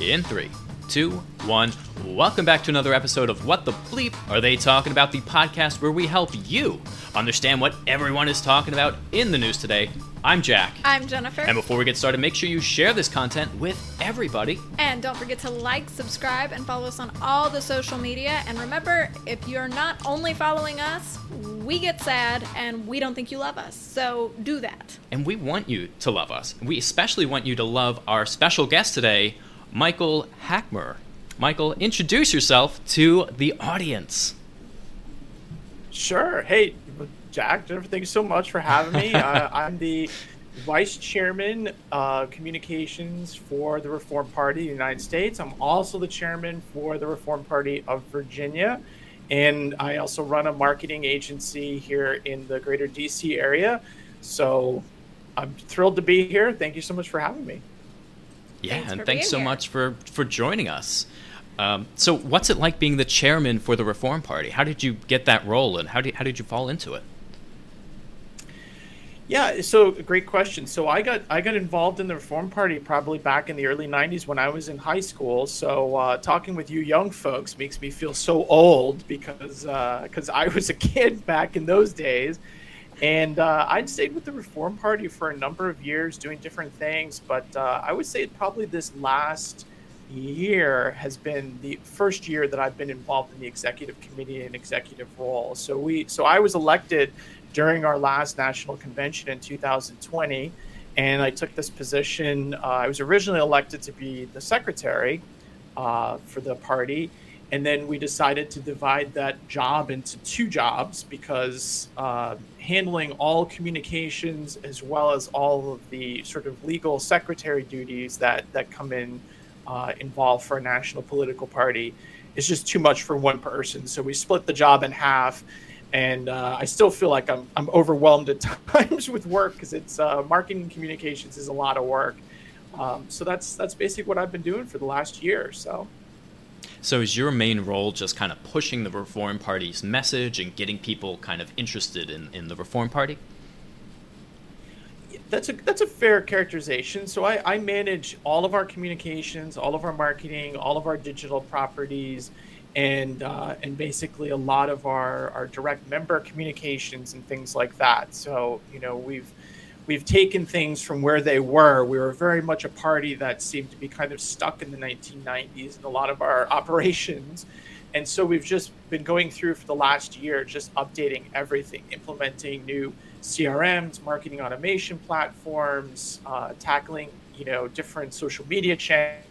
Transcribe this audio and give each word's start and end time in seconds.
In 0.00 0.22
three, 0.22 0.48
two, 0.88 1.10
one. 1.44 1.72
Welcome 2.04 2.44
back 2.44 2.62
to 2.64 2.70
another 2.70 2.94
episode 2.94 3.28
of 3.28 3.44
What 3.44 3.64
the 3.64 3.72
Bleep 3.72 4.14
Are 4.30 4.40
They 4.40 4.54
Talking 4.54 4.92
About? 4.92 5.10
The 5.10 5.20
podcast 5.22 5.82
where 5.82 5.90
we 5.90 6.06
help 6.06 6.30
you 6.48 6.80
understand 7.16 7.60
what 7.60 7.74
everyone 7.88 8.28
is 8.28 8.40
talking 8.40 8.74
about 8.74 8.94
in 9.10 9.32
the 9.32 9.38
news 9.38 9.56
today. 9.56 9.90
I'm 10.22 10.40
Jack. 10.40 10.74
I'm 10.84 11.08
Jennifer. 11.08 11.40
And 11.40 11.56
before 11.56 11.78
we 11.78 11.84
get 11.84 11.96
started, 11.96 12.20
make 12.20 12.36
sure 12.36 12.48
you 12.48 12.60
share 12.60 12.92
this 12.92 13.08
content 13.08 13.52
with 13.56 13.76
everybody. 14.00 14.60
And 14.78 15.02
don't 15.02 15.16
forget 15.16 15.40
to 15.40 15.50
like, 15.50 15.90
subscribe, 15.90 16.52
and 16.52 16.64
follow 16.64 16.86
us 16.86 17.00
on 17.00 17.10
all 17.20 17.50
the 17.50 17.60
social 17.60 17.98
media. 17.98 18.44
And 18.46 18.56
remember, 18.60 19.10
if 19.26 19.48
you're 19.48 19.68
not 19.68 20.04
only 20.06 20.32
following 20.32 20.78
us, 20.78 21.18
we 21.64 21.80
get 21.80 22.00
sad 22.00 22.46
and 22.54 22.86
we 22.86 23.00
don't 23.00 23.14
think 23.14 23.32
you 23.32 23.38
love 23.38 23.58
us. 23.58 23.74
So 23.74 24.32
do 24.44 24.60
that. 24.60 24.96
And 25.10 25.26
we 25.26 25.34
want 25.34 25.68
you 25.68 25.88
to 26.00 26.12
love 26.12 26.30
us. 26.30 26.54
We 26.62 26.78
especially 26.78 27.26
want 27.26 27.46
you 27.46 27.56
to 27.56 27.64
love 27.64 28.00
our 28.06 28.26
special 28.26 28.66
guest 28.66 28.94
today, 28.94 29.36
Michael 29.72 30.26
Hackmer. 30.46 30.96
Michael, 31.38 31.72
introduce 31.74 32.34
yourself 32.34 32.80
to 32.88 33.26
the 33.36 33.54
audience. 33.60 34.34
Sure. 35.90 36.42
Hey, 36.42 36.74
Jack, 37.30 37.66
Jennifer, 37.66 37.86
thank 37.86 38.00
you 38.00 38.06
so 38.06 38.22
much 38.22 38.50
for 38.50 38.60
having 38.60 38.92
me. 38.92 39.14
uh, 39.14 39.48
I'm 39.52 39.78
the 39.78 40.10
vice 40.64 40.96
chairman 40.96 41.70
uh, 41.92 42.26
communications 42.26 43.34
for 43.34 43.80
the 43.80 43.88
Reform 43.88 44.28
Party 44.28 44.62
of 44.62 44.66
the 44.66 44.72
United 44.72 45.00
States. 45.00 45.38
I'm 45.38 45.54
also 45.60 45.98
the 45.98 46.08
chairman 46.08 46.62
for 46.72 46.98
the 46.98 47.06
Reform 47.06 47.44
Party 47.44 47.84
of 47.86 48.02
Virginia. 48.04 48.80
And 49.30 49.74
I 49.78 49.98
also 49.98 50.22
run 50.22 50.46
a 50.46 50.52
marketing 50.52 51.04
agency 51.04 51.78
here 51.78 52.14
in 52.24 52.48
the 52.48 52.58
greater 52.58 52.88
DC 52.88 53.38
area. 53.38 53.80
So 54.20 54.82
I'm 55.36 55.54
thrilled 55.54 55.96
to 55.96 56.02
be 56.02 56.26
here. 56.26 56.52
Thank 56.52 56.74
you 56.74 56.82
so 56.82 56.94
much 56.94 57.10
for 57.10 57.20
having 57.20 57.46
me. 57.46 57.60
Yeah, 58.62 58.74
Thanks 58.74 58.92
and 58.92 59.06
thanks 59.06 59.28
so 59.28 59.36
here. 59.38 59.44
much 59.44 59.68
for, 59.68 59.94
for 60.06 60.24
joining 60.24 60.68
us. 60.68 61.06
Um, 61.58 61.86
so, 61.96 62.16
what's 62.16 62.50
it 62.50 62.56
like 62.56 62.78
being 62.78 62.96
the 62.96 63.04
chairman 63.04 63.58
for 63.58 63.76
the 63.76 63.84
Reform 63.84 64.22
Party? 64.22 64.50
How 64.50 64.64
did 64.64 64.82
you 64.82 64.94
get 65.06 65.24
that 65.24 65.46
role, 65.46 65.76
and 65.78 65.88
how 65.88 66.00
did, 66.00 66.14
how 66.14 66.24
did 66.24 66.38
you 66.38 66.44
fall 66.44 66.68
into 66.68 66.94
it? 66.94 67.02
Yeah, 69.28 69.60
so 69.60 69.90
great 69.90 70.24
question. 70.24 70.66
So 70.66 70.88
I 70.88 71.02
got 71.02 71.20
I 71.28 71.42
got 71.42 71.54
involved 71.54 72.00
in 72.00 72.06
the 72.06 72.14
Reform 72.14 72.48
Party 72.48 72.78
probably 72.78 73.18
back 73.18 73.50
in 73.50 73.56
the 73.56 73.66
early 73.66 73.86
'90s 73.86 74.26
when 74.26 74.38
I 74.38 74.48
was 74.48 74.70
in 74.70 74.78
high 74.78 75.00
school. 75.00 75.46
So 75.46 75.96
uh, 75.96 76.16
talking 76.16 76.54
with 76.54 76.70
you 76.70 76.80
young 76.80 77.10
folks 77.10 77.58
makes 77.58 77.78
me 77.78 77.90
feel 77.90 78.14
so 78.14 78.46
old 78.46 79.06
because 79.06 79.64
because 79.64 80.30
I 80.30 80.48
was 80.48 80.70
a 80.70 80.74
kid 80.74 81.26
back 81.26 81.56
in 81.56 81.66
those 81.66 81.92
days, 81.92 82.38
and 83.00 83.38
uh, 83.38 83.66
I'd 83.68 83.88
stayed 83.88 84.14
with 84.14 84.24
the 84.24 84.32
Reform 84.32 84.76
Party 84.76 85.06
for 85.06 85.30
a 85.30 85.36
number 85.36 85.68
of 85.68 85.84
years 85.84 86.18
doing 86.18 86.38
different 86.38 86.72
things. 86.74 87.20
But 87.20 87.44
uh, 87.54 87.82
I 87.84 87.92
would 87.92 88.06
say 88.06 88.26
probably 88.26 88.64
this 88.64 88.92
last 88.96 89.66
year 90.10 90.92
has 90.92 91.16
been 91.16 91.58
the 91.62 91.78
first 91.82 92.28
year 92.28 92.48
that 92.48 92.58
I've 92.58 92.76
been 92.76 92.90
involved 92.90 93.32
in 93.34 93.40
the 93.40 93.46
executive 93.46 94.00
committee 94.00 94.42
and 94.42 94.54
executive 94.54 95.06
role. 95.18 95.54
So 95.54 95.78
we 95.78 96.06
so 96.08 96.24
I 96.24 96.38
was 96.40 96.54
elected 96.54 97.12
during 97.52 97.84
our 97.84 97.98
last 97.98 98.38
national 98.38 98.76
convention 98.78 99.28
in 99.28 99.38
2020 99.40 100.52
and 100.96 101.22
I 101.22 101.30
took 101.30 101.54
this 101.54 101.70
position 101.70 102.54
uh, 102.54 102.58
I 102.62 102.88
was 102.88 103.00
originally 103.00 103.40
elected 103.40 103.82
to 103.82 103.92
be 103.92 104.24
the 104.26 104.40
secretary 104.40 105.20
uh, 105.76 106.16
for 106.26 106.40
the 106.40 106.54
party 106.54 107.10
and 107.50 107.64
then 107.64 107.86
we 107.86 107.98
decided 107.98 108.50
to 108.52 108.60
divide 108.60 109.14
that 109.14 109.48
job 109.48 109.90
into 109.90 110.18
two 110.18 110.48
jobs 110.48 111.02
because 111.04 111.88
uh, 111.96 112.36
handling 112.68 113.12
all 113.12 113.46
communications 113.46 114.58
as 114.62 114.82
well 114.82 115.10
as 115.10 115.28
all 115.28 115.72
of 115.72 115.80
the 115.88 116.22
sort 116.22 116.46
of 116.46 116.62
legal 116.64 117.00
secretary 117.00 117.62
duties 117.62 118.18
that 118.18 118.44
that 118.52 118.70
come 118.70 118.92
in 118.92 119.18
uh, 119.66 119.94
involved 120.00 120.44
for 120.44 120.58
a 120.58 120.60
national 120.60 121.02
political 121.02 121.46
party 121.46 121.94
is 122.36 122.46
just 122.46 122.66
too 122.66 122.78
much 122.78 123.04
for 123.04 123.16
one 123.16 123.38
person. 123.38 123.86
So 123.86 124.02
we 124.02 124.12
split 124.12 124.44
the 124.44 124.52
job 124.52 124.82
in 124.82 124.92
half, 124.92 125.42
and 125.94 126.28
uh, 126.28 126.58
I 126.60 126.66
still 126.66 126.90
feel 126.90 127.08
like 127.08 127.30
I'm 127.30 127.48
I'm 127.56 127.70
overwhelmed 127.70 128.28
at 128.28 128.40
times 128.66 129.08
with 129.08 129.24
work 129.24 129.54
because 129.54 129.72
it's 129.72 129.98
uh, 129.98 130.22
marketing 130.28 130.68
communications 130.68 131.38
is 131.38 131.48
a 131.48 131.52
lot 131.54 131.78
of 131.78 131.84
work. 131.84 132.16
Um, 132.78 133.06
so 133.08 133.24
that's 133.24 133.56
that's 133.56 133.74
basically 133.74 134.04
what 134.04 134.18
I've 134.18 134.30
been 134.30 134.42
doing 134.42 134.66
for 134.66 134.76
the 134.76 134.84
last 134.84 135.22
year. 135.22 135.52
So. 135.52 135.88
So, 136.80 137.00
is 137.00 137.16
your 137.16 137.30
main 137.30 137.60
role 137.60 137.92
just 137.92 138.16
kind 138.16 138.30
of 138.30 138.42
pushing 138.44 138.84
the 138.84 138.90
Reform 138.90 139.38
Party's 139.38 139.82
message 139.82 140.38
and 140.38 140.54
getting 140.54 140.78
people 140.78 141.18
kind 141.18 141.42
of 141.42 141.52
interested 141.56 142.08
in, 142.08 142.28
in 142.32 142.48
the 142.48 142.54
Reform 142.54 142.88
Party? 142.88 143.18
That's 145.30 145.48
a 145.48 145.52
that's 145.52 145.80
a 145.80 145.86
fair 145.86 146.22
characterization. 146.22 147.06
So 147.06 147.24
I, 147.24 147.42
I 147.44 147.58
manage 147.58 148.16
all 148.24 148.44
of 148.44 148.54
our 148.54 148.64
communications, 148.64 149.58
all 149.58 149.74
of 149.74 149.84
our 149.84 149.92
marketing, 149.92 150.56
all 150.56 150.78
of 150.78 150.86
our 150.86 150.96
digital 150.96 151.42
properties, 151.42 152.30
and 152.76 153.22
uh, 153.22 153.56
and 153.62 153.76
basically 153.76 154.30
a 154.30 154.36
lot 154.36 154.70
of 154.70 154.86
our, 154.86 155.30
our 155.30 155.46
direct 155.46 155.88
member 155.90 156.20
communications 156.20 157.12
and 157.12 157.26
things 157.26 157.54
like 157.54 157.76
that. 157.78 158.14
So 158.14 158.60
you 158.72 158.80
know 158.80 158.96
we've 158.96 159.30
we've 159.88 160.04
taken 160.04 160.44
things 160.44 160.82
from 160.82 161.00
where 161.00 161.22
they 161.22 161.40
were. 161.40 161.82
We 161.82 161.98
were 161.98 162.12
very 162.12 162.42
much 162.42 162.64
a 162.64 162.68
party 162.68 163.14
that 163.14 163.40
seemed 163.40 163.70
to 163.70 163.76
be 163.76 163.88
kind 163.88 164.12
of 164.12 164.20
stuck 164.20 164.60
in 164.62 164.70
the 164.70 164.76
1990s 164.76 165.78
in 165.78 165.84
a 165.84 165.88
lot 165.88 166.10
of 166.10 166.20
our 166.22 166.48
operations. 166.50 167.46
And 167.94 168.06
so 168.06 168.24
we've 168.24 168.44
just 168.44 168.70
been 168.90 169.02
going 169.02 169.30
through 169.30 169.54
for 169.54 169.66
the 169.66 169.74
last 169.74 170.18
year, 170.18 170.44
just 170.44 170.72
updating 170.74 171.22
everything, 171.34 171.82
implementing 171.90 172.66
new 172.66 172.92
CRMs, 173.22 174.02
marketing 174.04 174.42
automation 174.42 174.98
platforms, 174.98 176.20
uh, 176.26 176.52
tackling 176.60 177.08
you 177.34 177.46
know 177.46 177.66
different 177.68 178.12
social 178.12 178.46
media 178.46 178.76
channels. 178.76 179.24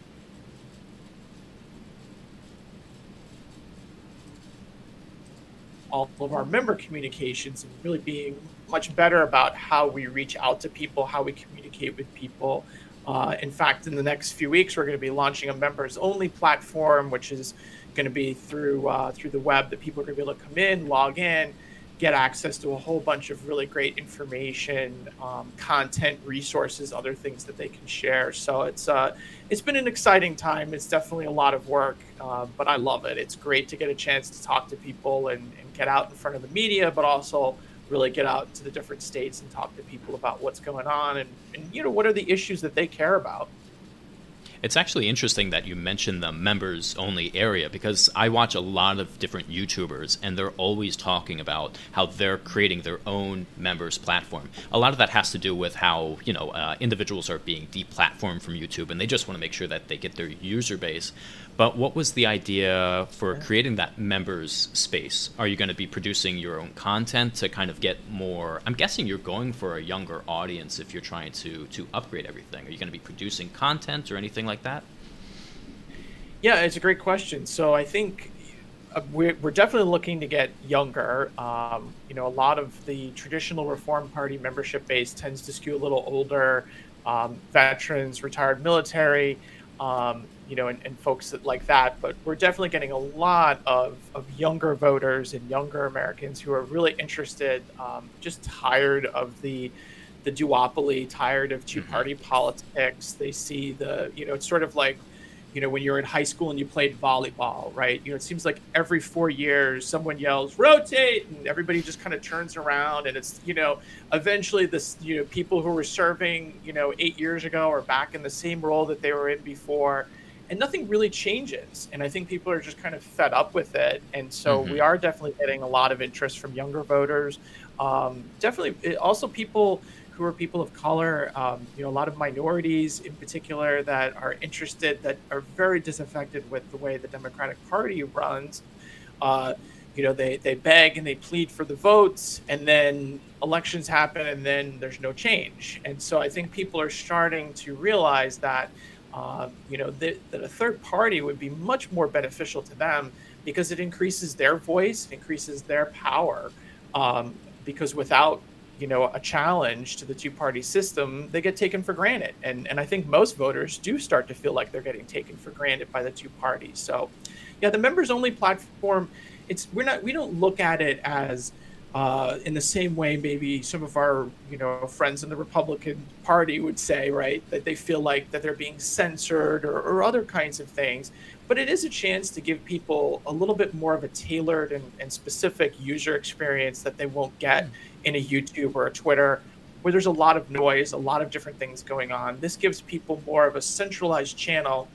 all 5.90 6.10
of 6.20 6.34
our 6.34 6.44
member 6.44 6.74
communications 6.74 7.64
and 7.64 7.72
really 7.82 7.96
being 7.98 8.36
much 8.68 8.94
better 8.94 9.22
about 9.22 9.56
how 9.56 9.86
we 9.86 10.06
reach 10.06 10.36
out 10.36 10.60
to 10.60 10.68
people, 10.68 11.06
how 11.06 11.22
we 11.22 11.32
communicate 11.32 11.96
with 11.96 12.12
people. 12.14 12.64
Uh, 13.06 13.36
in 13.40 13.50
fact, 13.50 13.86
in 13.86 13.94
the 13.94 14.02
next 14.02 14.32
few 14.32 14.50
weeks, 14.50 14.76
we're 14.76 14.84
going 14.84 14.96
to 14.96 15.00
be 15.00 15.10
launching 15.10 15.48
a 15.48 15.54
members-only 15.54 16.28
platform, 16.28 17.10
which 17.10 17.32
is 17.32 17.54
going 17.94 18.04
to 18.04 18.10
be 18.10 18.34
through 18.34 18.88
uh, 18.88 19.10
through 19.12 19.30
the 19.30 19.38
web 19.38 19.70
that 19.70 19.80
people 19.80 20.02
are 20.02 20.06
going 20.06 20.16
to 20.16 20.22
be 20.22 20.30
able 20.30 20.34
to 20.34 20.44
come 20.44 20.58
in, 20.58 20.88
log 20.88 21.18
in, 21.18 21.54
get 21.98 22.14
access 22.14 22.58
to 22.58 22.72
a 22.72 22.76
whole 22.76 23.00
bunch 23.00 23.30
of 23.30 23.48
really 23.48 23.66
great 23.66 23.98
information, 23.98 25.08
um, 25.20 25.50
content, 25.56 26.18
resources, 26.24 26.92
other 26.92 27.14
things 27.14 27.44
that 27.44 27.56
they 27.56 27.68
can 27.68 27.86
share. 27.86 28.32
So 28.32 28.62
it's 28.62 28.88
uh, 28.88 29.16
it's 29.50 29.62
been 29.62 29.76
an 29.76 29.88
exciting 29.88 30.36
time. 30.36 30.74
It's 30.74 30.86
definitely 30.86 31.26
a 31.26 31.30
lot 31.30 31.54
of 31.54 31.68
work, 31.68 31.98
uh, 32.20 32.46
but 32.56 32.68
I 32.68 32.76
love 32.76 33.04
it. 33.04 33.18
It's 33.18 33.34
great 33.34 33.68
to 33.68 33.76
get 33.76 33.88
a 33.88 33.94
chance 33.94 34.30
to 34.30 34.42
talk 34.42 34.68
to 34.68 34.76
people 34.76 35.28
and, 35.28 35.40
and 35.58 35.74
get 35.74 35.88
out 35.88 36.10
in 36.10 36.16
front 36.16 36.36
of 36.36 36.42
the 36.42 36.48
media, 36.48 36.90
but 36.90 37.04
also 37.04 37.56
really 37.90 38.10
get 38.10 38.26
out 38.26 38.52
to 38.54 38.64
the 38.64 38.70
different 38.70 39.02
states 39.02 39.40
and 39.40 39.50
talk 39.50 39.74
to 39.76 39.82
people 39.84 40.14
about 40.14 40.42
what's 40.42 40.60
going 40.60 40.86
on 40.86 41.18
and, 41.18 41.30
and 41.54 41.68
you 41.74 41.82
know 41.82 41.90
what 41.90 42.06
are 42.06 42.12
the 42.12 42.30
issues 42.30 42.60
that 42.60 42.74
they 42.74 42.86
care 42.86 43.14
about. 43.14 43.48
It's 44.60 44.76
actually 44.76 45.08
interesting 45.08 45.50
that 45.50 45.66
you 45.66 45.76
mentioned 45.76 46.22
the 46.22 46.32
members 46.32 46.96
only 46.96 47.30
area 47.34 47.70
because 47.70 48.10
I 48.16 48.28
watch 48.28 48.56
a 48.56 48.60
lot 48.60 48.98
of 48.98 49.18
different 49.20 49.48
YouTubers 49.48 50.18
and 50.20 50.36
they're 50.36 50.50
always 50.50 50.96
talking 50.96 51.38
about 51.38 51.78
how 51.92 52.06
they're 52.06 52.38
creating 52.38 52.82
their 52.82 52.98
own 53.06 53.46
members 53.56 53.98
platform. 53.98 54.50
A 54.72 54.78
lot 54.78 54.92
of 54.92 54.98
that 54.98 55.10
has 55.10 55.30
to 55.30 55.38
do 55.38 55.54
with 55.54 55.76
how, 55.76 56.18
you 56.24 56.32
know, 56.32 56.50
uh, 56.50 56.74
individuals 56.80 57.30
are 57.30 57.38
being 57.38 57.68
deplatformed 57.68 58.42
from 58.42 58.54
YouTube 58.54 58.90
and 58.90 59.00
they 59.00 59.06
just 59.06 59.28
want 59.28 59.36
to 59.36 59.40
make 59.40 59.52
sure 59.52 59.68
that 59.68 59.86
they 59.86 59.96
get 59.96 60.16
their 60.16 60.26
user 60.26 60.76
base. 60.76 61.12
But 61.58 61.76
what 61.76 61.96
was 61.96 62.12
the 62.12 62.26
idea 62.26 63.08
for 63.10 63.34
creating 63.40 63.76
that 63.76 63.98
members 63.98 64.68
space? 64.74 65.30
Are 65.40 65.46
you 65.48 65.56
going 65.56 65.70
to 65.70 65.74
be 65.74 65.88
producing 65.88 66.38
your 66.38 66.60
own 66.60 66.72
content 66.74 67.34
to 67.36 67.48
kind 67.48 67.68
of 67.68 67.80
get 67.80 68.08
more? 68.08 68.62
I'm 68.64 68.74
guessing 68.74 69.08
you're 69.08 69.18
going 69.18 69.52
for 69.52 69.76
a 69.76 69.82
younger 69.82 70.22
audience 70.28 70.78
if 70.78 70.94
you're 70.94 71.02
trying 71.02 71.32
to 71.32 71.66
to 71.66 71.88
upgrade 71.92 72.26
everything. 72.26 72.64
Are 72.64 72.70
you 72.70 72.78
going 72.78 72.86
to 72.86 72.92
be 72.92 73.00
producing 73.00 73.48
content 73.50 74.12
or 74.12 74.16
anything 74.16 74.46
like 74.48 74.64
that? 74.64 74.82
Yeah, 76.42 76.62
it's 76.62 76.76
a 76.76 76.80
great 76.80 76.98
question. 76.98 77.46
So 77.46 77.74
I 77.74 77.84
think 77.84 78.30
uh, 78.94 79.02
we're, 79.12 79.34
we're 79.42 79.50
definitely 79.50 79.90
looking 79.90 80.20
to 80.20 80.26
get 80.26 80.50
younger. 80.66 81.30
Um, 81.38 81.92
you 82.08 82.14
know, 82.14 82.26
a 82.26 82.34
lot 82.44 82.58
of 82.58 82.84
the 82.86 83.10
traditional 83.10 83.66
Reform 83.66 84.08
Party 84.08 84.38
membership 84.38 84.86
base 84.86 85.12
tends 85.12 85.42
to 85.42 85.52
skew 85.52 85.76
a 85.76 85.78
little 85.78 86.04
older, 86.06 86.64
um, 87.04 87.36
veterans, 87.52 88.22
retired 88.22 88.62
military, 88.62 89.38
um, 89.80 90.24
you 90.48 90.56
know, 90.56 90.68
and, 90.68 90.78
and 90.84 90.98
folks 91.00 91.30
that, 91.30 91.44
like 91.44 91.66
that. 91.66 92.00
But 92.00 92.16
we're 92.24 92.34
definitely 92.34 92.70
getting 92.70 92.92
a 92.92 92.98
lot 92.98 93.60
of, 93.66 93.96
of 94.14 94.24
younger 94.38 94.74
voters 94.74 95.34
and 95.34 95.48
younger 95.50 95.86
Americans 95.86 96.40
who 96.40 96.52
are 96.52 96.62
really 96.62 96.94
interested, 96.98 97.62
um, 97.78 98.08
just 98.20 98.42
tired 98.42 99.06
of 99.06 99.40
the 99.42 99.70
the 100.28 100.44
duopoly, 100.44 101.08
tired 101.08 101.52
of 101.52 101.64
two 101.64 101.82
party 101.82 102.14
politics. 102.14 103.12
They 103.12 103.32
see 103.32 103.72
the, 103.72 104.12
you 104.14 104.26
know, 104.26 104.34
it's 104.34 104.48
sort 104.48 104.62
of 104.62 104.76
like 104.76 104.98
you 105.54 105.62
know, 105.62 105.70
when 105.70 105.82
you're 105.82 105.98
in 105.98 106.04
high 106.04 106.24
school 106.24 106.50
and 106.50 106.58
you 106.58 106.66
played 106.66 107.00
volleyball, 107.00 107.74
right? 107.74 108.02
You 108.04 108.12
know, 108.12 108.16
it 108.16 108.22
seems 108.22 108.44
like 108.44 108.60
every 108.74 109.00
four 109.00 109.30
years 109.30 109.86
someone 109.86 110.18
yells 110.18 110.58
rotate, 110.58 111.26
and 111.28 111.46
everybody 111.46 111.80
just 111.80 112.00
kind 112.00 112.14
of 112.14 112.20
turns 112.20 112.56
around, 112.56 113.06
and 113.06 113.16
it's 113.16 113.40
you 113.46 113.54
know, 113.54 113.78
eventually 114.12 114.66
this 114.66 114.96
you 115.00 115.16
know 115.16 115.24
people 115.24 115.62
who 115.62 115.70
were 115.70 115.84
serving 115.84 116.52
you 116.64 116.74
know 116.74 116.92
eight 116.98 117.18
years 117.18 117.44
ago 117.44 117.70
are 117.70 117.80
back 117.80 118.14
in 118.14 118.22
the 118.22 118.30
same 118.30 118.60
role 118.60 118.84
that 118.86 119.00
they 119.00 119.12
were 119.12 119.30
in 119.30 119.40
before, 119.40 120.06
and 120.50 120.58
nothing 120.58 120.86
really 120.86 121.08
changes. 121.08 121.88
And 121.92 122.02
I 122.02 122.10
think 122.10 122.28
people 122.28 122.52
are 122.52 122.60
just 122.60 122.78
kind 122.78 122.94
of 122.94 123.02
fed 123.02 123.32
up 123.32 123.54
with 123.54 123.74
it. 123.74 124.02
And 124.12 124.30
so 124.30 124.62
mm-hmm. 124.62 124.72
we 124.74 124.80
are 124.80 124.98
definitely 124.98 125.34
getting 125.38 125.62
a 125.62 125.68
lot 125.68 125.92
of 125.92 126.02
interest 126.02 126.38
from 126.38 126.52
younger 126.52 126.82
voters. 126.82 127.38
Um, 127.80 128.22
definitely, 128.38 128.96
also 128.96 129.26
people 129.26 129.80
who 130.18 130.24
are 130.24 130.32
people 130.32 130.60
of 130.60 130.74
color, 130.74 131.30
um, 131.36 131.64
you 131.76 131.84
know, 131.84 131.88
a 131.88 131.96
lot 132.00 132.08
of 132.08 132.16
minorities 132.18 132.98
in 133.00 133.14
particular 133.14 133.84
that 133.84 134.16
are 134.16 134.34
interested, 134.42 135.00
that 135.04 135.16
are 135.30 135.42
very 135.56 135.78
disaffected 135.78 136.50
with 136.50 136.68
the 136.72 136.76
way 136.76 136.96
the 136.96 137.06
Democratic 137.06 137.56
Party 137.70 138.02
runs. 138.02 138.62
Uh, 139.22 139.54
you 139.94 140.02
know, 140.02 140.12
they, 140.12 140.36
they 140.38 140.56
beg 140.56 140.98
and 140.98 141.06
they 141.06 141.14
plead 141.14 141.52
for 141.52 141.64
the 141.64 141.76
votes, 141.76 142.40
and 142.48 142.66
then 142.66 143.20
elections 143.44 143.86
happen, 143.86 144.26
and 144.26 144.44
then 144.44 144.76
there's 144.80 145.00
no 145.00 145.12
change. 145.12 145.80
And 145.84 146.02
so 146.02 146.20
I 146.20 146.28
think 146.28 146.50
people 146.50 146.80
are 146.80 146.90
starting 146.90 147.54
to 147.54 147.76
realize 147.76 148.38
that, 148.38 148.70
uh, 149.14 149.48
you 149.70 149.78
know, 149.78 149.90
that, 149.92 150.18
that 150.32 150.42
a 150.42 150.48
third 150.48 150.82
party 150.82 151.20
would 151.20 151.38
be 151.38 151.50
much 151.50 151.92
more 151.92 152.08
beneficial 152.08 152.60
to 152.62 152.76
them 152.76 153.12
because 153.44 153.70
it 153.70 153.78
increases 153.78 154.34
their 154.34 154.56
voice, 154.56 155.08
increases 155.12 155.62
their 155.62 155.86
power. 155.86 156.50
Um, 156.92 157.34
because 157.64 157.94
without 157.94 158.40
you 158.78 158.86
know 158.86 159.10
a 159.12 159.20
challenge 159.20 159.96
to 159.96 160.04
the 160.04 160.14
two 160.14 160.30
party 160.30 160.62
system 160.62 161.28
they 161.30 161.40
get 161.40 161.56
taken 161.56 161.82
for 161.82 161.92
granted. 161.92 162.34
And 162.42 162.66
and 162.68 162.78
i 162.80 162.86
think 162.86 163.06
most 163.06 163.36
voters 163.36 163.78
do 163.78 163.98
start 163.98 164.28
to 164.28 164.34
feel 164.34 164.52
like 164.52 164.72
they're 164.72 164.82
getting 164.82 165.06
taken 165.06 165.36
for 165.36 165.50
granted 165.50 165.90
by 165.92 166.02
the 166.02 166.10
two 166.10 166.28
parties. 166.40 166.78
So 166.78 167.10
yeah 167.60 167.70
the 167.70 167.78
members 167.78 168.10
only 168.10 168.30
platform 168.30 169.08
it's 169.48 169.68
we're 169.72 169.84
not 169.84 170.02
we 170.02 170.12
don't 170.12 170.38
look 170.38 170.60
at 170.60 170.80
it 170.80 171.00
as 171.04 171.52
uh, 171.94 172.38
in 172.44 172.52
the 172.52 172.60
same 172.60 172.94
way 172.94 173.16
maybe 173.16 173.62
some 173.62 173.82
of 173.82 173.96
our 173.96 174.28
you 174.50 174.58
know 174.58 174.86
friends 174.86 175.24
in 175.24 175.30
the 175.30 175.36
republican 175.36 176.04
party 176.22 176.60
would 176.60 176.78
say 176.78 177.10
right? 177.10 177.42
That 177.50 177.64
they 177.64 177.74
feel 177.74 178.00
like 178.00 178.30
that 178.30 178.42
they're 178.42 178.52
being 178.52 178.78
censored 178.78 179.64
or, 179.64 179.80
or 179.80 180.02
other 180.02 180.22
kinds 180.22 180.60
of 180.60 180.68
things 180.68 181.12
but 181.48 181.58
it 181.58 181.68
is 181.70 181.84
a 181.84 181.88
chance 181.88 182.28
to 182.30 182.40
give 182.42 182.62
people 182.64 183.22
a 183.26 183.32
little 183.32 183.54
bit 183.54 183.72
more 183.74 183.94
of 183.94 184.04
a 184.04 184.08
tailored 184.08 184.70
and, 184.70 184.92
and 185.00 185.10
specific 185.10 185.72
user 185.80 186.14
experience 186.14 186.82
that 186.82 186.98
they 186.98 187.06
won't 187.06 187.36
get 187.38 187.66
in 188.04 188.14
a 188.14 188.22
YouTube 188.22 188.74
or 188.74 188.86
a 188.86 188.90
Twitter 188.92 189.40
where 189.82 189.92
there's 189.92 190.06
a 190.06 190.10
lot 190.10 190.36
of 190.36 190.50
noise, 190.50 190.92
a 190.92 190.96
lot 190.96 191.22
of 191.22 191.30
different 191.30 191.58
things 191.58 191.82
going 191.82 192.12
on. 192.12 192.38
This 192.40 192.56
gives 192.56 192.82
people 192.82 193.22
more 193.26 193.46
of 193.46 193.56
a 193.56 193.62
centralized 193.62 194.36
channel 194.36 194.88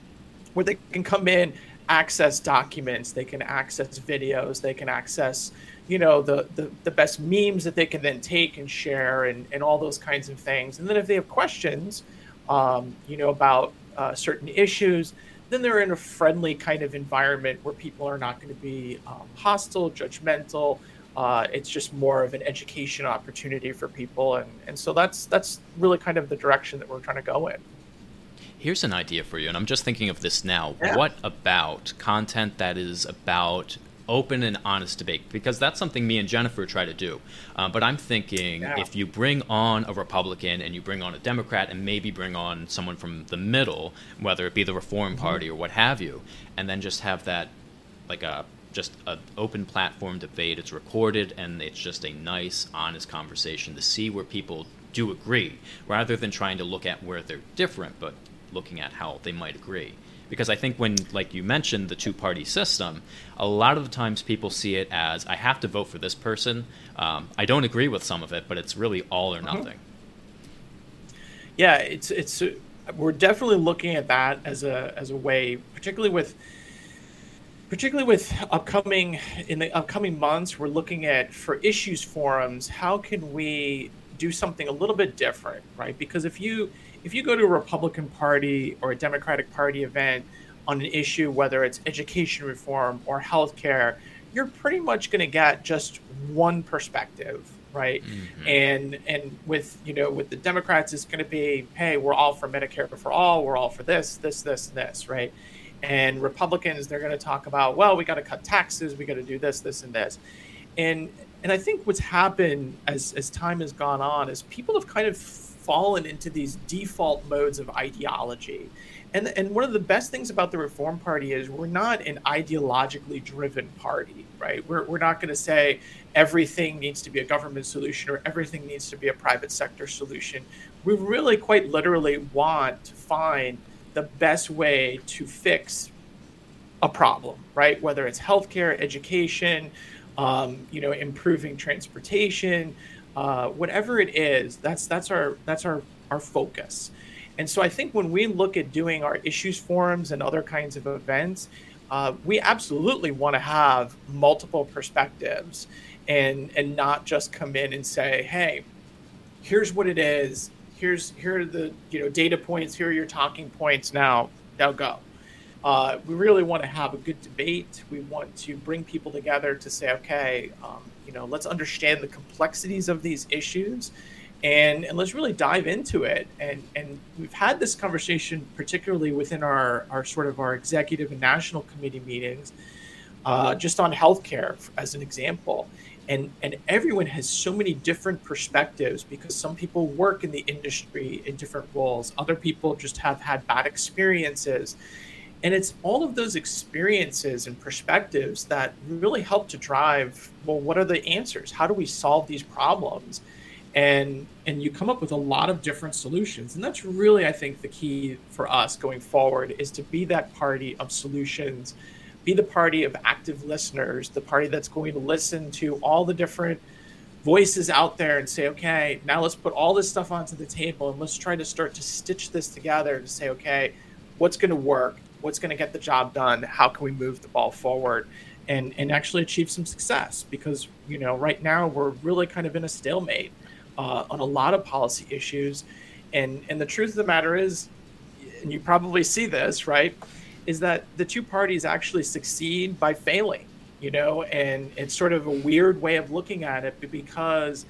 where 0.54 0.64
they 0.64 0.78
can 0.92 1.04
come 1.04 1.28
in, 1.28 1.54
access 1.90 2.40
documents, 2.40 3.12
they 3.12 3.26
can 3.26 3.42
access 3.42 3.98
videos, 3.98 4.62
they 4.62 4.74
can 4.74 4.88
access, 4.88 5.52
you 5.88 5.98
know, 5.98 6.22
the 6.22 6.48
the, 6.56 6.70
the 6.84 6.92
best 6.92 7.20
memes 7.20 7.64
that 7.64 7.76
they 7.76 7.86
can 7.86 8.02
then 8.02 8.22
take 8.22 8.58
and 8.58 8.70
share 8.70 9.26
and, 9.26 9.46
and 9.52 9.64
all 9.64 9.78
those 9.78 9.98
kinds 9.98 10.30
of 10.30 10.40
things. 10.40 10.80
And 10.80 10.88
then 10.88 10.98
if 10.98 11.08
they 11.08 11.16
have 11.16 11.28
questions, 11.28 12.04
um, 12.48 12.96
you 13.08 13.18
know, 13.18 13.30
about 13.30 13.74
uh, 13.98 14.14
certain 14.14 14.48
issues, 14.48 15.14
then 15.54 15.62
they're 15.62 15.82
in 15.82 15.92
a 15.92 15.96
friendly 15.96 16.56
kind 16.56 16.82
of 16.82 16.96
environment 16.96 17.60
where 17.64 17.74
people 17.76 18.08
are 18.08 18.18
not 18.18 18.42
going 18.42 18.54
to 18.54 18.62
be 18.62 19.00
um, 19.06 19.28
hostile, 19.36 19.92
judgmental, 19.92 20.80
uh, 21.16 21.46
it's 21.54 21.70
just 21.70 21.94
more 21.94 22.24
of 22.24 22.34
an 22.34 22.42
education 22.44 23.06
opportunity 23.06 23.72
for 23.72 23.88
people, 23.88 24.36
and, 24.38 24.50
and 24.66 24.78
so 24.78 24.94
that's 24.94 25.26
that's 25.28 25.60
really 25.78 25.98
kind 25.98 26.18
of 26.18 26.28
the 26.28 26.36
direction 26.36 26.80
that 26.80 26.90
we're 26.90 27.00
trying 27.00 27.18
to 27.18 27.22
go 27.22 27.48
in. 27.48 27.58
Here's 28.58 28.84
an 28.84 28.94
idea 28.94 29.24
for 29.24 29.38
you, 29.38 29.48
and 29.48 29.56
I'm 29.56 29.66
just 29.66 29.84
thinking 29.84 30.10
of 30.10 30.22
this 30.22 30.44
now. 30.44 30.76
Yeah. 30.82 30.96
What 30.96 31.14
about 31.24 31.94
content 32.00 32.58
that 32.58 32.78
is 32.78 33.06
about 33.06 33.78
open 34.08 34.44
and 34.44 34.58
honest 34.66 34.98
debate? 34.98 35.30
Because 35.30 35.60
that's 35.60 35.80
something 35.80 36.06
me 36.06 36.18
and 36.18 36.28
Jennifer 36.28 36.66
try 36.66 36.86
to 36.86 36.94
do. 36.94 37.22
Uh, 37.56 37.70
but 37.70 37.84
I'm 37.84 37.98
thinking 37.98 38.62
yeah. 38.62 38.80
if 38.80 38.96
you 38.96 39.06
bring 39.06 39.42
on 39.50 39.86
a 39.86 39.94
Republican 39.94 40.62
and 40.62 40.76
you 40.76 40.82
bring 40.82 41.02
on 41.02 41.14
a 41.14 41.20
Democrat 41.20 41.70
and 41.70 41.86
maybe 41.86 42.12
bring 42.12 42.36
on 42.36 42.68
someone 42.68 42.96
from 42.96 43.26
the 43.26 43.38
middle, 43.38 43.94
whether 44.20 44.46
it 44.48 44.54
be 44.54 44.64
the 44.64 44.74
Reform 44.74 45.14
mm-hmm. 45.14 45.22
Party 45.22 45.50
or 45.50 45.56
what 45.56 45.72
have 45.72 46.02
you, 46.02 46.22
and 46.58 46.70
then 46.70 46.82
just 46.82 47.02
have 47.02 47.24
that 47.26 47.50
like 48.10 48.24
a 48.24 48.46
just 48.74 48.94
an 49.08 49.20
open 49.38 49.66
platform 49.66 50.20
debate. 50.20 50.60
It's 50.60 50.74
recorded, 50.74 51.34
and 51.38 51.62
it's 51.62 51.80
just 51.80 52.04
a 52.04 52.12
nice, 52.12 52.68
honest 52.74 53.08
conversation 53.08 53.76
to 53.76 53.82
see 53.82 54.10
where 54.10 54.24
people 54.24 54.66
do 54.92 55.12
agree, 55.12 55.60
rather 55.88 56.16
than 56.16 56.32
trying 56.32 56.58
to 56.58 56.64
look 56.64 56.86
at 56.86 57.04
where 57.04 57.22
they're 57.22 57.42
different, 57.56 58.00
but 58.00 58.14
looking 58.52 58.80
at 58.80 58.94
how 58.94 59.20
they 59.24 59.32
might 59.32 59.56
agree. 59.56 59.94
Because 60.34 60.50
I 60.50 60.56
think 60.56 60.78
when, 60.78 60.96
like 61.12 61.36
you 61.36 61.44
mentioned, 61.44 61.90
the 61.90 61.96
two 61.96 62.12
party 62.12 62.44
system, 62.44 63.04
a 63.38 63.46
lot 63.46 63.78
of 63.78 63.84
the 63.84 63.90
times 63.92 64.24
people 64.24 64.50
see 64.50 64.74
it 64.78 64.88
as 64.90 65.28
I 65.28 65.36
have 65.36 65.60
to 65.60 65.68
vote 65.68 65.90
for 65.90 66.00
this 66.00 66.16
person. 66.16 66.66
Um, 66.96 67.30
I 67.38 67.46
don't 67.46 67.64
agree 67.64 67.88
with 67.88 68.04
some 68.04 68.24
of 68.24 68.34
it, 68.34 68.46
but 68.48 68.58
it's 68.58 68.76
really 68.76 69.04
all 69.12 69.36
or 69.36 69.44
mm-hmm. 69.44 69.58
nothing. 69.58 69.80
Yeah, 71.56 71.76
it's 71.76 72.10
it's 72.10 72.42
we're 72.98 73.12
definitely 73.12 73.58
looking 73.58 73.96
at 73.96 74.08
that 74.08 74.40
as 74.44 74.64
a 74.64 74.92
as 74.98 75.12
a 75.12 75.16
way, 75.16 75.58
particularly 75.76 76.12
with 76.12 76.34
particularly 77.70 78.08
with 78.08 78.34
upcoming 78.50 79.20
in 79.48 79.60
the 79.60 79.72
upcoming 79.72 80.20
months 80.20 80.58
we're 80.58 80.68
looking 80.68 81.06
at 81.06 81.32
for 81.32 81.56
issues 81.56 82.04
forums 82.04 82.68
how 82.68 83.00
can 83.00 83.34
we 83.34 83.90
do 84.20 84.32
something 84.32 84.68
a 84.68 84.72
little 84.72 84.96
bit 84.96 85.16
different 85.16 85.64
right 85.76 85.98
because 85.98 86.24
if 86.24 86.40
you 86.40 86.70
if 87.04 87.14
you 87.14 87.24
go 87.24 87.36
to 87.36 87.44
a 87.44 87.48
republican 87.48 88.08
party 88.08 88.78
or 88.82 88.92
a 88.92 88.96
democratic 88.96 89.52
party 89.52 89.84
event 89.84 90.26
on 90.68 90.80
an 90.80 90.88
issue 90.88 91.32
whether 91.32 91.64
it's 91.64 91.80
education 91.86 92.46
reform 92.46 93.02
or 93.06 93.22
healthcare 93.22 93.96
you're 94.34 94.48
pretty 94.48 94.80
much 94.80 95.12
going 95.12 95.20
to 95.20 95.28
get 95.28 95.64
just 95.64 96.00
one 96.32 96.64
perspective 96.64 97.50
right 97.74 98.04
mm-hmm. 98.04 98.48
and 98.48 99.00
and 99.08 99.38
with 99.46 99.78
you 99.86 99.94
know 99.94 100.10
with 100.10 100.30
the 100.30 100.36
democrats 100.36 100.94
it's 100.94 101.06
going 101.06 101.20
to 101.20 101.30
be 101.30 101.68
hey 101.74 101.98
we're 101.98 102.14
all 102.14 102.34
for 102.34 102.48
medicare 102.48 102.90
for 102.98 103.12
all 103.12 103.44
we're 103.44 103.58
all 103.58 103.70
for 103.70 103.84
this 103.84 104.18
this 104.18 104.42
this 104.42 104.68
this 104.68 105.10
right 105.10 105.34
and 105.84 106.24
Republicans, 106.24 106.88
they're 106.88 107.00
going 107.00 107.12
to 107.12 107.18
talk 107.18 107.46
about, 107.46 107.76
well, 107.76 107.98
we 107.98 108.06
got 108.06 108.16
to 108.16 108.22
cut 108.22 108.44
taxes, 108.44 108.96
we 108.96 109.04
got 109.04 109.16
to 109.16 109.22
do 109.22 109.38
this, 109.38 109.60
this, 109.60 109.84
and 109.84 109.94
this. 109.94 110.18
And 110.78 111.10
and 111.44 111.52
I 111.52 111.58
think 111.58 111.86
what's 111.86 112.00
happened 112.00 112.78
as 112.88 113.14
as 113.14 113.30
time 113.30 113.60
has 113.60 113.74
gone 113.74 114.02
on 114.02 114.30
is 114.30 114.44
people 114.44 114.76
have 114.76 114.88
kind 114.88 115.06
of 115.06 115.18
fallen 115.64 116.06
into 116.06 116.30
these 116.30 116.56
default 116.68 117.26
modes 117.28 117.60
of 117.60 117.70
ideology. 117.72 118.70
And, 119.14 119.28
and 119.38 119.52
one 119.52 119.64
of 119.64 119.74
the 119.74 119.80
best 119.80 120.10
things 120.10 120.30
about 120.30 120.52
the 120.52 120.58
Reform 120.58 120.98
Party 120.98 121.34
is 121.34 121.50
we're 121.50 121.68
not 121.68 122.02
an 122.02 122.20
ideologically 122.26 123.24
driven 123.24 123.68
party, 123.80 124.26
right? 124.40 124.68
We're, 124.68 124.84
we're 124.86 124.98
not 124.98 125.20
going 125.20 125.30
to 125.30 125.36
say 125.36 125.80
everything 126.16 126.80
needs 126.80 127.02
to 127.04 127.10
be 127.12 127.20
a 127.20 127.24
government 127.24 127.66
solution 127.66 128.10
or 128.10 128.22
everything 128.26 128.66
needs 128.66 128.90
to 128.90 128.98
be 128.98 129.10
a 129.10 129.14
private 129.14 129.52
sector 129.52 129.86
solution. 129.86 130.44
We 130.84 130.96
really 130.96 131.38
quite 131.38 131.70
literally 131.70 132.18
want 132.34 132.84
to 132.86 132.94
find 132.94 133.60
the 133.94 134.04
best 134.04 134.50
way 134.50 135.00
to 135.06 135.28
fix 135.28 135.92
a 136.82 136.90
problem, 136.90 137.38
right? 137.54 137.82
Whether 137.82 138.08
it's 138.08 138.20
healthcare, 138.20 138.80
education, 138.82 139.72
um, 140.18 140.68
you 140.72 140.82
know, 140.82 140.92
improving 140.92 141.56
transportation, 141.56 142.76
uh, 143.16 143.50
whatever 143.50 144.00
it 144.00 144.16
is, 144.16 144.58
that's 144.58 144.88
that's 144.88 145.12
our 145.12 145.38
that's 145.46 145.66
our 145.66 145.82
our 146.12 146.20
focus. 146.20 146.92
And 147.38 147.50
so 147.50 147.62
I 147.62 147.70
think 147.70 147.94
when 147.94 148.12
we 148.12 148.28
look 148.28 148.58
at 148.58 148.72
doing 148.72 149.04
our 149.04 149.16
issues 149.18 149.58
forums 149.58 150.12
and 150.12 150.22
other 150.22 150.44
kinds 150.44 150.76
of 150.76 150.86
events, 150.86 151.50
uh, 151.90 152.14
we 152.24 152.40
absolutely 152.40 153.12
want 153.12 153.34
to 153.34 153.40
have 153.40 153.96
multiple 154.08 154.66
perspectives 154.66 155.68
and 156.08 156.52
and 156.56 156.76
not 156.76 157.06
just 157.06 157.32
come 157.32 157.56
in 157.56 157.74
and 157.74 157.86
say, 157.86 158.24
hey, 158.24 158.64
here's 159.42 159.74
what 159.74 159.88
it 159.88 159.98
is. 159.98 160.52
Here's 160.76 161.12
here 161.12 161.40
are 161.40 161.46
the 161.46 161.74
you 161.92 162.00
know 162.00 162.10
data 162.10 162.38
points. 162.38 162.76
Here 162.76 162.90
are 162.90 162.92
your 162.92 163.06
talking 163.06 163.50
points. 163.52 163.94
Now 163.94 164.30
now 164.60 164.72
go. 164.72 165.00
Uh, 165.64 166.00
we 166.06 166.14
really 166.14 166.44
want 166.44 166.62
to 166.62 166.68
have 166.68 166.94
a 166.94 166.98
good 166.98 167.22
debate. 167.22 167.84
We 167.90 168.02
want 168.02 168.36
to 168.38 168.58
bring 168.58 168.84
people 168.84 169.12
together 169.12 169.56
to 169.56 169.70
say 169.70 169.92
okay 169.94 170.52
um, 170.64 170.82
you 171.06 171.14
know 171.14 171.26
let's 171.26 171.46
understand 171.46 172.02
the 172.02 172.08
complexities 172.08 172.90
of 172.90 173.02
these 173.02 173.28
issues 173.30 173.92
and 174.44 174.84
and 174.84 174.98
let's 174.98 175.14
really 175.14 175.34
dive 175.34 175.68
into 175.68 176.04
it. 176.04 176.28
And 176.40 176.62
and 176.76 177.00
we've 177.18 177.34
had 177.34 177.60
this 177.60 177.76
conversation 177.76 178.46
particularly 178.56 179.12
within 179.12 179.44
our 179.44 179.86
our 179.90 180.04
sort 180.04 180.28
of 180.28 180.40
our 180.40 180.54
executive 180.54 181.12
and 181.12 181.22
national 181.22 181.64
committee 181.64 182.02
meetings 182.02 182.52
uh, 183.26 183.56
just 183.56 183.80
on 183.80 183.94
healthcare 183.94 184.58
as 184.78 184.96
an 184.96 185.02
example. 185.02 185.68
And 186.10 186.32
and 186.42 186.58
everyone 186.68 187.06
has 187.06 187.30
so 187.30 187.54
many 187.54 187.74
different 187.74 188.24
perspectives 188.26 189.04
because 189.04 189.34
some 189.34 189.56
people 189.56 189.88
work 189.88 190.26
in 190.26 190.32
the 190.32 190.44
industry 190.48 191.24
in 191.26 191.38
different 191.38 191.70
roles. 191.74 192.12
Other 192.18 192.36
people 192.36 192.76
just 192.76 192.98
have 192.98 193.22
had 193.22 193.48
bad 193.48 193.66
experiences 193.66 194.76
and 195.44 195.54
it's 195.54 195.74
all 195.84 196.04
of 196.04 196.16
those 196.16 196.38
experiences 196.38 197.48
and 197.48 197.60
perspectives 197.60 198.46
that 198.46 198.74
really 198.88 199.22
help 199.22 199.50
to 199.50 199.58
drive 199.58 200.32
well 200.46 200.60
what 200.60 200.78
are 200.78 200.86
the 200.86 201.06
answers? 201.06 201.52
How 201.52 201.68
do 201.68 201.74
we 201.74 201.86
solve 201.86 202.28
these 202.28 202.44
problems? 202.44 203.22
And 203.76 204.26
and 204.46 204.64
you 204.64 204.72
come 204.72 204.90
up 204.90 205.02
with 205.02 205.12
a 205.12 205.18
lot 205.18 205.50
of 205.50 205.62
different 205.62 205.96
solutions. 205.96 206.56
And 206.56 206.64
that's 206.64 206.86
really 206.86 207.26
i 207.28 207.32
think 207.32 207.62
the 207.62 207.68
key 207.68 208.18
for 208.30 208.50
us 208.50 208.78
going 208.78 209.02
forward 209.02 209.56
is 209.60 209.70
to 209.72 209.84
be 209.84 210.06
that 210.06 210.34
party 210.36 210.76
of 210.78 210.92
solutions. 210.92 211.76
Be 212.24 212.34
the 212.34 212.44
party 212.44 212.86
of 212.86 212.96
active 213.04 213.44
listeners, 213.44 214.08
the 214.10 214.22
party 214.22 214.48
that's 214.48 214.70
going 214.70 214.94
to 214.94 215.00
listen 215.00 215.52
to 215.52 215.76
all 215.78 216.06
the 216.06 216.14
different 216.14 216.62
voices 217.26 217.70
out 217.70 217.98
there 217.98 218.20
and 218.20 218.30
say, 218.30 218.48
okay, 218.50 219.02
now 219.06 219.22
let's 219.22 219.36
put 219.36 219.54
all 219.54 219.74
this 219.74 219.90
stuff 219.90 220.12
onto 220.12 220.36
the 220.36 220.46
table 220.46 220.90
and 220.90 221.00
let's 221.00 221.18
try 221.18 221.36
to 221.36 221.46
start 221.46 221.74
to 221.74 221.82
stitch 221.82 222.32
this 222.32 222.48
together 222.48 223.00
to 223.00 223.08
say, 223.08 223.30
okay, 223.30 223.74
what's 224.18 224.38
going 224.38 224.50
to 224.50 224.56
work? 224.56 224.98
What's 225.24 225.40
going 225.40 225.50
to 225.50 225.56
get 225.56 225.72
the 225.72 225.80
job 225.80 226.14
done, 226.14 226.44
how 226.44 226.68
can 226.68 226.84
we 226.84 226.92
move 226.92 227.22
the 227.22 227.30
ball 227.30 227.50
forward, 227.50 228.08
and 228.50 228.74
and 228.78 228.92
actually 228.92 229.24
achieve 229.24 229.50
some 229.50 229.66
success. 229.66 230.26
Because 230.30 230.68
you 230.88 231.00
know 231.00 231.16
right 231.16 231.42
now 231.42 231.68
we're 231.68 231.90
really 232.04 232.28
kind 232.28 232.46
of 232.46 232.56
in 232.56 232.66
a 232.66 232.70
stalemate 232.70 233.32
uh, 233.78 234.04
on 234.12 234.20
a 234.20 234.26
lot 234.26 234.54
of 234.54 234.64
policy 234.66 235.08
issues, 235.10 235.64
and 236.12 236.44
and 236.50 236.60
the 236.62 236.66
truth 236.66 236.92
of 236.92 236.96
the 236.98 237.06
matter 237.06 237.36
is, 237.36 237.70
and 238.42 238.52
you 238.52 238.60
probably 238.60 239.04
see 239.04 239.26
this 239.26 239.66
right, 239.66 239.96
is 240.46 240.60
that 240.60 240.84
the 240.98 241.06
two 241.06 241.24
parties 241.24 241.64
actually 241.66 242.04
succeed 242.04 242.80
by 242.80 242.94
failing. 242.94 243.46
You 243.80 243.92
know, 243.92 244.24
and 244.24 244.72
it's 244.78 244.94
sort 244.94 245.12
of 245.12 245.28
a 245.28 245.32
weird 245.32 245.82
way 245.82 245.98
of 245.98 246.12
looking 246.12 246.44
at 246.44 246.64
it 246.66 246.80
because 246.80 247.66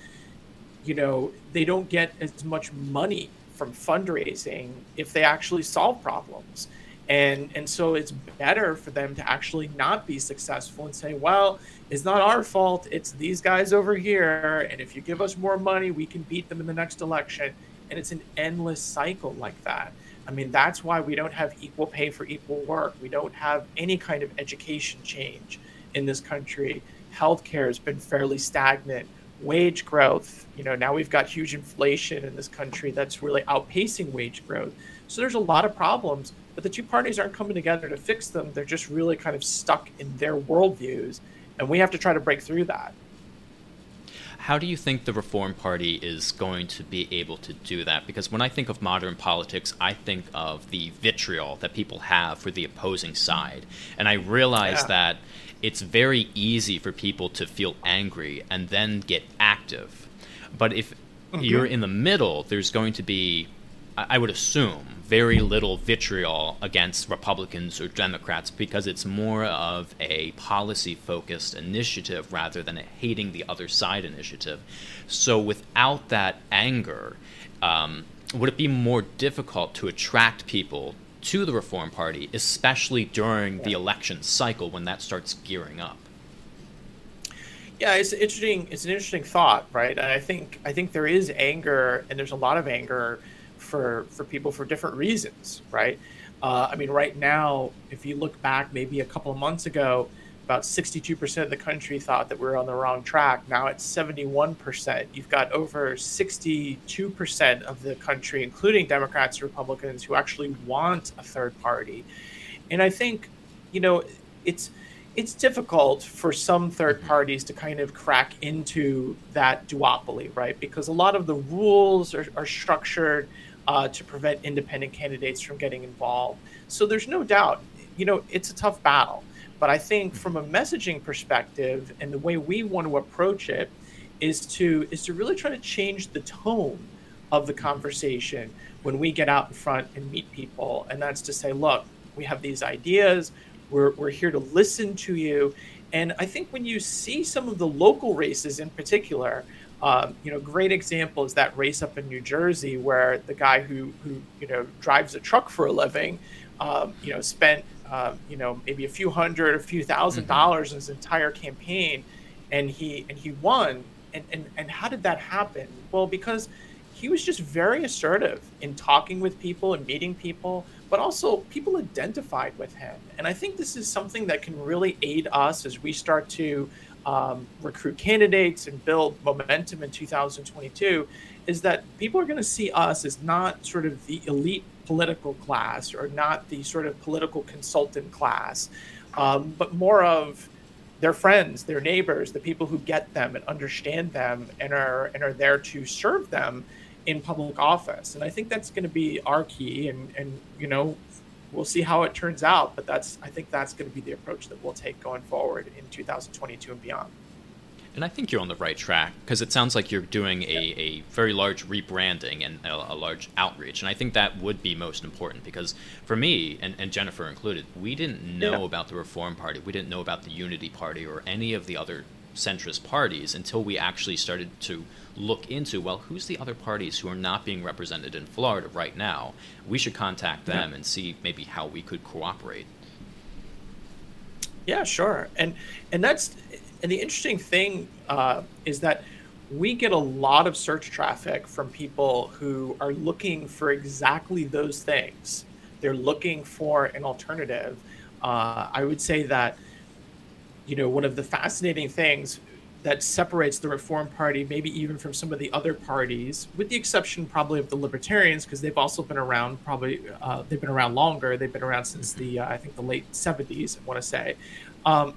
you 0.85 0.95
know 0.95 1.31
they 1.53 1.65
don't 1.65 1.87
get 1.87 2.13
as 2.19 2.43
much 2.43 2.73
money 2.73 3.29
from 3.55 3.71
fundraising 3.71 4.71
if 4.97 5.13
they 5.13 5.23
actually 5.23 5.61
solve 5.61 6.01
problems 6.01 6.67
and 7.09 7.49
and 7.55 7.69
so 7.69 7.95
it's 7.95 8.11
better 8.11 8.75
for 8.75 8.91
them 8.91 9.13
to 9.15 9.29
actually 9.29 9.69
not 9.77 10.07
be 10.07 10.19
successful 10.19 10.85
and 10.85 10.95
say 10.95 11.13
well 11.13 11.59
it's 11.89 12.05
not 12.05 12.21
our 12.21 12.43
fault. 12.43 12.87
It's 12.89 13.11
these 13.11 13.39
guys 13.39 13.71
over 13.71 13.93
here. 13.93 14.67
And 14.71 14.81
if 14.81 14.95
you 14.95 15.01
give 15.01 15.21
us 15.21 15.37
more 15.37 15.57
money 15.57 15.91
we 15.91 16.05
can 16.05 16.23
beat 16.23 16.49
them 16.49 16.59
in 16.59 16.67
the 16.67 16.73
next 16.73 17.01
election. 17.01 17.53
And 17.89 17.99
it's 17.99 18.11
an 18.11 18.21
endless 18.37 18.81
cycle 18.81 19.33
like 19.33 19.61
that. 19.63 19.91
I 20.27 20.31
mean 20.31 20.51
that's 20.51 20.83
why 20.83 21.01
we 21.01 21.15
don't 21.15 21.33
have 21.33 21.53
equal 21.61 21.85
pay 21.85 22.09
for 22.09 22.25
equal 22.25 22.61
work. 22.61 22.95
We 23.01 23.09
don't 23.09 23.33
have 23.33 23.65
any 23.75 23.97
kind 23.97 24.23
of 24.23 24.31
education 24.39 25.01
change 25.03 25.59
in 25.93 26.05
this 26.05 26.21
country. 26.21 26.81
Healthcare 27.13 27.67
has 27.67 27.79
been 27.79 27.99
fairly 27.99 28.37
stagnant. 28.37 29.07
Wage 29.41 29.83
growth. 29.83 30.47
You 30.55 30.63
know, 30.63 30.75
now 30.75 30.93
we've 30.93 31.09
got 31.09 31.27
huge 31.27 31.53
inflation 31.53 32.23
in 32.23 32.35
this 32.35 32.47
country 32.47 32.91
that's 32.91 33.21
really 33.21 33.41
outpacing 33.41 34.11
wage 34.13 34.47
growth. 34.47 34.73
So 35.07 35.21
there's 35.21 35.33
a 35.33 35.39
lot 35.39 35.65
of 35.65 35.75
problems, 35.75 36.31
but 36.55 36.63
the 36.63 36.69
two 36.69 36.83
parties 36.83 37.19
aren't 37.19 37.33
coming 37.33 37.55
together 37.55 37.89
to 37.89 37.97
fix 37.97 38.27
them. 38.27 38.51
They're 38.53 38.65
just 38.65 38.89
really 38.89 39.15
kind 39.15 39.35
of 39.35 39.43
stuck 39.43 39.89
in 39.99 40.17
their 40.17 40.35
worldviews, 40.35 41.19
and 41.59 41.69
we 41.69 41.79
have 41.79 41.91
to 41.91 41.97
try 41.97 42.13
to 42.13 42.19
break 42.19 42.41
through 42.41 42.65
that. 42.65 42.93
How 44.37 44.57
do 44.57 44.67
you 44.67 44.75
think 44.75 45.05
the 45.05 45.13
Reform 45.13 45.53
Party 45.53 45.95
is 45.95 46.33
going 46.33 46.67
to 46.67 46.83
be 46.83 47.07
able 47.11 47.37
to 47.37 47.53
do 47.53 47.85
that? 47.85 48.05
Because 48.05 48.29
when 48.29 48.41
I 48.41 48.49
think 48.49 48.67
of 48.67 48.81
modern 48.81 49.15
politics, 49.15 49.73
I 49.79 49.93
think 49.93 50.25
of 50.33 50.69
the 50.69 50.89
vitriol 51.01 51.55
that 51.61 51.73
people 51.73 51.99
have 51.99 52.39
for 52.39 52.51
the 52.51 52.65
opposing 52.65 53.15
side. 53.15 53.65
And 53.97 54.09
I 54.09 54.13
realize 54.13 54.81
yeah. 54.81 54.87
that 54.87 55.17
it's 55.61 55.81
very 55.81 56.27
easy 56.35 56.77
for 56.77 56.91
people 56.91 57.29
to 57.29 57.47
feel 57.47 57.77
angry 57.85 58.43
and 58.49 58.67
then 58.67 58.99
get 58.99 59.23
active. 59.39 60.09
But 60.57 60.73
if 60.73 60.93
mm-hmm. 61.31 61.41
you're 61.41 61.65
in 61.65 61.79
the 61.79 61.87
middle, 61.87 62.43
there's 62.43 62.69
going 62.69 62.91
to 62.93 63.03
be, 63.03 63.47
I 63.95 64.17
would 64.17 64.29
assume, 64.29 64.87
very 65.03 65.39
little 65.39 65.77
vitriol 65.77 66.57
against 66.61 67.09
Republicans 67.09 67.79
or 67.79 67.87
Democrats 67.87 68.49
because 68.49 68.87
it's 68.87 69.05
more 69.05 69.45
of 69.45 69.93
a 69.99 70.31
policy 70.31 70.95
focused 70.95 71.53
initiative 71.53 72.33
rather 72.33 72.63
than 72.63 72.77
a 72.77 72.81
hating 72.81 73.31
the 73.31 73.45
other 73.47 73.67
side 73.67 74.05
initiative. 74.05 74.59
So 75.07 75.37
without 75.39 76.09
that 76.09 76.37
anger, 76.51 77.17
um, 77.61 78.05
would 78.33 78.49
it 78.49 78.57
be 78.57 78.67
more 78.67 79.03
difficult 79.03 79.75
to 79.75 79.87
attract 79.87 80.47
people 80.47 80.95
to 81.23 81.45
the 81.45 81.53
Reform 81.53 81.89
Party, 81.89 82.29
especially 82.33 83.05
during 83.05 83.57
yeah. 83.57 83.63
the 83.63 83.71
election 83.73 84.21
cycle 84.21 84.69
when 84.69 84.85
that 84.85 85.01
starts 85.01 85.33
gearing 85.33 85.79
up. 85.79 85.97
Yeah, 87.79 87.95
it's 87.95 88.13
interesting. 88.13 88.67
It's 88.69 88.85
an 88.85 88.91
interesting 88.91 89.23
thought, 89.23 89.65
right? 89.73 89.97
I 89.97 90.19
think 90.19 90.59
I 90.63 90.73
think 90.73 90.91
there 90.91 91.07
is 91.07 91.31
anger, 91.35 92.05
and 92.09 92.19
there's 92.19 92.31
a 92.31 92.37
lot 92.37 92.57
of 92.57 92.67
anger 92.67 93.19
for 93.63 94.05
for 94.09 94.23
people 94.23 94.51
for 94.51 94.65
different 94.65 94.95
reasons, 94.95 95.61
right? 95.71 95.99
Uh, 96.41 96.67
I 96.71 96.75
mean, 96.75 96.91
right 96.91 97.15
now, 97.15 97.71
if 97.89 98.05
you 98.05 98.15
look 98.17 98.39
back 98.41 98.73
maybe 98.73 98.99
a 98.99 99.05
couple 99.05 99.31
of 99.31 99.37
months 99.37 99.65
ago, 99.65 100.09
about 100.43 100.63
62% 100.63 101.41
of 101.41 101.49
the 101.49 101.55
country 101.55 101.99
thought 101.99 102.27
that 102.27 102.37
we 102.37 102.45
were 102.45 102.57
on 102.57 102.65
the 102.65 102.75
wrong 102.75 103.01
track. 103.01 103.47
Now 103.47 103.67
it's 103.67 103.85
71%. 103.85 105.07
You've 105.13 105.29
got 105.29 105.51
over 105.53 105.95
62% 105.95 107.61
of 107.63 107.81
the 107.81 107.95
country, 107.95 108.43
including 108.43 108.87
Democrats 108.87 109.37
and 109.37 109.43
Republicans, 109.43 110.03
who 110.03 110.15
actually 110.15 110.49
want 110.65 111.13
a 111.17 111.23
third 111.23 111.59
party. 111.61 112.03
And 112.69 112.83
I 112.83 112.89
think, 112.89 113.29
you 113.71 113.79
know, 113.79 114.03
it's 114.43 114.69
it's 115.15 115.35
difficult 115.35 116.01
for 116.01 116.33
some 116.33 116.71
third 116.71 116.97
mm-hmm. 116.97 117.07
parties 117.07 117.43
to 117.45 117.53
kind 117.53 117.79
of 117.79 117.93
crack 117.93 118.33
into 118.41 119.15
that 119.33 119.67
duopoly, 119.67 120.35
right? 120.35 120.59
Because 120.59 120.87
a 120.87 120.91
lot 120.91 121.15
of 121.15 121.27
the 121.27 121.35
rules 121.35 122.15
are, 122.15 122.25
are 122.35 122.47
structured 122.47 123.29
uh, 123.67 123.87
to 123.87 124.03
prevent 124.03 124.39
independent 124.43 124.93
candidates 124.93 125.41
from 125.41 125.57
getting 125.57 125.83
involved. 125.83 126.39
So 126.67 126.85
there's 126.85 127.07
no 127.07 127.23
doubt, 127.23 127.61
you 127.97 128.05
know, 128.05 128.23
it's 128.29 128.49
a 128.51 128.55
tough 128.55 128.81
battle. 128.83 129.23
But 129.59 129.69
I 129.69 129.77
think 129.77 130.13
from 130.15 130.35
a 130.35 130.43
messaging 130.43 131.03
perspective 131.03 131.93
and 132.01 132.11
the 132.11 132.17
way 132.17 132.37
we 132.37 132.63
want 132.63 132.87
to 132.87 132.97
approach 132.97 133.49
it 133.49 133.69
is 134.19 134.45
to 134.45 134.87
is 134.91 135.03
to 135.05 135.13
really 135.13 135.35
try 135.35 135.49
to 135.49 135.57
change 135.59 136.07
the 136.09 136.19
tone 136.21 136.79
of 137.31 137.47
the 137.47 137.53
conversation 137.53 138.53
when 138.83 138.99
we 138.99 139.11
get 139.11 139.27
out 139.29 139.47
in 139.47 139.53
front 139.53 139.87
and 139.95 140.11
meet 140.11 140.29
people. 140.31 140.85
And 140.89 141.01
that's 141.01 141.21
to 141.23 141.33
say, 141.33 141.53
look, 141.53 141.85
we 142.15 142.25
have 142.25 142.41
these 142.41 142.61
ideas. 142.61 143.31
We're, 143.69 143.91
we're 143.91 144.11
here 144.11 144.29
to 144.31 144.39
listen 144.39 144.95
to 144.97 145.15
you. 145.15 145.55
And 145.93 146.13
I 146.19 146.25
think 146.25 146.49
when 146.51 146.65
you 146.65 146.79
see 146.79 147.23
some 147.23 147.47
of 147.47 147.57
the 147.57 147.67
local 147.67 148.13
races 148.13 148.59
in 148.59 148.69
particular, 148.69 149.45
um, 149.83 150.15
you 150.23 150.31
know, 150.31 150.39
great 150.39 150.71
example 150.71 151.25
is 151.25 151.33
that 151.33 151.55
race 151.57 151.83
up 151.83 151.97
in 151.97 152.07
New 152.07 152.21
Jersey 152.21 152.77
where 152.77 153.17
the 153.19 153.33
guy 153.33 153.61
who, 153.61 153.93
who 154.03 154.21
you 154.39 154.47
know, 154.47 154.65
drives 154.79 155.13
a 155.13 155.19
truck 155.19 155.49
for 155.49 155.65
a 155.65 155.71
living, 155.71 156.17
um, 156.59 156.93
you 157.03 157.13
know, 157.13 157.21
spent 157.21 157.65
um, 157.93 158.17
you 158.27 158.37
know, 158.37 158.59
maybe 158.65 158.85
a 158.85 158.89
few 158.89 159.11
hundred, 159.11 159.53
a 159.53 159.59
few 159.59 159.81
1000 159.81 160.23
mm-hmm. 160.23 160.27
dollars 160.27 160.71
in 160.71 160.77
his 160.77 160.89
entire 160.89 161.29
campaign, 161.29 162.03
and 162.51 162.69
he 162.69 163.05
and 163.07 163.19
he 163.19 163.33
won. 163.33 163.83
And, 164.15 164.23
and 164.31 164.49
and 164.57 164.71
how 164.71 164.87
did 164.87 165.03
that 165.03 165.19
happen? 165.19 165.67
Well, 165.91 166.07
because 166.07 166.49
he 166.93 167.09
was 167.09 167.23
just 167.23 167.39
very 167.39 167.83
assertive 167.83 168.41
in 168.61 168.73
talking 168.73 169.19
with 169.19 169.39
people 169.39 169.73
and 169.73 169.85
meeting 169.85 170.15
people, 170.15 170.65
but 170.89 170.99
also 170.99 171.37
people 171.49 171.77
identified 171.77 172.57
with 172.57 172.73
him. 172.75 172.95
And 173.17 173.27
I 173.27 173.33
think 173.33 173.57
this 173.57 173.75
is 173.75 173.87
something 173.87 174.25
that 174.27 174.41
can 174.41 174.59
really 174.63 174.97
aid 175.01 175.27
us 175.31 175.65
as 175.65 175.83
we 175.83 175.91
start 175.91 176.29
to 176.29 176.69
um, 177.05 177.47
recruit 177.61 177.97
candidates 177.97 178.67
and 178.67 178.83
build 178.85 179.17
momentum 179.23 179.83
in 179.83 179.91
2022 179.91 181.07
is 181.47 181.61
that 181.61 181.83
people 181.97 182.19
are 182.19 182.25
going 182.25 182.37
to 182.37 182.43
see 182.43 182.71
us 182.71 183.03
as 183.05 183.21
not 183.21 183.65
sort 183.65 183.85
of 183.85 184.05
the 184.07 184.21
elite 184.25 184.63
political 184.85 185.33
class 185.35 185.93
or 185.93 186.07
not 186.09 186.47
the 186.49 186.63
sort 186.63 186.85
of 186.85 186.99
political 187.01 187.41
consultant 187.43 188.11
class, 188.11 188.69
um, 189.15 189.53
but 189.57 189.73
more 189.73 190.03
of 190.03 190.49
their 191.01 191.13
friends, 191.13 191.63
their 191.63 191.81
neighbors, 191.81 192.31
the 192.31 192.39
people 192.39 192.67
who 192.67 192.77
get 192.79 193.13
them 193.13 193.35
and 193.35 193.43
understand 193.45 194.13
them 194.13 194.49
and 194.59 194.71
are 194.73 195.11
and 195.13 195.21
are 195.21 195.33
there 195.33 195.57
to 195.57 195.85
serve 195.85 196.29
them 196.29 196.63
in 197.05 197.21
public 197.21 197.59
office. 197.59 198.15
And 198.15 198.23
I 198.23 198.29
think 198.29 198.47
that's 198.47 198.69
going 198.69 198.83
to 198.83 198.89
be 198.89 199.19
our 199.25 199.43
key. 199.43 199.89
And 199.89 200.13
and 200.17 200.39
you 200.57 200.67
know, 200.67 200.95
we'll 201.53 201.65
see 201.65 201.81
how 201.81 202.03
it 202.03 202.13
turns 202.13 202.43
out. 202.43 202.75
But 202.75 202.85
that's 202.85 203.17
I 203.21 203.29
think 203.29 203.51
that's 203.51 203.73
going 203.73 203.89
to 203.89 203.95
be 203.95 204.01
the 204.01 204.11
approach 204.11 204.49
that 204.49 204.63
we'll 204.63 204.73
take 204.73 205.01
going 205.01 205.21
forward 205.23 205.67
in 205.77 205.87
2022 205.89 206.71
and 206.71 206.81
beyond. 206.81 207.11
And 207.95 208.03
I 208.03 208.07
think 208.07 208.31
you're 208.31 208.41
on 208.41 208.47
the 208.47 208.55
right 208.55 208.75
track 208.75 209.13
because 209.23 209.41
it 209.41 209.51
sounds 209.51 209.75
like 209.75 209.91
you're 209.91 210.01
doing 210.01 210.41
a, 210.43 210.73
a 210.77 211.01
very 211.11 211.31
large 211.31 211.67
rebranding 211.67 212.43
and 212.43 212.59
a, 212.65 212.93
a, 212.93 212.95
large 212.95 213.29
outreach. 213.37 213.83
And 213.83 213.89
I 213.89 213.93
think 213.93 214.13
that 214.13 214.37
would 214.37 214.63
be 214.63 214.73
most 214.73 215.03
important 215.03 215.43
because 215.43 215.75
for 216.03 216.15
me, 216.15 216.57
and, 216.59 216.73
and 216.79 216.91
Jennifer 216.91 217.27
included, 217.27 217.65
we 217.79 217.93
didn't 217.93 218.23
know 218.39 218.61
yeah. 218.61 218.65
about 218.65 218.87
the 218.87 218.95
Reform 218.95 219.35
Party, 219.35 219.59
we 219.63 219.71
didn't 219.71 219.89
know 219.89 220.01
about 220.01 220.23
the 220.23 220.31
Unity 220.31 220.69
Party 220.69 221.05
or 221.05 221.21
any 221.27 221.53
of 221.53 221.67
the 221.67 221.77
other 221.77 222.03
centrist 222.35 222.83
parties 222.83 223.35
until 223.35 223.63
we 223.63 223.77
actually 223.77 224.17
started 224.17 224.49
to 224.61 224.85
look 225.15 225.49
into 225.49 225.79
well, 225.79 225.99
who's 225.99 226.25
the 226.25 226.37
other 226.37 226.55
parties 226.55 226.99
who 226.99 227.07
are 227.07 227.15
not 227.15 227.45
being 227.45 227.63
represented 227.63 228.15
in 228.15 228.25
Florida 228.25 228.67
right 228.67 228.95
now? 228.97 229.33
We 229.67 229.77
should 229.77 229.93
contact 229.93 230.45
them 230.45 230.69
yeah. 230.69 230.75
and 230.75 230.85
see 230.85 231.15
maybe 231.23 231.43
how 231.43 231.67
we 231.67 231.81
could 231.81 232.03
cooperate. 232.03 232.65
Yeah, 234.65 234.83
sure. 234.83 235.27
And 235.35 235.55
and 235.91 236.03
that's 236.03 236.35
and 236.81 236.91
the 236.91 237.01
interesting 237.01 237.37
thing 237.37 237.87
uh, 238.09 238.43
is 238.65 238.79
that 238.81 239.03
we 239.51 239.73
get 239.73 239.91
a 239.91 239.97
lot 239.97 240.47
of 240.47 240.57
search 240.57 240.89
traffic 240.89 241.47
from 241.47 241.69
people 241.69 242.27
who 242.39 242.75
are 242.81 242.93
looking 242.93 243.47
for 243.47 243.71
exactly 243.71 244.45
those 244.45 244.81
things. 244.81 245.45
They're 245.81 245.93
looking 245.93 246.43
for 246.43 246.85
an 246.85 247.03
alternative. 247.03 247.77
Uh, 248.21 248.69
I 248.71 248.85
would 248.85 249.01
say 249.01 249.23
that, 249.23 249.57
you 250.65 250.75
know, 250.75 250.89
one 250.89 251.05
of 251.05 251.15
the 251.15 251.23
fascinating 251.23 251.89
things 251.89 252.39
that 252.83 253.01
separates 253.01 253.59
the 253.59 253.69
Reform 253.69 254.07
Party, 254.07 254.45
maybe 254.49 254.69
even 254.79 254.97
from 254.97 255.13
some 255.13 255.31
of 255.31 255.39
the 255.39 255.51
other 255.53 255.73
parties, 255.73 256.47
with 256.57 256.69
the 256.69 256.75
exception 256.75 257.25
probably 257.25 257.59
of 257.59 257.69
the 257.69 257.77
Libertarians, 257.77 258.45
because 258.45 258.61
they've 258.61 258.77
also 258.77 259.01
been 259.01 259.17
around. 259.17 259.63
Probably 259.63 260.01
uh, 260.21 260.43
they've 260.47 260.59
been 260.59 260.69
around 260.69 260.93
longer. 260.93 261.37
They've 261.37 261.51
been 261.51 261.63
around 261.63 261.85
since 261.85 262.13
the 262.13 262.39
uh, 262.39 262.49
I 262.49 262.57
think 262.57 262.75
the 262.75 262.81
late 262.81 263.09
'70s. 263.13 263.77
I 263.77 263.85
want 263.85 264.01
to 264.01 264.07
say. 264.07 264.35
Um, 264.85 265.13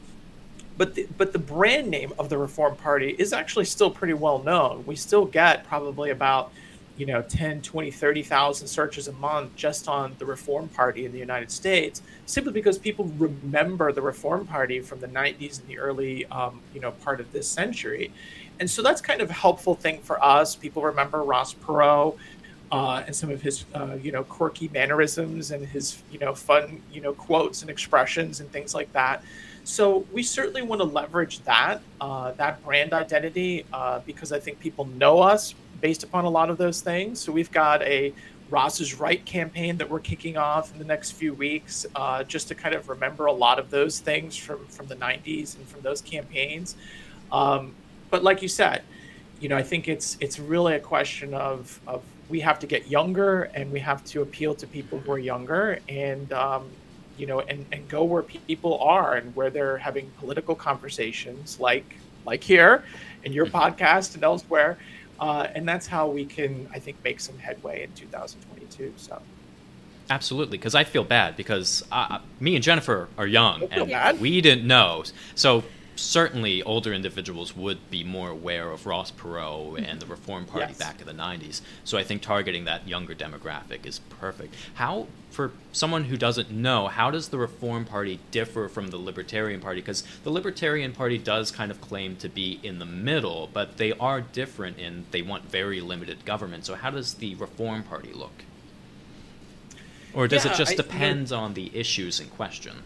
but 0.79 0.95
the, 0.95 1.09
but 1.17 1.33
the 1.33 1.39
brand 1.39 1.89
name 1.89 2.13
of 2.19 2.29
the 2.29 2.39
Reform 2.39 2.77
Party 2.77 3.17
is 3.19 3.33
actually 3.33 3.65
still 3.65 3.91
pretty 3.91 4.15
well 4.15 4.43
known. 4.43 4.85
We 4.87 4.95
still 4.95 5.25
get 5.25 5.67
probably 5.67 6.11
about 6.11 6.53
you 6.97 7.07
know 7.07 7.23
10 7.23 7.63
20 7.63 7.91
30,000 7.91 8.67
searches 8.67 9.09
a 9.09 9.13
month 9.13 9.55
just 9.57 9.89
on 9.89 10.15
the 10.19 10.25
reform 10.25 10.69
party 10.69 11.05
in 11.05 11.13
the 11.13 11.19
United 11.19 11.51
States 11.51 12.03
simply 12.27 12.53
because 12.53 12.79
people 12.79 13.05
remember 13.19 13.93
the 13.93 14.03
reform 14.03 14.47
party 14.47 14.81
from 14.81 15.01
the 15.01 15.09
90s 15.09 15.61
and 15.61 15.69
the 15.69 15.79
early 15.79 16.25
um, 16.27 16.61
you 16.75 16.81
know 16.81 16.91
part 16.93 17.21
of 17.21 17.31
this 17.33 17.49
century. 17.49 18.13
And 18.59 18.71
so 18.71 18.83
that's 18.83 19.03
kind 19.03 19.21
of 19.21 19.29
a 19.29 19.35
helpful 19.35 19.75
thing 19.75 20.01
for 20.01 20.23
us. 20.25 20.57
People 20.57 20.83
remember 20.83 21.23
Ross 21.23 21.53
Perot 21.53 22.17
uh, 22.73 23.03
and 23.07 23.15
some 23.15 23.31
of 23.31 23.43
his 23.43 23.65
uh, 23.75 23.97
you 24.03 24.13
know 24.13 24.25
quirky 24.25 24.69
mannerisms 24.73 25.51
and 25.51 25.67
his 25.67 26.03
you 26.11 26.19
know 26.19 26.35
fun 26.35 26.83
you 26.93 27.01
know 27.01 27.13
quotes 27.13 27.63
and 27.63 27.71
expressions 27.71 28.41
and 28.41 28.51
things 28.51 28.75
like 28.75 28.93
that. 28.93 29.23
So 29.65 30.07
we 30.13 30.23
certainly 30.23 30.63
want 30.63 30.81
to 30.81 30.87
leverage 30.87 31.41
that 31.41 31.81
uh, 32.01 32.33
that 32.33 32.65
brand 32.65 32.93
identity 32.93 33.67
uh, 33.73 34.01
because 34.07 34.33
I 34.33 34.41
think 34.41 34.61
people 34.61 34.85
know 34.85 35.21
us 35.21 35.55
based 35.81 36.03
upon 36.03 36.25
a 36.25 36.31
lot 36.31 36.51
of 36.51 36.59
those 36.59 36.81
things. 36.81 37.21
So 37.21 37.33
we've 37.33 37.51
got 37.51 37.83
a 37.83 38.13
Ross's 38.49 38.99
Right 38.99 39.25
campaign 39.25 39.77
that 39.79 39.91
we're 39.91 40.01
kicking 40.01 40.37
off 40.37 40.73
in 40.73 40.79
the 40.79 40.85
next 40.85 41.13
few 41.13 41.35
weeks, 41.35 41.85
uh, 41.97 42.23
just 42.25 42.49
to 42.49 42.55
kind 42.55 42.75
of 42.75 42.89
remember 42.89 43.27
a 43.27 43.33
lot 43.33 43.59
of 43.59 43.71
those 43.71 43.99
things 44.01 44.37
from 44.37 44.65
from 44.67 44.87
the 44.87 44.97
'90s 44.97 45.57
and 45.57 45.67
from 45.67 45.81
those 45.83 46.01
campaigns. 46.01 46.77
Um, 47.33 47.75
but 48.11 48.23
like 48.23 48.43
you 48.43 48.49
said, 48.49 48.83
you 49.41 49.49
know, 49.49 49.57
I 49.57 49.63
think 49.63 49.89
it's 49.89 50.17
it's 50.21 50.39
really 50.39 50.75
a 50.75 50.81
question 50.81 51.35
of 51.35 51.81
of 51.87 52.03
we 52.29 52.41
have 52.41 52.59
to 52.61 52.67
get 52.67 52.89
younger 52.89 53.45
and 53.55 53.71
we 53.73 53.81
have 53.81 54.05
to 54.05 54.23
appeal 54.23 54.55
to 54.57 54.67
people 54.67 54.99
who 54.99 55.13
are 55.13 55.19
younger 55.19 55.79
and 55.89 56.33
um, 56.33 56.69
you 57.17 57.27
know, 57.27 57.41
and, 57.41 57.65
and 57.73 57.89
go 57.89 58.05
where 58.05 58.23
people 58.23 58.79
are 58.79 59.15
and 59.15 59.35
where 59.35 59.51
they're 59.51 59.79
having 59.79 60.11
political 60.19 60.55
conversations 60.55 61.59
like 61.61 61.97
like 62.25 62.43
here 62.43 62.85
in 63.25 63.33
your 63.33 63.47
mm-hmm. 63.47 63.57
podcast 63.57 64.15
and 64.15 64.25
elsewhere. 64.25 64.79
Uh, 65.19 65.49
and 65.55 65.67
that's 65.67 65.87
how 65.87 66.09
we 66.09 66.25
can, 66.25 66.69
I 66.73 66.79
think, 66.79 66.97
make 67.03 67.21
some 67.21 67.39
headway 67.39 67.85
in 67.85 67.93
2022. 67.93 68.95
So. 68.97 69.21
Absolutely, 70.09 70.59
because 70.59 70.75
I 70.75 70.85
feel 70.85 71.05
bad 71.05 71.37
because 71.37 71.85
uh, 71.91 72.19
me 72.39 72.55
and 72.55 72.63
Jennifer 72.63 73.09
are 73.19 73.27
young 73.27 73.65
and 73.65 73.89
bad. 73.89 74.21
we 74.21 74.41
didn't 74.41 74.67
know. 74.67 75.05
So 75.35 75.65
certainly 75.97 76.63
older 76.63 76.93
individuals 76.93 77.57
would 77.57 77.91
be 77.91 78.05
more 78.05 78.31
aware 78.31 78.71
of 78.71 78.87
Ross 78.87 79.11
Perot 79.11 79.73
mm-hmm. 79.73 79.85
and 79.85 80.01
the 80.01 80.07
Reform 80.07 80.45
Party 80.45 80.69
yes. 80.69 80.79
back 80.79 81.01
in 81.01 81.07
the 81.07 81.13
90s. 81.13 81.61
So 81.85 81.99
I 81.99 82.05
think 82.05 82.23
targeting 82.23 82.65
that 82.65 82.87
younger 82.87 83.15
demographic 83.15 83.87
is 83.87 83.99
perfect. 83.99 84.55
How, 84.75 85.07
for 85.31 85.53
someone 85.73 86.05
who 86.05 86.17
doesn't 86.17 86.51
know, 86.51 86.87
how 86.89 87.11
does 87.11 87.29
the 87.29 87.39
Reform 87.39 87.85
Party 87.85 88.21
differ 88.31 88.69
from 88.69 88.89
the 88.89 88.99
Libertarian 88.99 89.61
Party? 89.61 89.81
Because 89.81 90.05
the 90.23 90.31
Libertarian 90.31 90.93
Party 90.93 91.19
does 91.19 91.51
kind 91.51 91.71
of 91.71 91.81
claim 91.81 92.17
to 92.17 92.29
be 92.29 92.61
in 92.63 92.79
the 92.79 92.87
middle, 92.87 93.49
but 93.53 93.77
they 93.77 93.93
are 93.93 94.21
different 94.21 94.79
in 94.79 95.07
they 95.11 95.23
want 95.23 95.45
very 95.45 95.81
limited 95.81 96.25
government. 96.25 96.65
So 96.65 96.75
how 96.75 96.91
does 96.91 97.15
the 97.15 97.35
Reform 97.37 97.83
Party 97.83 98.13
look? 98.13 98.45
Or 100.15 100.27
does 100.27 100.47
yeah, 100.47 100.53
it 100.53 100.57
just 100.57 100.73
I, 100.73 100.77
depend 100.77 101.31
on 101.31 101.55
the 101.55 101.71
issues 101.75 102.21
in 102.21 102.29
question? 102.29 102.83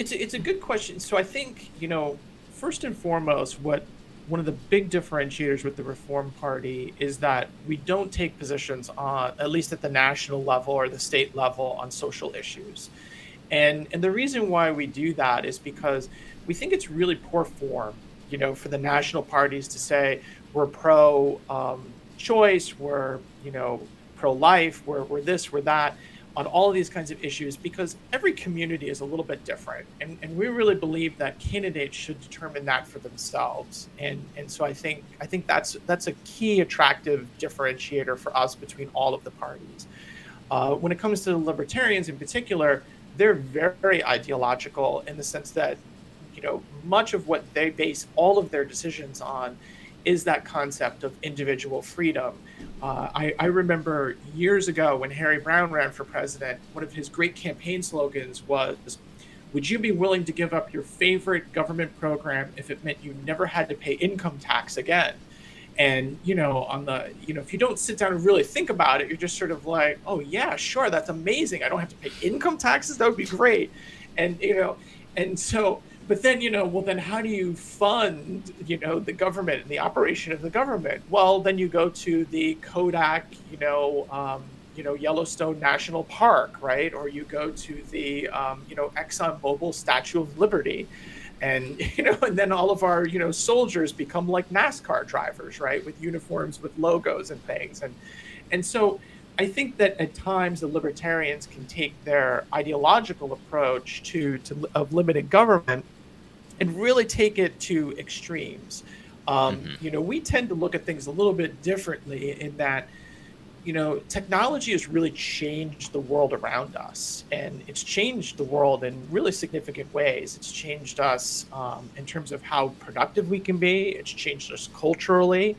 It's 0.00 0.12
a, 0.12 0.22
it's 0.22 0.32
a 0.32 0.38
good 0.38 0.62
question. 0.62 0.98
So 0.98 1.18
I 1.18 1.22
think 1.22 1.70
you 1.78 1.86
know, 1.86 2.18
first 2.54 2.84
and 2.84 2.96
foremost, 2.96 3.60
what 3.60 3.84
one 4.28 4.40
of 4.40 4.46
the 4.46 4.52
big 4.52 4.88
differentiators 4.88 5.62
with 5.62 5.76
the 5.76 5.82
Reform 5.82 6.30
Party 6.40 6.94
is 6.98 7.18
that 7.18 7.50
we 7.68 7.76
don't 7.76 8.10
take 8.10 8.38
positions 8.38 8.88
on, 8.96 9.34
at 9.38 9.50
least 9.50 9.74
at 9.74 9.82
the 9.82 9.90
national 9.90 10.42
level 10.42 10.72
or 10.72 10.88
the 10.88 10.98
state 10.98 11.36
level, 11.36 11.76
on 11.78 11.90
social 11.90 12.34
issues. 12.34 12.88
And 13.50 13.88
and 13.92 14.02
the 14.02 14.10
reason 14.10 14.48
why 14.48 14.70
we 14.70 14.86
do 14.86 15.12
that 15.14 15.44
is 15.44 15.58
because 15.58 16.08
we 16.46 16.54
think 16.54 16.72
it's 16.72 16.88
really 16.90 17.16
poor 17.16 17.44
form, 17.44 17.92
you 18.30 18.38
know, 18.38 18.54
for 18.54 18.70
the 18.70 18.78
national 18.78 19.22
parties 19.22 19.68
to 19.68 19.78
say 19.78 20.22
we're 20.54 20.66
pro 20.66 21.38
um, 21.50 21.92
choice, 22.16 22.78
we're 22.78 23.18
you 23.44 23.50
know 23.50 23.82
pro 24.16 24.32
life, 24.32 24.82
we're 24.86 25.04
we're 25.04 25.20
this, 25.20 25.52
we're 25.52 25.60
that 25.60 25.94
on 26.36 26.46
all 26.46 26.68
of 26.68 26.74
these 26.74 26.88
kinds 26.88 27.10
of 27.10 27.22
issues 27.24 27.56
because 27.56 27.96
every 28.12 28.32
community 28.32 28.88
is 28.88 29.00
a 29.00 29.04
little 29.04 29.24
bit 29.24 29.44
different. 29.44 29.86
And, 30.00 30.16
and 30.22 30.36
we 30.36 30.46
really 30.46 30.74
believe 30.74 31.18
that 31.18 31.38
candidates 31.38 31.96
should 31.96 32.20
determine 32.20 32.64
that 32.66 32.86
for 32.86 33.00
themselves. 33.00 33.88
And, 33.98 34.24
and 34.36 34.50
so 34.50 34.64
I 34.64 34.72
think 34.72 35.04
I 35.20 35.26
think 35.26 35.46
that's 35.46 35.76
that's 35.86 36.06
a 36.06 36.12
key 36.24 36.60
attractive 36.60 37.26
differentiator 37.38 38.16
for 38.18 38.36
us 38.36 38.54
between 38.54 38.90
all 38.94 39.12
of 39.12 39.24
the 39.24 39.32
parties. 39.32 39.86
Uh, 40.50 40.74
when 40.74 40.92
it 40.92 40.98
comes 40.98 41.22
to 41.22 41.30
the 41.30 41.38
libertarians 41.38 42.08
in 42.08 42.18
particular, 42.18 42.82
they're 43.16 43.34
very 43.34 44.04
ideological 44.04 45.00
in 45.06 45.16
the 45.16 45.22
sense 45.22 45.50
that 45.52 45.76
you 46.34 46.42
know 46.42 46.62
much 46.84 47.12
of 47.12 47.28
what 47.28 47.42
they 47.54 47.70
base 47.70 48.06
all 48.16 48.38
of 48.38 48.50
their 48.50 48.64
decisions 48.64 49.20
on 49.20 49.56
is 50.04 50.24
that 50.24 50.44
concept 50.44 51.04
of 51.04 51.12
individual 51.22 51.82
freedom. 51.82 52.38
Uh, 52.82 53.10
I, 53.14 53.34
I, 53.38 53.46
remember 53.46 54.16
years 54.34 54.66
ago 54.66 54.96
when 54.96 55.10
Harry 55.10 55.38
Browne 55.38 55.70
ran 55.70 55.92
for 55.92 56.04
president, 56.04 56.60
one 56.72 56.82
of 56.82 56.94
his 56.94 57.10
great 57.10 57.36
campaign 57.36 57.82
slogans 57.82 58.42
was, 58.48 58.96
Would 59.52 59.68
you 59.68 59.78
be 59.78 59.92
willing 59.92 60.24
to 60.24 60.32
give 60.32 60.54
up 60.54 60.72
your 60.72 60.82
favorite 60.82 61.52
government 61.52 61.98
program 62.00 62.52
if 62.56 62.70
it 62.70 62.82
meant 62.82 62.98
you 63.02 63.14
never 63.26 63.46
had 63.46 63.68
to 63.68 63.74
pay 63.74 63.92
income 63.94 64.38
tax 64.38 64.78
again? 64.78 65.14
And, 65.78 66.18
you 66.24 66.34
know, 66.34 66.64
on 66.64 66.86
the, 66.86 67.12
you 67.26 67.34
know, 67.34 67.40
if 67.42 67.52
you 67.52 67.58
don't 67.58 67.78
sit 67.78 67.98
down 67.98 68.12
and 68.12 68.24
really 68.24 68.44
think 68.44 68.70
about 68.70 69.00
it, 69.00 69.08
you're 69.08 69.16
just 69.16 69.36
sort 69.36 69.50
of 69.50 69.66
like, 69.66 69.98
oh, 70.06 70.20
yeah, 70.20 70.56
sure, 70.56 70.88
that's 70.88 71.10
amazing. 71.10 71.62
I 71.62 71.68
don't 71.68 71.80
have 71.80 71.90
to 71.90 71.96
pay 71.96 72.10
income 72.26 72.56
taxes. 72.56 72.96
That 72.98 73.08
would 73.08 73.16
be 73.16 73.24
great. 73.24 73.70
And, 74.16 74.40
you 74.40 74.54
know, 74.54 74.76
and 75.16 75.38
so 75.38 75.82
but 76.10 76.22
then 76.22 76.40
you 76.40 76.50
know 76.50 76.64
well 76.64 76.82
then 76.82 76.98
how 76.98 77.22
do 77.22 77.28
you 77.28 77.54
fund 77.54 78.52
you 78.66 78.76
know 78.78 78.98
the 78.98 79.12
government 79.12 79.62
and 79.62 79.70
the 79.70 79.78
operation 79.78 80.32
of 80.32 80.42
the 80.42 80.50
government? 80.50 81.00
Well 81.08 81.38
then 81.38 81.56
you 81.56 81.68
go 81.68 81.88
to 81.88 82.24
the 82.24 82.54
kodak 82.56 83.26
you 83.48 83.58
know 83.58 84.08
um, 84.10 84.42
you 84.74 84.82
know 84.82 84.94
yellowstone 84.94 85.60
national 85.60 86.02
park 86.02 86.60
right? 86.60 86.92
Or 86.92 87.08
you 87.08 87.22
go 87.22 87.52
to 87.52 87.82
the 87.92 88.26
um, 88.30 88.66
you 88.68 88.74
know 88.74 88.88
exxon 88.96 89.40
mobil 89.40 89.72
statue 89.72 90.22
of 90.22 90.36
liberty. 90.36 90.88
And 91.40 91.78
you 91.96 92.02
know 92.02 92.18
and 92.22 92.36
then 92.36 92.50
all 92.50 92.72
of 92.72 92.82
our 92.82 93.06
you 93.06 93.20
know 93.20 93.30
soldiers 93.30 93.92
become 93.92 94.28
like 94.28 94.50
nascar 94.50 95.06
drivers 95.06 95.60
right? 95.60 95.86
With 95.86 96.02
uniforms 96.02 96.60
with 96.60 96.76
logos 96.76 97.30
and 97.30 97.40
things. 97.44 97.82
And 97.82 97.94
and 98.50 98.66
so 98.66 98.98
I 99.38 99.46
think 99.46 99.76
that 99.76 99.96
at 100.00 100.12
times 100.14 100.58
the 100.58 100.66
libertarians 100.66 101.46
can 101.46 101.66
take 101.66 101.94
their 102.04 102.46
ideological 102.52 103.32
approach 103.32 104.02
to, 104.10 104.38
to 104.38 104.68
of 104.74 104.92
limited 104.92 105.30
government 105.30 105.84
and 106.60 106.80
really 106.80 107.04
take 107.04 107.38
it 107.38 107.58
to 107.60 107.92
extremes. 107.98 108.84
Um, 109.26 109.56
mm-hmm. 109.56 109.84
You 109.84 109.90
know, 109.90 110.00
we 110.00 110.20
tend 110.20 110.48
to 110.50 110.54
look 110.54 110.74
at 110.74 110.84
things 110.84 111.06
a 111.06 111.10
little 111.10 111.32
bit 111.32 111.62
differently 111.62 112.40
in 112.40 112.56
that, 112.58 112.88
you 113.64 113.72
know, 113.72 114.00
technology 114.08 114.72
has 114.72 114.88
really 114.88 115.10
changed 115.10 115.92
the 115.92 116.00
world 116.00 116.32
around 116.32 116.76
us, 116.76 117.24
and 117.30 117.62
it's 117.66 117.82
changed 117.82 118.36
the 118.36 118.44
world 118.44 118.84
in 118.84 118.96
really 119.10 119.32
significant 119.32 119.92
ways. 119.92 120.36
It's 120.36 120.50
changed 120.50 121.00
us 121.00 121.46
um, 121.52 121.88
in 121.96 122.06
terms 122.06 122.32
of 122.32 122.42
how 122.42 122.68
productive 122.80 123.28
we 123.28 123.38
can 123.38 123.58
be. 123.58 123.90
It's 123.90 124.10
changed 124.10 124.52
us 124.52 124.68
culturally. 124.74 125.56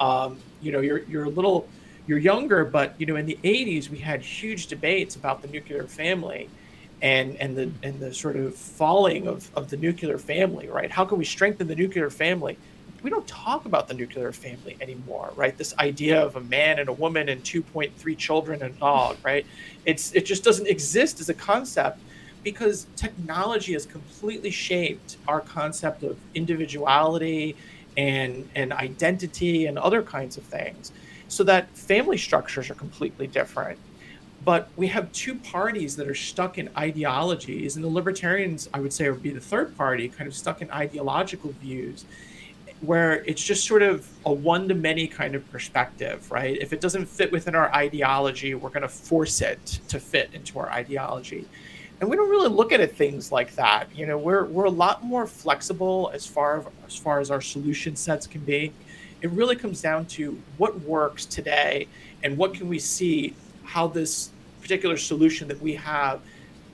Um, 0.00 0.38
you 0.60 0.72
know, 0.72 0.80
you're 0.80 1.00
you're 1.04 1.24
a 1.24 1.30
little 1.30 1.68
you're 2.06 2.18
younger, 2.18 2.64
but 2.64 2.94
you 2.98 3.06
know, 3.06 3.16
in 3.16 3.26
the 3.26 3.38
'80s 3.44 3.90
we 3.90 3.98
had 3.98 4.22
huge 4.22 4.66
debates 4.66 5.14
about 5.16 5.42
the 5.42 5.48
nuclear 5.48 5.86
family 5.86 6.48
and 7.02 7.36
and 7.36 7.56
the 7.56 7.70
and 7.82 8.00
the 8.00 8.14
sort 8.14 8.36
of 8.36 8.54
falling 8.54 9.26
of, 9.26 9.50
of 9.56 9.68
the 9.68 9.76
nuclear 9.76 10.18
family, 10.18 10.68
right? 10.68 10.90
How 10.90 11.04
can 11.04 11.18
we 11.18 11.24
strengthen 11.24 11.66
the 11.66 11.74
nuclear 11.74 12.08
family? 12.08 12.56
We 13.02 13.10
don't 13.10 13.26
talk 13.26 13.66
about 13.66 13.88
the 13.88 13.94
nuclear 13.94 14.30
family 14.32 14.76
anymore, 14.80 15.32
right? 15.34 15.58
This 15.58 15.76
idea 15.78 16.24
of 16.24 16.36
a 16.36 16.40
man 16.40 16.78
and 16.78 16.88
a 16.88 16.92
woman 16.92 17.28
and 17.28 17.42
2.3 17.42 18.16
children 18.16 18.62
and 18.62 18.76
a 18.76 18.78
dog, 18.78 19.16
right? 19.24 19.44
It's 19.84 20.12
it 20.12 20.24
just 20.24 20.44
doesn't 20.44 20.68
exist 20.68 21.20
as 21.20 21.28
a 21.28 21.34
concept 21.34 21.98
because 22.44 22.86
technology 22.96 23.72
has 23.72 23.84
completely 23.86 24.50
shaped 24.50 25.16
our 25.26 25.40
concept 25.40 26.04
of 26.04 26.16
individuality 26.34 27.56
and 27.96 28.48
and 28.54 28.72
identity 28.72 29.66
and 29.66 29.76
other 29.78 30.02
kinds 30.02 30.36
of 30.36 30.44
things 30.44 30.92
so 31.28 31.42
that 31.44 31.68
family 31.76 32.16
structures 32.16 32.70
are 32.70 32.74
completely 32.74 33.26
different 33.26 33.78
but 34.44 34.68
we 34.76 34.88
have 34.88 35.12
two 35.12 35.34
parties 35.36 35.94
that 35.96 36.08
are 36.08 36.14
stuck 36.14 36.58
in 36.58 36.68
ideologies, 36.76 37.76
and 37.76 37.84
the 37.84 37.88
libertarians, 37.88 38.68
I 38.74 38.80
would 38.80 38.92
say, 38.92 39.08
would 39.08 39.22
be 39.22 39.30
the 39.30 39.40
third 39.40 39.76
party, 39.76 40.08
kind 40.08 40.26
of 40.26 40.34
stuck 40.34 40.62
in 40.62 40.70
ideological 40.70 41.52
views, 41.60 42.04
where 42.80 43.22
it's 43.24 43.42
just 43.42 43.66
sort 43.66 43.82
of 43.82 44.08
a 44.26 44.32
one 44.32 44.68
to 44.68 44.74
many 44.74 45.06
kind 45.06 45.36
of 45.36 45.48
perspective, 45.52 46.28
right? 46.32 46.56
If 46.60 46.72
it 46.72 46.80
doesn't 46.80 47.06
fit 47.06 47.30
within 47.30 47.54
our 47.54 47.72
ideology, 47.72 48.54
we're 48.54 48.70
going 48.70 48.82
to 48.82 48.88
force 48.88 49.40
it 49.40 49.80
to 49.88 50.00
fit 50.00 50.30
into 50.32 50.58
our 50.58 50.68
ideology. 50.70 51.46
And 52.00 52.10
we 52.10 52.16
don't 52.16 52.28
really 52.28 52.48
look 52.48 52.72
at 52.72 52.96
things 52.96 53.30
like 53.30 53.54
that. 53.54 53.86
You 53.94 54.06
know, 54.06 54.18
we're 54.18 54.44
we're 54.46 54.64
a 54.64 54.70
lot 54.70 55.04
more 55.04 55.24
flexible 55.24 56.10
as 56.12 56.26
far 56.26 56.64
as 56.84 56.96
far 56.96 57.20
as 57.20 57.30
our 57.30 57.40
solution 57.40 57.94
sets 57.94 58.26
can 58.26 58.40
be. 58.40 58.72
It 59.20 59.30
really 59.30 59.54
comes 59.54 59.80
down 59.80 60.06
to 60.06 60.36
what 60.56 60.80
works 60.80 61.26
today 61.26 61.86
and 62.24 62.36
what 62.36 62.54
can 62.54 62.68
we 62.68 62.80
see 62.80 63.36
how 63.72 63.86
this 63.86 64.30
particular 64.60 64.96
solution 64.96 65.48
that 65.48 65.60
we 65.60 65.74
have 65.74 66.20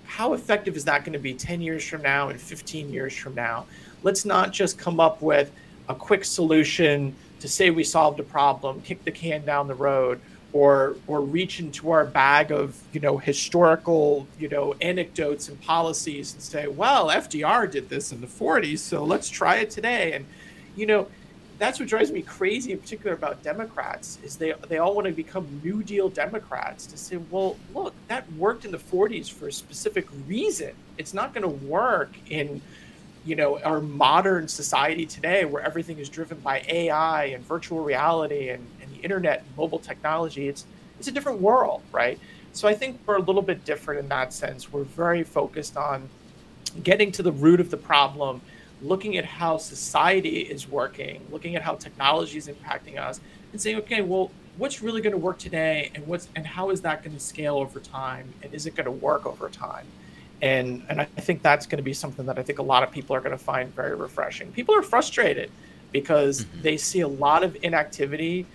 how 0.05 0.33
effective 0.33 0.77
is 0.77 0.85
that 0.85 1.05
going 1.05 1.13
to 1.13 1.19
be 1.19 1.35
10 1.35 1.61
years 1.61 1.87
from 1.87 2.03
now 2.03 2.29
and 2.29 2.41
15 2.41 2.91
years 2.91 3.17
from 3.17 3.35
now 3.35 3.67
let's 4.03 4.25
not 4.25 4.53
just 4.53 4.79
come 4.79 5.01
up 5.01 5.23
with 5.23 5.51
a 5.89 5.95
quick 5.95 6.25
solution 6.25 7.15
to 7.41 7.49
say 7.49 7.71
we 7.71 7.85
solved 7.85 8.21
a 8.21 8.25
problem, 8.25 8.81
kick 8.83 9.05
the 9.05 9.11
can 9.11 9.45
down 9.45 9.69
the 9.69 9.75
road, 9.75 10.21
or 10.53 10.97
or 11.07 11.21
reach 11.21 11.61
into 11.61 11.91
our 11.91 12.05
bag 12.05 12.51
of 12.51 12.81
you 12.93 13.01
know 13.01 13.19
historical 13.19 14.27
you 14.39 14.49
know 14.49 14.75
anecdotes 14.81 15.49
and 15.49 15.61
policies 15.61 16.33
and 16.33 16.43
say, 16.43 16.67
well, 16.67 17.09
FDR 17.09 17.71
did 17.71 17.89
this 17.89 18.13
in 18.13 18.21
the 18.21 18.27
40s, 18.27 18.79
so 18.79 19.05
let's 19.05 19.29
try 19.29 19.57
it 19.57 19.71
today. 19.71 20.13
And 20.13 20.27
you 20.77 20.87
know, 20.87 21.09
that's 21.59 21.81
what 21.81 21.89
drives 21.89 22.13
me 22.13 22.23
crazy 22.23 22.73
in 22.73 22.79
particular 22.79 23.15
about 23.15 23.43
Democrats 23.43 24.19
is 24.23 24.37
they 24.37 24.55
they 24.69 24.79
all 24.79 24.95
want 24.95 25.07
to 25.07 25.13
become 25.13 25.61
New 25.63 25.83
Deal 25.83 26.09
Democrats 26.09 26.87
to 26.87 26.97
say, 26.97 27.17
well, 27.31 27.57
look, 27.75 27.95
that 28.07 28.31
worked 28.35 28.65
in 28.65 28.71
the 28.71 28.79
40s 28.79 29.31
for 29.31 29.49
a 29.49 29.53
specific 29.53 30.07
reason. 30.27 30.73
It's 30.99 31.13
not 31.13 31.35
going 31.35 31.43
to 31.43 31.67
work 31.67 32.13
in 32.31 32.61
you 33.25 33.35
know 33.35 33.59
our 33.61 33.81
modern 33.81 34.47
society 34.47 35.05
today 35.05 35.45
where 35.45 35.63
everything 35.63 35.99
is 35.99 36.09
driven 36.09 36.39
by 36.39 36.65
AI 36.69 37.25
and 37.27 37.45
virtual 37.45 37.83
reality 37.83 38.51
and, 38.51 38.65
and 38.81 38.91
the 38.93 39.01
internet 39.01 39.41
and 39.41 39.57
mobile 39.57 39.81
technology. 39.81 40.49
It's 40.49 40.65
it's 40.99 41.09
a 41.09 41.13
different 41.13 41.41
world, 41.41 41.83
right? 41.93 42.19
So 42.53 42.69
I 42.69 42.75
think 42.75 43.01
we're 43.07 43.17
a 43.17 43.23
little 43.23 43.43
bit 43.43 43.65
different 43.65 44.01
in 44.01 44.09
that 44.09 44.33
sense. 44.33 44.73
We're 44.73 44.85
very 44.85 45.23
focused 45.25 45.77
on 45.77 46.09
getting 46.83 47.11
to 47.13 47.23
the 47.23 47.33
root 47.33 47.61
of 47.61 47.71
the 47.71 47.77
problem 47.77 48.41
looking 48.83 49.17
at 49.17 49.25
how 49.25 49.57
society 49.57 50.41
is 50.41 50.69
working, 50.69 51.27
looking 51.31 51.57
at 51.57 51.63
how 51.63 51.75
technology 51.75 52.39
is 52.39 52.49
impacting 52.49 52.99
us, 52.99 53.21
and 53.53 53.61
saying, 53.61 53.77
okay, 53.77 54.03
well, 54.03 54.31
what's 54.57 54.83
really 54.83 55.01
going 55.01 55.13
to 55.13 55.19
work 55.19 55.39
today, 55.39 55.91
and 55.95 56.07
what's 56.07 56.29
and 56.37 56.47
how 56.47 56.71
is 56.71 56.81
that 56.83 57.03
going 57.03 57.15
to 57.15 57.21
scale 57.21 57.57
over 57.57 57.81
time, 57.81 58.33
and 58.43 58.53
is 58.53 58.67
it 58.67 58.75
going 58.75 58.85
to 58.85 58.91
work 58.91 59.27
over 59.27 59.49
time? 59.49 59.87
And 60.43 60.85
and 60.89 61.01
I 61.01 61.05
think 61.05 61.43
that's 61.43 61.67
going 61.67 61.79
to 61.79 61.83
be 61.83 61.95
something 61.95 62.27
that 62.27 62.39
I 62.39 62.43
think 62.43 62.59
a 62.59 62.63
lot 62.63 62.83
of 62.83 62.91
people 62.91 63.17
are 63.17 63.21
going 63.21 63.37
to 63.37 63.43
find 63.43 63.75
very 63.75 63.97
refreshing. 63.97 64.53
People 64.53 64.75
are 64.75 64.83
frustrated 64.83 65.51
because 65.93 66.45
mm-hmm. 66.45 66.63
they 66.63 66.77
see 66.77 67.01
a 67.01 67.09
lot 67.09 67.43
of 67.43 67.57
inactivity, 67.63 68.47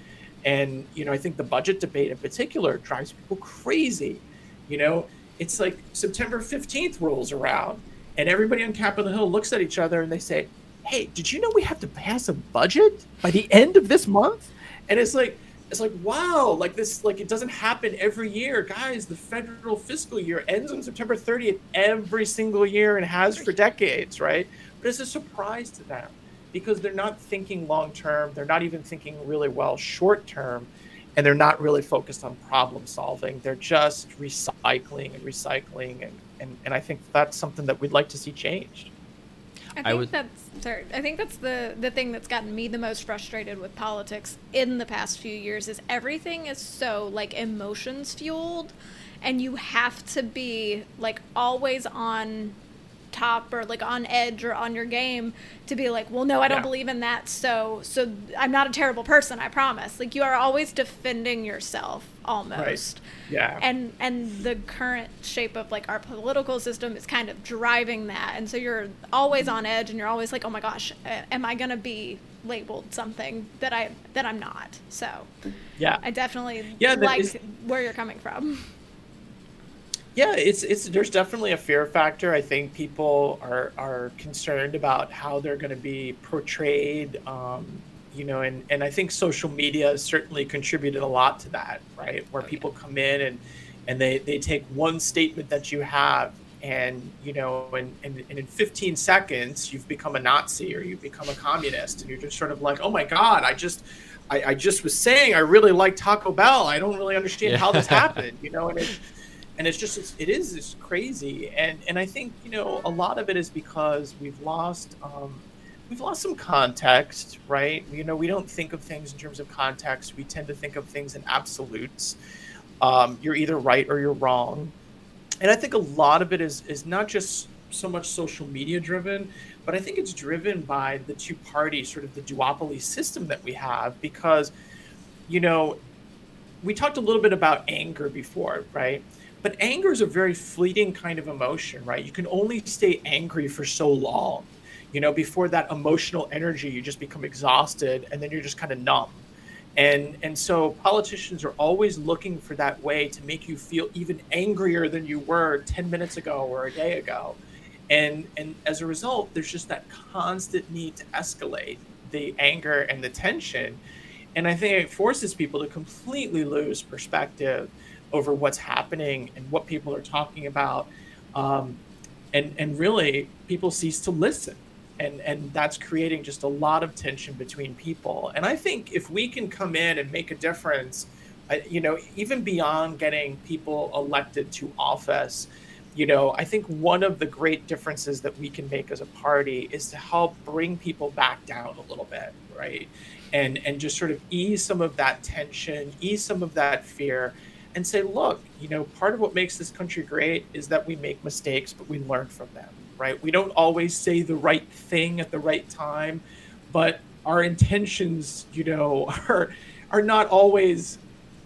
and 0.46 0.86
you 0.94 1.06
know 1.06 1.12
I 1.12 1.18
think 1.18 1.38
the 1.38 1.44
budget 1.44 1.80
debate 1.80 2.12
in 2.12 2.18
particular 2.18 2.78
drives 2.78 3.14
people 3.14 3.38
crazy. 3.38 4.22
You 4.70 4.78
know, 4.78 5.06
it's 5.40 5.60
like 5.60 5.78
September 5.94 6.40
fifteenth 6.40 7.02
rolls 7.02 7.32
around 7.32 7.82
and 8.18 8.30
everybody 8.30 8.64
on 8.64 8.74
Capitol 8.74 9.12
Hill 9.12 9.30
looks 9.30 9.54
at 9.54 9.62
each 9.62 9.80
other 9.80 10.02
and 10.02 10.12
they 10.12 10.20
say, 10.20 10.48
"Hey, 10.86 11.10
did 11.14 11.32
you 11.32 11.40
know 11.42 11.52
we 11.54 11.62
have 11.64 11.80
to 11.82 11.88
pass 11.88 12.30
a 12.30 12.34
budget 12.34 13.06
by 13.22 13.32
the 13.32 13.48
end 13.52 13.78
of 13.78 13.88
this 13.88 14.08
month?" 14.08 14.50
And 14.90 15.00
it's 15.00 15.14
like 15.14 15.38
it's 15.72 15.80
like 15.80 15.94
wow, 16.04 16.52
like 16.52 16.76
this 16.76 17.04
like 17.04 17.20
it 17.20 17.28
doesn't 17.28 17.50
happen 17.50 17.96
every 18.00 18.30
year, 18.30 18.62
guys. 18.62 19.06
The 19.06 19.16
federal 19.16 19.76
fiscal 19.76 20.20
year 20.20 20.44
ends 20.48 20.72
on 20.72 20.84
September 20.84 21.16
30th 21.16 21.60
every 21.74 22.26
single 22.26 22.66
year 22.66 22.98
and 22.98 23.06
has 23.06 23.38
for 23.38 23.52
decades, 23.52 24.20
right? 24.20 24.48
But 24.82 24.90
it's 24.90 25.00
a 25.00 25.06
surprise 25.06 25.70
to 25.72 25.84
them 25.84 26.10
because 26.52 26.82
they're 26.82 26.94
not 26.94 27.20
thinking 27.20 27.68
long 27.68 27.92
term. 27.92 28.32
They're 28.34 28.46
not 28.46 28.64
even 28.64 28.84
thinking 28.84 29.16
really 29.28 29.50
well 29.50 29.78
short 29.78 30.28
term 30.28 30.68
and 31.16 31.26
they're 31.26 31.36
not 31.36 31.62
really 31.62 31.82
focused 31.82 32.24
on 32.24 32.36
problem 32.48 32.88
solving. 32.88 33.40
They're 33.40 33.56
just 33.56 34.10
recycling 34.20 35.14
and 35.14 35.24
recycling, 35.24 36.02
and, 36.02 36.20
and, 36.44 36.58
and 36.66 36.74
I 36.74 36.82
think 36.82 37.00
that's 37.14 37.38
something 37.38 37.66
that 37.66 37.80
we'd 37.80 37.94
like 37.94 38.10
to 38.10 38.18
see 38.18 38.32
changed. 38.32 38.90
I 39.72 39.74
think 39.76 39.88
I 39.88 39.94
would... 39.94 40.12
that's 40.12 40.50
sorry. 40.62 40.86
I 40.94 41.02
think 41.02 41.18
that's 41.18 41.38
the 41.38 41.76
the 41.80 41.90
thing 41.90 42.12
that's 42.12 42.28
gotten 42.28 42.54
me 42.54 42.68
the 42.68 42.78
most 42.78 43.06
frustrated 43.06 43.58
with 43.58 43.76
politics 43.76 44.38
in 44.52 44.78
the 44.78 44.86
past 44.86 45.20
few 45.20 45.36
years 45.36 45.68
is 45.68 45.82
everything 45.90 46.46
is 46.46 46.60
so 46.60 47.10
like 47.12 47.34
emotions 47.34 48.14
fueled, 48.14 48.74
and 49.22 49.42
you 49.42 49.56
have 49.56 50.06
to 50.14 50.22
be 50.22 50.84
like 51.00 51.22
always 51.36 51.86
on 51.88 52.54
top 53.14 53.54
or 53.54 53.64
like 53.64 53.82
on 53.82 54.06
edge 54.08 54.44
or 54.44 54.54
on 54.54 54.76
your 54.76 54.86
game 54.86 55.34
to 55.68 55.76
be 55.76 55.90
like, 55.90 56.12
well, 56.12 56.26
no, 56.26 56.42
I 56.42 56.50
don't 56.50 56.58
yeah. 56.58 56.64
believe 56.64 56.88
in 56.90 57.00
that. 57.00 57.30
So, 57.30 57.80
so 57.84 58.12
I'm 58.38 58.52
not 58.52 58.68
a 58.68 58.72
terrible 58.72 59.04
person. 59.04 59.40
I 59.40 59.48
promise. 59.48 60.00
Like 60.00 60.16
you 60.16 60.24
are 60.24 60.34
always 60.34 60.74
defending 60.74 61.46
yourself 61.46 62.06
almost. 62.26 63.00
Right. 63.00 63.32
Yeah. 63.32 63.60
And 63.62 63.94
and 64.00 64.44
the 64.44 64.56
current 64.56 65.10
shape 65.22 65.56
of 65.56 65.72
like 65.72 65.88
our 65.88 66.00
political 66.00 66.60
system 66.60 66.98
is 66.98 67.06
kind 67.06 67.30
of 67.30 67.44
driving 67.44 68.08
that, 68.08 68.34
and 68.36 68.50
so 68.50 68.58
you're 68.58 68.90
always 69.14 69.48
on 69.48 69.66
edge, 69.66 69.90
and 69.90 69.98
you're 69.98 70.08
always 70.08 70.34
like, 70.34 70.44
oh 70.44 70.50
my 70.50 70.60
gosh, 70.60 70.92
am 71.06 71.46
I 71.46 71.56
gonna 71.56 71.78
be 71.78 72.20
labeled 72.46 72.94
something 72.94 73.46
that 73.62 73.72
I 73.72 73.92
that 74.14 74.26
I'm 74.26 74.40
not? 74.40 74.80
So. 74.90 75.08
Yeah. 75.78 76.00
I 76.02 76.12
definitely 76.12 76.76
yeah, 76.80 76.94
like 76.94 77.42
where 77.66 77.82
you're 77.82 77.94
coming 77.94 78.20
from. 78.20 78.64
Yeah, 80.16 80.36
it's 80.36 80.64
it's 80.64 80.90
there's 80.90 81.10
definitely 81.10 81.54
a 81.54 81.58
fear 81.58 81.86
factor. 81.88 82.34
I 82.34 82.42
think 82.42 82.74
people 82.74 83.40
are 83.42 83.72
are 83.78 84.12
concerned 84.18 84.76
about 84.76 85.12
how 85.12 85.40
they're 85.40 85.58
going 85.58 85.72
to 85.72 85.76
be 85.76 86.16
portrayed. 86.22 87.26
Um, 87.28 87.66
you 88.14 88.24
know, 88.24 88.42
and 88.42 88.64
and 88.70 88.84
I 88.84 88.92
think 88.92 89.12
social 89.12 89.50
media 89.50 89.88
has 89.88 90.04
certainly 90.04 90.46
contributed 90.46 91.02
a 91.02 91.08
lot 91.08 91.40
to 91.42 91.50
that, 91.50 91.82
right? 91.98 92.26
Where 92.32 92.44
people 92.44 92.72
come 92.72 92.98
in 92.98 93.22
and 93.22 93.40
and 93.88 94.00
they 94.00 94.20
they 94.20 94.38
take 94.38 94.64
one 94.68 95.00
statement 95.00 95.50
that 95.50 95.72
you 95.72 95.82
have 95.82 96.34
and 96.62 97.12
you 97.24 97.34
know 97.34 97.68
and, 97.74 97.94
and, 98.04 98.24
and 98.30 98.40
in 98.40 98.46
15 98.46 98.96
seconds 98.96 99.74
you've 99.74 99.88
become 99.88 100.16
a 100.16 100.20
nazi 100.20 100.76
or 100.76 100.80
you've 100.80 101.02
become 101.02 101.28
a 101.28 101.34
communist 101.34 102.02
and 102.02 102.10
you're 102.10 102.20
just 102.20 102.38
sort 102.38 102.52
of 102.52 102.62
like 102.62 102.80
oh 102.82 102.90
my 102.90 103.04
god 103.04 103.44
i 103.44 103.54
just 103.54 103.84
i, 104.30 104.42
I 104.44 104.54
just 104.54 104.84
was 104.84 104.98
saying 104.98 105.36
i 105.36 105.40
really 105.40 105.74
like 105.74 105.98
taco 105.98 106.32
bell 106.32 106.66
i 106.66 106.80
don't 106.80 106.98
really 106.98 107.18
understand 107.18 107.52
yeah. 107.52 107.58
how 107.58 107.74
this 107.74 107.88
happened 108.02 108.38
you 108.42 108.50
know 108.50 108.70
and 108.70 108.80
it, 108.80 109.00
and 109.58 109.68
it's 109.68 109.78
just 109.78 109.98
it's, 109.98 110.16
it 110.18 110.30
is 110.30 110.56
it's 110.56 110.76
crazy. 110.80 111.50
And 111.50 111.80
and 111.88 112.00
i 112.00 112.06
think 112.06 112.34
you 112.44 112.52
know 112.52 112.82
a 112.86 112.90
lot 112.90 113.18
of 113.20 113.30
it 113.30 113.38
is 113.38 113.50
because 113.50 114.16
we've 114.22 114.40
lost 114.42 114.96
um, 115.04 115.34
we've 115.90 116.02
lost 116.02 116.22
some 116.22 116.36
context 116.36 117.40
right? 117.48 117.84
You 117.92 118.04
know 118.04 118.16
we 118.16 118.28
don't 118.28 118.50
think 118.50 118.74
of 118.74 118.82
things 118.82 119.14
in 119.14 119.20
terms 119.20 119.40
of 119.40 119.50
context. 119.50 120.18
We 120.18 120.24
tend 120.24 120.48
to 120.48 120.54
think 120.54 120.76
of 120.76 120.86
things 120.86 121.16
in 121.16 121.24
absolutes. 121.28 122.16
Um, 122.82 123.18
you're 123.22 123.36
either 123.36 123.58
right 123.58 123.88
or 123.90 124.00
you're 124.00 124.14
wrong. 124.14 124.72
And 125.42 125.52
i 125.52 125.56
think 125.56 125.74
a 125.74 125.78
lot 125.78 126.22
of 126.22 126.34
it 126.34 126.42
is 126.42 126.64
is 126.68 126.86
not 126.86 127.08
just 127.08 127.48
so 127.70 127.90
much 127.90 128.08
social 128.08 128.46
media 128.48 128.80
driven 128.80 129.32
but 129.66 129.74
i 129.76 129.80
think 129.80 129.98
it's 129.98 130.14
driven 130.14 130.62
by 130.62 131.00
the 131.08 131.14
two 131.14 131.36
party 131.36 131.84
sort 131.84 132.06
of 132.06 132.14
the 132.14 132.22
duopoly 132.22 132.80
system 132.80 133.28
that 133.28 133.44
we 133.44 133.54
have 133.54 134.00
because 134.00 134.52
you 135.28 135.40
know 135.40 135.78
we 136.64 136.74
talked 136.74 136.98
a 136.98 137.02
little 137.02 137.22
bit 137.22 137.34
about 137.34 137.64
anger 137.68 138.10
before 138.10 138.64
right 138.74 139.04
but 139.44 139.58
anger 139.60 139.92
is 139.92 140.00
a 140.00 140.06
very 140.06 140.34
fleeting 140.34 140.94
kind 140.94 141.20
of 141.20 141.28
emotion, 141.28 141.84
right? 141.86 142.04
You 142.04 142.14
can 142.14 142.26
only 142.28 142.62
stay 142.66 143.02
angry 143.06 143.50
for 143.50 143.66
so 143.66 143.92
long. 143.92 144.46
You 144.94 145.02
know, 145.02 145.12
before 145.12 145.50
that 145.50 145.70
emotional 145.70 146.30
energy, 146.32 146.70
you 146.70 146.82
just 146.82 147.00
become 147.00 147.26
exhausted 147.26 148.08
and 148.12 148.24
then 148.24 148.32
you're 148.32 148.42
just 148.42 148.58
kind 148.58 148.72
of 148.72 148.80
numb. 148.80 149.10
And 149.76 150.18
and 150.24 150.38
so 150.38 150.72
politicians 150.84 151.44
are 151.44 151.54
always 151.58 151.98
looking 151.98 152.38
for 152.38 152.56
that 152.56 152.82
way 152.82 153.10
to 153.10 153.24
make 153.24 153.50
you 153.50 153.58
feel 153.58 153.90
even 153.94 154.22
angrier 154.32 154.88
than 154.88 155.06
you 155.06 155.20
were 155.20 155.64
10 155.66 155.90
minutes 155.90 156.16
ago 156.18 156.48
or 156.50 156.68
a 156.68 156.72
day 156.72 157.00
ago. 157.00 157.36
And 157.90 158.26
and 158.38 158.56
as 158.66 158.82
a 158.82 158.86
result, 158.86 159.34
there's 159.34 159.52
just 159.52 159.68
that 159.68 159.90
constant 159.90 160.72
need 160.72 160.96
to 160.98 161.06
escalate 161.06 161.80
the 162.12 162.34
anger 162.40 162.82
and 162.84 163.04
the 163.04 163.10
tension. 163.10 163.78
And 164.36 164.48
I 164.48 164.54
think 164.56 164.74
it 164.84 164.90
forces 164.90 165.34
people 165.34 165.60
to 165.62 165.68
completely 165.68 166.46
lose 166.46 166.82
perspective 166.82 167.70
over 168.14 168.34
what's 168.34 168.60
happening 168.60 169.32
and 169.36 169.50
what 169.52 169.66
people 169.66 169.94
are 169.94 170.02
talking 170.02 170.46
about. 170.46 170.88
Um, 171.36 171.78
and, 172.34 172.56
and 172.58 172.80
really, 172.80 173.28
people 173.48 173.72
cease 173.72 174.00
to 174.02 174.12
listen. 174.12 174.56
And, 175.00 175.20
and 175.22 175.52
that's 175.52 175.78
creating 175.78 176.24
just 176.24 176.44
a 176.44 176.48
lot 176.48 176.84
of 176.84 176.94
tension 176.96 177.34
between 177.34 177.74
people. 177.76 178.32
And 178.36 178.46
I 178.46 178.56
think 178.56 178.94
if 178.94 179.10
we 179.10 179.28
can 179.28 179.50
come 179.50 179.76
in 179.76 179.98
and 179.98 180.12
make 180.12 180.30
a 180.30 180.36
difference, 180.36 181.08
uh, 181.50 181.58
you 181.68 181.82
know, 181.82 181.98
even 182.16 182.44
beyond 182.44 183.00
getting 183.00 183.38
people 183.38 183.92
elected 183.96 184.52
to 184.54 184.72
office, 184.78 185.48
you 185.96 186.06
know, 186.06 186.34
I 186.38 186.44
think 186.44 186.66
one 186.68 187.04
of 187.04 187.20
the 187.20 187.26
great 187.26 187.68
differences 187.68 188.22
that 188.22 188.38
we 188.40 188.50
can 188.50 188.70
make 188.70 188.92
as 188.92 189.02
a 189.02 189.06
party 189.06 189.68
is 189.72 189.90
to 189.92 189.98
help 189.98 190.36
bring 190.46 190.78
people 190.78 191.12
back 191.12 191.46
down 191.46 191.76
a 191.78 191.90
little 191.90 192.06
bit, 192.06 192.34
right? 192.58 192.88
And 193.32 193.60
and 193.66 193.80
just 193.80 193.98
sort 193.98 194.12
of 194.12 194.22
ease 194.30 194.64
some 194.64 194.82
of 194.82 194.96
that 194.98 195.24
tension, 195.24 195.92
ease 196.02 196.24
some 196.24 196.44
of 196.44 196.54
that 196.54 196.86
fear, 196.86 197.34
and 197.76 197.86
say, 197.86 198.02
look, 198.02 198.42
you 198.60 198.68
know, 198.68 198.84
part 198.84 199.14
of 199.14 199.20
what 199.20 199.34
makes 199.34 199.58
this 199.58 199.72
country 199.72 200.04
great 200.04 200.46
is 200.54 200.68
that 200.68 200.86
we 200.86 200.96
make 200.98 201.24
mistakes, 201.24 201.74
but 201.74 201.88
we 201.90 202.00
learn 202.00 202.28
from 202.28 202.48
them, 202.54 202.70
right? 202.98 203.22
We 203.24 203.32
don't 203.32 203.52
always 203.52 203.96
say 203.96 204.22
the 204.22 204.36
right 204.36 204.68
thing 204.68 205.20
at 205.20 205.32
the 205.32 205.40
right 205.40 205.68
time, 205.70 206.22
but 206.72 207.00
our 207.26 207.44
intentions, 207.44 208.46
you 208.54 208.64
know, 208.64 209.06
are 209.30 209.54
are 209.92 210.02
not 210.02 210.28
always, 210.28 210.98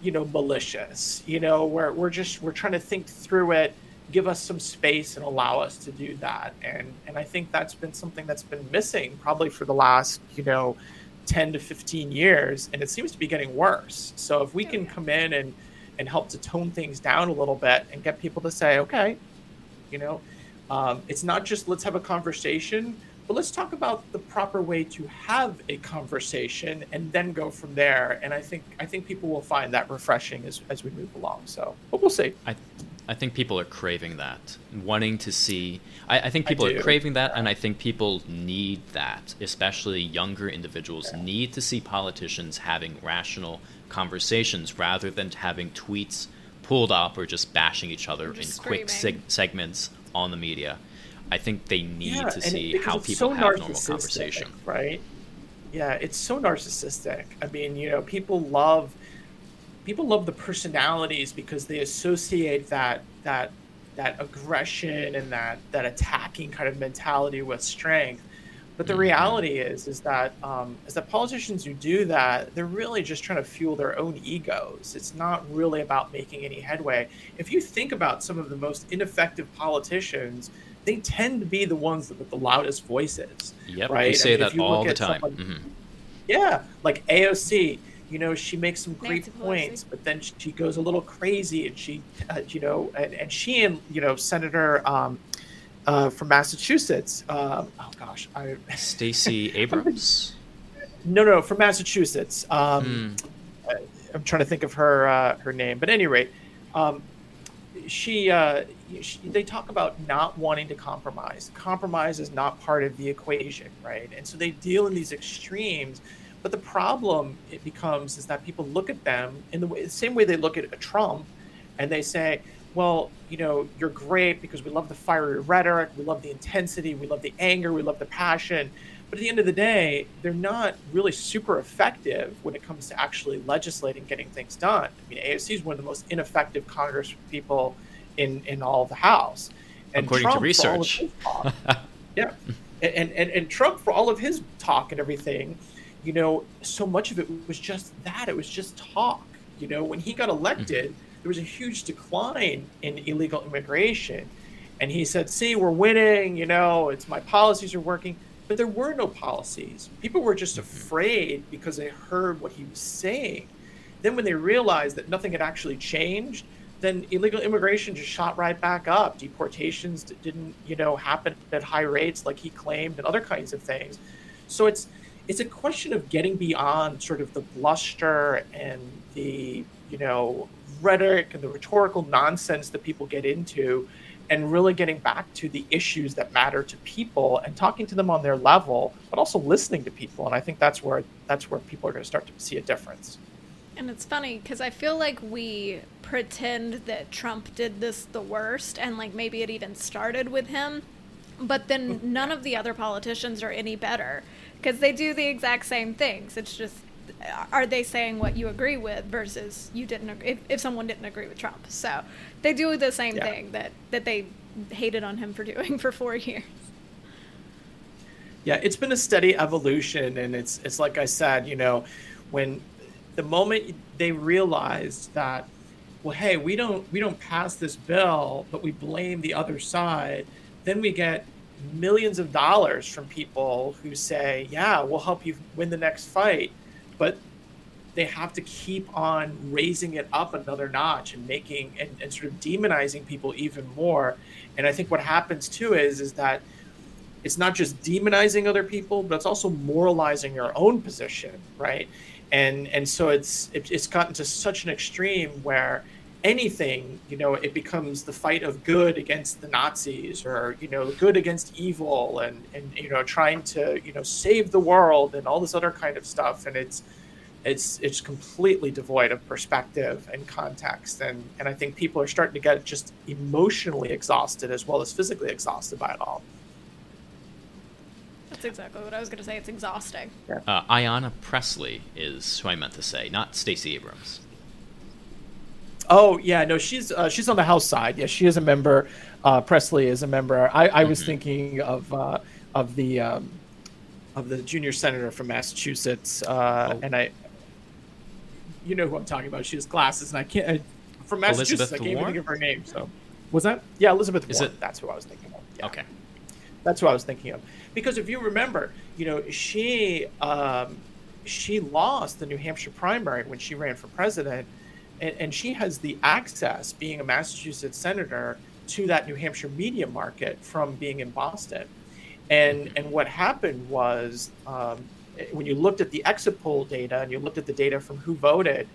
you 0.02 0.10
know, 0.10 0.24
malicious. 0.26 1.22
You 1.26 1.40
know, 1.40 1.66
we're 1.66 1.92
we're 1.92 2.10
just 2.10 2.42
we're 2.42 2.52
trying 2.52 2.72
to 2.72 2.80
think 2.80 3.06
through 3.06 3.52
it, 3.52 3.74
give 4.10 4.26
us 4.26 4.40
some 4.40 4.58
space 4.58 5.16
and 5.16 5.24
allow 5.24 5.60
us 5.60 5.76
to 5.78 5.92
do 5.92 6.16
that. 6.16 6.54
And 6.62 6.92
and 7.06 7.18
I 7.18 7.24
think 7.24 7.52
that's 7.52 7.74
been 7.74 7.92
something 7.92 8.26
that's 8.26 8.42
been 8.42 8.66
missing 8.70 9.18
probably 9.22 9.50
for 9.50 9.64
the 9.64 9.74
last, 9.74 10.20
you 10.34 10.44
know, 10.44 10.76
10 11.26 11.52
to 11.52 11.58
15 11.58 12.10
years 12.10 12.70
and 12.72 12.82
it 12.82 12.88
seems 12.88 13.12
to 13.12 13.18
be 13.18 13.26
getting 13.26 13.54
worse. 13.54 14.14
So 14.16 14.42
if 14.42 14.54
we 14.54 14.66
oh, 14.66 14.70
can 14.70 14.86
come 14.86 15.10
in 15.10 15.34
and 15.34 15.54
and 15.98 16.08
help 16.08 16.28
to 16.30 16.38
tone 16.38 16.70
things 16.70 17.00
down 17.00 17.28
a 17.28 17.32
little 17.32 17.54
bit 17.54 17.86
and 17.92 18.02
get 18.02 18.20
people 18.20 18.42
to 18.42 18.50
say, 18.50 18.78
okay, 18.78 19.16
you 19.90 19.98
know, 19.98 20.20
um, 20.70 21.02
it's 21.08 21.24
not 21.24 21.44
just 21.44 21.68
let's 21.68 21.82
have 21.84 21.94
a 21.94 22.00
conversation, 22.00 22.96
but 23.26 23.34
let's 23.34 23.50
talk 23.50 23.72
about 23.72 24.10
the 24.12 24.18
proper 24.18 24.62
way 24.62 24.84
to 24.84 25.06
have 25.06 25.56
a 25.68 25.76
conversation 25.78 26.84
and 26.92 27.12
then 27.12 27.32
go 27.32 27.50
from 27.50 27.74
there. 27.74 28.20
And 28.22 28.32
I 28.32 28.40
think 28.40 28.64
I 28.80 28.86
think 28.86 29.06
people 29.06 29.28
will 29.28 29.42
find 29.42 29.72
that 29.74 29.90
refreshing 29.90 30.44
as 30.46 30.62
as 30.68 30.84
we 30.84 30.90
move 30.90 31.14
along. 31.14 31.42
So, 31.46 31.74
but 31.90 32.00
we'll 32.00 32.10
see. 32.10 32.34
I, 32.46 32.54
I 33.10 33.14
think 33.14 33.32
people 33.32 33.58
are 33.58 33.64
craving 33.64 34.18
that, 34.18 34.58
wanting 34.84 35.16
to 35.18 35.32
see. 35.32 35.80
I, 36.08 36.20
I 36.20 36.30
think 36.30 36.46
people 36.46 36.66
I 36.66 36.72
are 36.72 36.82
craving 36.82 37.14
that, 37.14 37.32
and 37.34 37.48
I 37.48 37.54
think 37.54 37.78
people 37.78 38.22
need 38.28 38.86
that, 38.92 39.34
especially 39.40 40.00
younger 40.00 40.48
individuals 40.48 41.10
yeah. 41.12 41.22
need 41.22 41.54
to 41.54 41.62
see 41.62 41.80
politicians 41.80 42.58
having 42.58 42.98
rational 43.02 43.60
conversations 43.88 44.78
rather 44.78 45.10
than 45.10 45.30
having 45.30 45.70
tweets 45.70 46.26
pulled 46.62 46.92
up 46.92 47.16
or 47.16 47.26
just 47.26 47.52
bashing 47.54 47.90
each 47.90 48.08
other 48.08 48.32
in 48.32 48.42
screaming. 48.42 48.86
quick 48.86 48.88
seg- 48.88 49.20
segments 49.28 49.90
on 50.14 50.30
the 50.30 50.36
media. 50.36 50.78
I 51.30 51.38
think 51.38 51.66
they 51.66 51.82
need 51.82 52.16
yeah, 52.16 52.28
to 52.28 52.40
see 52.40 52.74
it, 52.74 52.84
how 52.84 52.98
people 52.98 53.14
so 53.14 53.30
have 53.30 53.58
normal 53.58 53.78
conversation. 53.78 54.48
Right? 54.64 55.00
Yeah, 55.72 55.92
it's 55.94 56.16
so 56.16 56.40
narcissistic. 56.40 57.24
I 57.42 57.46
mean, 57.46 57.76
you 57.76 57.90
know, 57.90 58.02
people 58.02 58.40
love 58.40 58.94
people 59.84 60.06
love 60.06 60.26
the 60.26 60.32
personalities 60.32 61.32
because 61.32 61.66
they 61.66 61.80
associate 61.80 62.68
that 62.68 63.02
that 63.24 63.50
that 63.96 64.16
aggression 64.20 65.14
and 65.14 65.32
that 65.32 65.58
that 65.72 65.84
attacking 65.84 66.50
kind 66.50 66.68
of 66.68 66.78
mentality 66.78 67.42
with 67.42 67.62
strength. 67.62 68.22
But 68.78 68.86
the 68.86 68.94
reality 68.94 69.58
is 69.58 69.88
is 69.88 69.98
that 70.00 70.32
um, 70.42 70.76
is 70.86 70.94
that 70.94 71.10
politicians 71.10 71.64
who 71.64 71.74
do 71.74 72.04
that, 72.04 72.54
they're 72.54 72.64
really 72.64 73.02
just 73.02 73.24
trying 73.24 73.38
to 73.38 73.44
fuel 73.44 73.74
their 73.74 73.98
own 73.98 74.20
egos. 74.24 74.94
It's 74.94 75.14
not 75.16 75.44
really 75.52 75.80
about 75.80 76.12
making 76.12 76.44
any 76.44 76.60
headway. 76.60 77.08
If 77.38 77.52
you 77.52 77.60
think 77.60 77.90
about 77.90 78.22
some 78.22 78.38
of 78.38 78.48
the 78.48 78.56
most 78.56 78.86
ineffective 78.92 79.52
politicians, 79.56 80.52
they 80.84 80.96
tend 80.96 81.40
to 81.40 81.46
be 81.46 81.64
the 81.64 81.74
ones 81.74 82.08
with 82.08 82.30
the 82.30 82.36
loudest 82.36 82.86
voices. 82.86 83.52
Yep, 83.66 83.90
right. 83.90 84.04
They 84.04 84.12
say 84.14 84.34
I 84.34 84.48
mean, 84.48 84.56
that 84.56 84.62
all 84.62 84.84
the 84.84 84.94
time. 84.94 85.20
Someone, 85.22 85.38
mm-hmm. 85.38 85.68
Yeah, 86.28 86.62
like 86.84 87.04
AOC. 87.08 87.80
You 88.10 88.18
know, 88.18 88.34
she 88.34 88.56
makes 88.56 88.80
some 88.80 88.94
great 88.94 89.26
Nancy 89.26 89.30
points, 89.32 89.84
Pelosi. 89.84 89.90
but 89.90 90.04
then 90.04 90.20
she 90.20 90.52
goes 90.52 90.76
a 90.76 90.80
little 90.80 91.02
crazy, 91.02 91.66
and 91.66 91.76
she, 91.76 92.00
uh, 92.30 92.40
you 92.48 92.60
know, 92.60 92.90
and, 92.96 93.12
and 93.12 93.30
she 93.30 93.64
and 93.64 93.80
you 93.90 94.00
know 94.00 94.14
Senator 94.14 94.86
um, 94.88 95.18
uh, 95.88 96.10
from 96.10 96.28
Massachusetts. 96.28 97.24
Um, 97.30 97.72
oh 97.80 97.90
gosh, 97.98 98.28
I 98.36 98.56
Stacey 98.76 99.50
Abrams. 99.54 100.34
no, 101.04 101.24
no, 101.24 101.40
from 101.40 101.58
Massachusetts. 101.58 102.46
Um, 102.50 103.16
mm. 103.16 103.78
I'm 104.14 104.22
trying 104.22 104.40
to 104.40 104.46
think 104.46 104.62
of 104.62 104.74
her 104.74 105.08
uh, 105.08 105.38
her 105.38 105.52
name, 105.52 105.78
but 105.78 105.88
at 105.88 105.94
any 105.94 106.06
rate, 106.06 106.30
um, 106.74 107.02
she, 107.86 108.30
uh, 108.30 108.64
she, 109.00 109.18
they 109.24 109.42
talk 109.42 109.70
about 109.70 109.98
not 110.06 110.36
wanting 110.36 110.68
to 110.68 110.74
compromise. 110.74 111.50
Compromise 111.54 112.20
is 112.20 112.32
not 112.32 112.60
part 112.60 112.84
of 112.84 112.96
the 112.98 113.08
equation, 113.08 113.68
right? 113.82 114.10
And 114.14 114.26
so 114.26 114.36
they 114.36 114.50
deal 114.50 114.86
in 114.86 114.94
these 114.94 115.12
extremes. 115.12 116.02
But 116.42 116.52
the 116.52 116.58
problem 116.58 117.36
it 117.50 117.64
becomes 117.64 118.18
is 118.18 118.26
that 118.26 118.44
people 118.44 118.66
look 118.66 118.90
at 118.90 119.02
them 119.04 119.42
in 119.52 119.60
the, 119.60 119.66
way, 119.66 119.84
the 119.84 119.90
same 119.90 120.14
way 120.14 120.24
they 120.24 120.36
look 120.36 120.56
at 120.56 120.64
a 120.64 120.68
Trump, 120.76 121.26
and 121.78 121.90
they 121.90 122.02
say, 122.02 122.42
"Well, 122.78 123.10
you 123.28 123.36
know, 123.38 123.68
you're 123.80 123.90
great 123.90 124.40
because 124.40 124.62
we 124.64 124.70
love 124.70 124.88
the 124.88 124.94
fiery 124.94 125.40
rhetoric, 125.40 125.90
we 125.98 126.04
love 126.04 126.22
the 126.22 126.30
intensity, 126.30 126.94
we 126.94 127.08
love 127.08 127.22
the 127.22 127.34
anger, 127.40 127.72
we 127.72 127.82
love 127.82 127.98
the 127.98 128.06
passion." 128.06 128.70
But 129.10 129.18
at 129.18 129.22
the 129.22 129.28
end 129.28 129.40
of 129.40 129.46
the 129.46 129.52
day, 129.52 130.06
they're 130.22 130.32
not 130.32 130.76
really 130.92 131.10
super 131.12 131.58
effective 131.58 132.36
when 132.44 132.54
it 132.54 132.62
comes 132.62 132.88
to 132.90 133.00
actually 133.00 133.42
legislating, 133.46 134.04
getting 134.04 134.28
things 134.30 134.54
done. 134.54 134.90
I 134.90 135.10
mean, 135.10 135.18
AOC 135.18 135.56
is 135.56 135.64
one 135.64 135.72
of 135.72 135.78
the 135.78 135.84
most 135.84 136.04
ineffective 136.08 136.68
Congress 136.68 137.14
people 137.32 137.74
in 138.16 138.44
in 138.46 138.62
all 138.62 138.82
of 138.82 138.90
the 138.90 138.94
House. 138.94 139.50
And 139.94 140.04
According 140.06 140.26
Trump, 140.26 140.38
to 140.38 140.42
research. 140.44 141.02
Talk, 141.22 141.54
yeah. 142.16 142.32
And, 142.80 143.10
and, 143.10 143.30
and 143.30 143.50
Trump, 143.50 143.80
for 143.80 143.92
all 143.92 144.08
of 144.08 144.20
his 144.20 144.42
talk 144.60 144.92
and 144.92 145.00
everything, 145.00 145.58
you 146.04 146.12
know, 146.12 146.44
so 146.62 146.86
much 146.86 147.10
of 147.10 147.18
it 147.18 147.28
was 147.48 147.58
just 147.58 147.92
that. 148.04 148.28
It 148.28 148.36
was 148.36 148.48
just 148.48 148.76
talk. 148.76 149.26
You 149.58 149.66
know, 149.66 149.82
when 149.82 149.98
he 149.98 150.12
got 150.12 150.28
elected, 150.28 150.92
mm-hmm. 150.92 151.07
There 151.22 151.28
was 151.28 151.38
a 151.38 151.42
huge 151.42 151.84
decline 151.84 152.66
in 152.82 152.98
illegal 152.98 153.42
immigration. 153.44 154.28
And 154.80 154.90
he 154.90 155.04
said, 155.04 155.28
see, 155.28 155.56
we're 155.56 155.70
winning, 155.70 156.36
you 156.36 156.46
know, 156.46 156.90
it's 156.90 157.08
my 157.08 157.20
policies 157.20 157.74
are 157.74 157.80
working 157.80 158.16
but 158.48 158.56
there 158.56 158.66
were 158.66 158.94
no 158.94 159.06
policies. 159.06 159.90
People 160.00 160.22
were 160.22 160.34
just 160.34 160.56
mm-hmm. 160.56 160.62
afraid 160.62 161.50
because 161.50 161.76
they 161.76 161.88
heard 161.88 162.40
what 162.40 162.52
he 162.52 162.64
was 162.64 162.78
saying. 162.78 163.46
Then, 164.00 164.16
when 164.16 164.24
they 164.24 164.32
realized 164.32 164.96
that 164.96 165.08
nothing 165.08 165.32
had 165.32 165.42
actually 165.42 165.76
changed, 165.76 166.46
then 166.80 167.04
illegal 167.10 167.40
immigration 167.40 167.94
just 167.94 168.08
shot 168.08 168.38
right 168.38 168.58
back 168.58 168.88
up. 168.88 169.18
Deportations 169.18 170.04
didn't, 170.04 170.54
you 170.66 170.76
know, 170.76 170.96
happen 170.96 171.34
at 171.52 171.62
high 171.62 171.82
rates 171.82 172.24
like 172.24 172.38
he 172.38 172.50
claimed, 172.50 172.98
and 172.98 173.06
other 173.06 173.20
kinds 173.20 173.52
of 173.52 173.62
things. 173.62 173.98
So 174.46 174.66
it's 174.66 174.88
it's 175.26 175.40
a 175.40 175.44
question 175.44 175.92
of 175.92 176.08
getting 176.08 176.36
beyond 176.36 177.02
sort 177.02 177.20
of 177.20 177.34
the 177.34 177.42
bluster 177.42 178.46
and 178.54 178.80
the 179.14 179.64
you 179.90 179.98
know 179.98 180.48
rhetoric 180.80 181.34
and 181.34 181.42
the 181.42 181.48
rhetorical 181.48 182.02
nonsense 182.02 182.68
that 182.70 182.82
people 182.82 183.06
get 183.06 183.24
into 183.24 183.88
and 184.30 184.52
really 184.52 184.74
getting 184.74 184.98
back 184.98 185.32
to 185.34 185.48
the 185.48 185.64
issues 185.70 186.14
that 186.14 186.32
matter 186.32 186.62
to 186.62 186.76
people 186.78 187.38
and 187.38 187.56
talking 187.56 187.86
to 187.86 187.94
them 187.94 188.10
on 188.10 188.22
their 188.22 188.36
level 188.36 188.92
but 189.10 189.18
also 189.18 189.38
listening 189.38 189.84
to 189.84 189.90
people. 189.90 190.26
And 190.26 190.34
i 190.34 190.40
think 190.40 190.58
that's 190.58 190.82
where 190.82 191.04
that's 191.26 191.50
where 191.50 191.60
people 191.60 191.88
are 191.88 191.92
going 191.92 192.02
to 192.02 192.08
start 192.08 192.26
to 192.26 192.32
see 192.36 192.56
a 192.56 192.62
difference. 192.62 193.18
And 193.76 193.90
it's 193.90 194.04
funny 194.04 194.38
because 194.38 194.60
i 194.60 194.70
feel 194.70 194.98
like 194.98 195.20
we 195.22 195.80
pretend 196.02 196.74
that 196.86 197.10
trump 197.10 197.54
did 197.54 197.80
this 197.80 198.06
the 198.06 198.20
worst 198.20 198.78
and 198.78 198.98
like 198.98 199.14
maybe 199.14 199.42
it 199.42 199.50
even 199.50 199.74
started 199.74 200.30
with 200.30 200.48
him 200.48 200.82
but 201.40 201.68
then 201.68 202.00
none 202.12 202.32
of 202.32 202.42
the 202.42 202.56
other 202.56 202.74
politicians 202.74 203.42
are 203.42 203.50
any 203.50 203.76
better 203.76 204.22
because 204.60 204.80
they 204.80 204.92
do 204.92 205.14
the 205.14 205.26
exact 205.26 205.66
same 205.66 205.94
things. 205.94 206.36
It's 206.36 206.56
just 206.56 206.74
are 207.52 207.66
they 207.66 207.82
saying 207.82 208.18
what 208.18 208.36
you 208.36 208.48
agree 208.48 208.76
with 208.76 209.04
versus 209.06 209.70
you 209.74 209.86
didn't 209.86 210.10
agree, 210.10 210.28
if, 210.28 210.38
if 210.48 210.60
someone 210.60 210.86
didn't 210.86 211.04
agree 211.04 211.28
with 211.28 211.38
Trump. 211.38 211.66
So 211.68 212.02
they 212.42 212.52
do 212.52 212.76
the 212.76 212.92
same 212.92 213.16
yeah. 213.16 213.24
thing 213.24 213.52
that, 213.52 213.72
that 213.90 214.04
they 214.04 214.26
hated 214.70 215.04
on 215.04 215.18
him 215.18 215.34
for 215.34 215.44
doing 215.44 215.78
for 215.80 215.92
four 215.92 216.16
years. 216.16 216.44
Yeah, 218.44 218.60
it's 218.62 218.76
been 218.76 218.92
a 218.92 218.96
steady 218.96 219.36
evolution, 219.36 220.16
and 220.16 220.34
it's 220.34 220.58
it's 220.64 220.78
like 220.78 220.96
I 220.96 221.04
said, 221.04 221.46
you 221.46 221.56
know, 221.56 221.84
when 222.30 222.62
the 223.16 223.22
moment 223.22 223.74
they 223.98 224.12
realized 224.12 225.12
that, 225.14 225.46
well, 226.02 226.16
hey, 226.16 226.36
we 226.36 226.56
don't 226.56 226.90
we 226.90 227.00
don't 227.00 227.18
pass 227.20 227.56
this 227.56 227.76
bill, 227.76 228.46
but 228.50 228.62
we 228.62 228.70
blame 228.70 229.20
the 229.20 229.34
other 229.34 229.58
side, 229.58 230.26
then 230.64 230.80
we 230.80 230.92
get 230.92 231.26
millions 231.72 232.18
of 232.18 232.32
dollars 232.32 232.86
from 232.86 233.06
people 233.06 233.74
who 233.82 233.94
say, 233.94 234.48
yeah, 234.50 234.82
we'll 234.82 235.00
help 235.00 235.26
you 235.26 235.36
win 235.56 235.68
the 235.68 235.76
next 235.76 236.06
fight 236.06 236.52
but 236.98 237.16
they 237.94 238.04
have 238.04 238.32
to 238.34 238.40
keep 238.42 238.88
on 238.96 239.36
raising 239.50 239.94
it 239.94 240.08
up 240.12 240.34
another 240.34 240.68
notch 240.68 241.14
and 241.14 241.26
making 241.26 241.72
and, 241.80 241.90
and 242.00 242.12
sort 242.12 242.26
of 242.26 242.34
demonizing 242.40 243.04
people 243.06 243.32
even 243.36 243.66
more. 243.74 244.16
And 244.56 244.66
I 244.66 244.72
think 244.72 244.90
what 244.90 245.00
happens 245.00 245.48
too 245.48 245.74
is 245.74 246.00
is 246.00 246.12
that 246.12 246.42
it's 247.24 247.38
not 247.38 247.54
just 247.54 247.80
demonizing 247.82 248.46
other 248.46 248.62
people, 248.62 249.02
but 249.02 249.16
it's 249.16 249.26
also 249.26 249.50
moralizing 249.50 250.34
your 250.34 250.52
own 250.56 250.80
position, 250.80 251.40
right? 251.56 251.88
And 252.30 252.68
and 252.68 252.88
so 252.88 253.08
it's 253.08 253.50
it, 253.52 253.70
it's 253.72 253.86
gotten 253.86 254.14
to 254.14 254.24
such 254.24 254.64
an 254.64 254.70
extreme 254.70 255.30
where 255.42 255.82
anything, 256.24 256.98
you 257.08 257.16
know, 257.16 257.34
it 257.34 257.54
becomes 257.54 258.02
the 258.02 258.12
fight 258.12 258.42
of 258.42 258.64
good 258.64 258.98
against 258.98 259.40
the 259.40 259.48
Nazis 259.48 260.26
or, 260.26 260.56
you 260.60 260.68
know, 260.68 260.90
good 260.92 261.16
against 261.16 261.56
evil 261.58 262.18
and, 262.18 262.44
and, 262.54 262.76
you 262.76 262.88
know, 262.88 263.02
trying 263.02 263.42
to, 263.42 263.80
you 263.84 263.92
know, 263.92 264.02
save 264.02 264.50
the 264.50 264.58
world 264.58 265.14
and 265.14 265.26
all 265.26 265.38
this 265.40 265.54
other 265.54 265.70
kind 265.70 265.96
of 265.96 266.04
stuff. 266.04 266.46
And 266.46 266.56
it's, 266.56 266.82
it's, 267.44 267.78
it's 267.80 268.00
completely 268.00 268.70
devoid 268.70 269.12
of 269.12 269.26
perspective 269.28 270.08
and 270.12 270.26
context. 270.26 271.00
And, 271.00 271.22
and 271.38 271.48
I 271.48 271.54
think 271.54 271.76
people 271.76 272.02
are 272.02 272.08
starting 272.08 272.34
to 272.34 272.40
get 272.40 272.64
just 272.64 272.92
emotionally 273.06 273.90
exhausted 273.90 274.50
as 274.50 274.66
well 274.66 274.80
as 274.80 274.92
physically 274.92 275.30
exhausted 275.30 275.78
by 275.78 275.92
it 275.92 276.00
all. 276.00 276.22
That's 278.30 278.44
exactly 278.44 278.82
what 278.82 278.92
I 278.92 279.00
was 279.00 279.08
going 279.08 279.18
to 279.18 279.24
say. 279.24 279.36
It's 279.36 279.48
exhausting. 279.48 280.10
Yeah. 280.28 280.40
Uh, 280.46 280.62
Ayanna 280.64 281.12
Pressley 281.20 281.82
is 281.96 282.40
who 282.40 282.48
I 282.48 282.56
meant 282.56 282.74
to 282.74 282.82
say, 282.82 283.08
not 283.08 283.34
Stacey 283.34 283.74
Abrams. 283.74 284.20
Oh 285.90 286.18
yeah, 286.18 286.44
no, 286.44 286.58
she's 286.58 286.92
uh, 286.92 287.08
she's 287.08 287.28
on 287.28 287.36
the 287.36 287.44
House 287.44 287.64
side. 287.64 287.98
Yeah, 287.98 288.06
she 288.06 288.26
is 288.26 288.36
a 288.36 288.40
member. 288.40 288.88
Uh, 289.24 289.40
Pressley 289.40 289.86
is 289.86 290.02
a 290.02 290.06
member. 290.06 290.50
I, 290.52 290.68
I 290.68 290.84
was 290.84 291.00
mm-hmm. 291.00 291.06
thinking 291.06 291.60
of 291.60 291.92
uh, 291.92 292.18
of 292.54 292.76
the 292.76 293.00
um, 293.00 293.30
of 294.14 294.28
the 294.28 294.38
junior 294.38 294.72
senator 294.72 295.10
from 295.10 295.28
Massachusetts, 295.28 296.22
uh, 296.22 296.74
oh. 296.74 296.80
and 296.82 296.94
I, 296.94 297.10
you 298.66 298.74
know 298.74 298.86
who 298.86 298.96
I'm 298.96 299.04
talking 299.04 299.28
about. 299.28 299.46
She 299.46 299.56
has 299.56 299.64
glasses, 299.64 300.10
and 300.10 300.18
I 300.18 300.24
can't 300.24 300.48
I, 300.48 301.04
from 301.06 301.20
Massachusetts. 301.20 301.70
Elizabeth 301.70 301.80
I 301.80 301.84
can't 301.84 301.96
Warren? 301.96 302.14
even 302.14 302.14
think 302.14 302.18
of 302.18 302.26
her 302.26 302.36
name. 302.36 302.64
So, 302.66 302.90
was 303.32 303.44
that? 303.44 303.62
Yeah, 303.78 303.92
Elizabeth 303.92 304.28
is 304.28 304.40
Warren. 304.40 304.54
It? 304.54 304.60
That's 304.60 304.78
who 304.78 304.90
I 304.90 304.94
was 304.94 305.06
thinking 305.06 305.32
of. 305.32 305.40
Yeah. 305.58 305.66
Okay, 305.66 305.82
that's 306.64 306.82
who 306.82 306.86
I 306.86 306.92
was 306.92 307.04
thinking 307.04 307.32
of. 307.32 307.40
Because 307.72 307.96
if 307.96 308.10
you 308.10 308.20
remember, 308.20 308.72
you 308.98 309.06
know, 309.06 309.22
she 309.30 310.06
um, 310.20 310.76
she 311.24 311.60
lost 311.60 312.18
the 312.18 312.26
New 312.26 312.36
Hampshire 312.36 312.70
primary 312.70 313.22
when 313.24 313.38
she 313.38 313.54
ran 313.54 313.74
for 313.74 313.86
president 313.88 314.46
and, 315.00 315.14
and 315.18 315.34
she 315.34 315.52
has 315.52 315.78
the 315.78 315.96
access, 316.02 316.72
being 316.72 317.00
a 317.00 317.04
Massachusetts 317.04 317.78
senator, 317.78 318.38
to 318.68 318.86
that 318.86 319.06
New 319.08 319.14
Hampshire 319.14 319.48
media 319.48 319.86
market 319.86 320.38
from 320.40 320.74
being 320.76 321.00
in 321.00 321.10
Boston. 321.10 321.66
And 322.30 322.70
and 322.76 322.90
what 322.90 323.08
happened 323.08 323.68
was 323.70 324.30
um, 324.46 324.78
when 325.32 325.46
you 325.46 325.54
looked 325.54 325.80
at 325.80 325.90
the 325.90 326.04
exit 326.04 326.40
poll 326.42 326.64
data 326.64 327.00
and 327.00 327.10
you 327.10 327.18
looked 327.18 327.38
at 327.38 327.46
the 327.46 327.52
data 327.52 327.80
from 327.80 327.96
who 327.96 328.14
voted, 328.14 328.68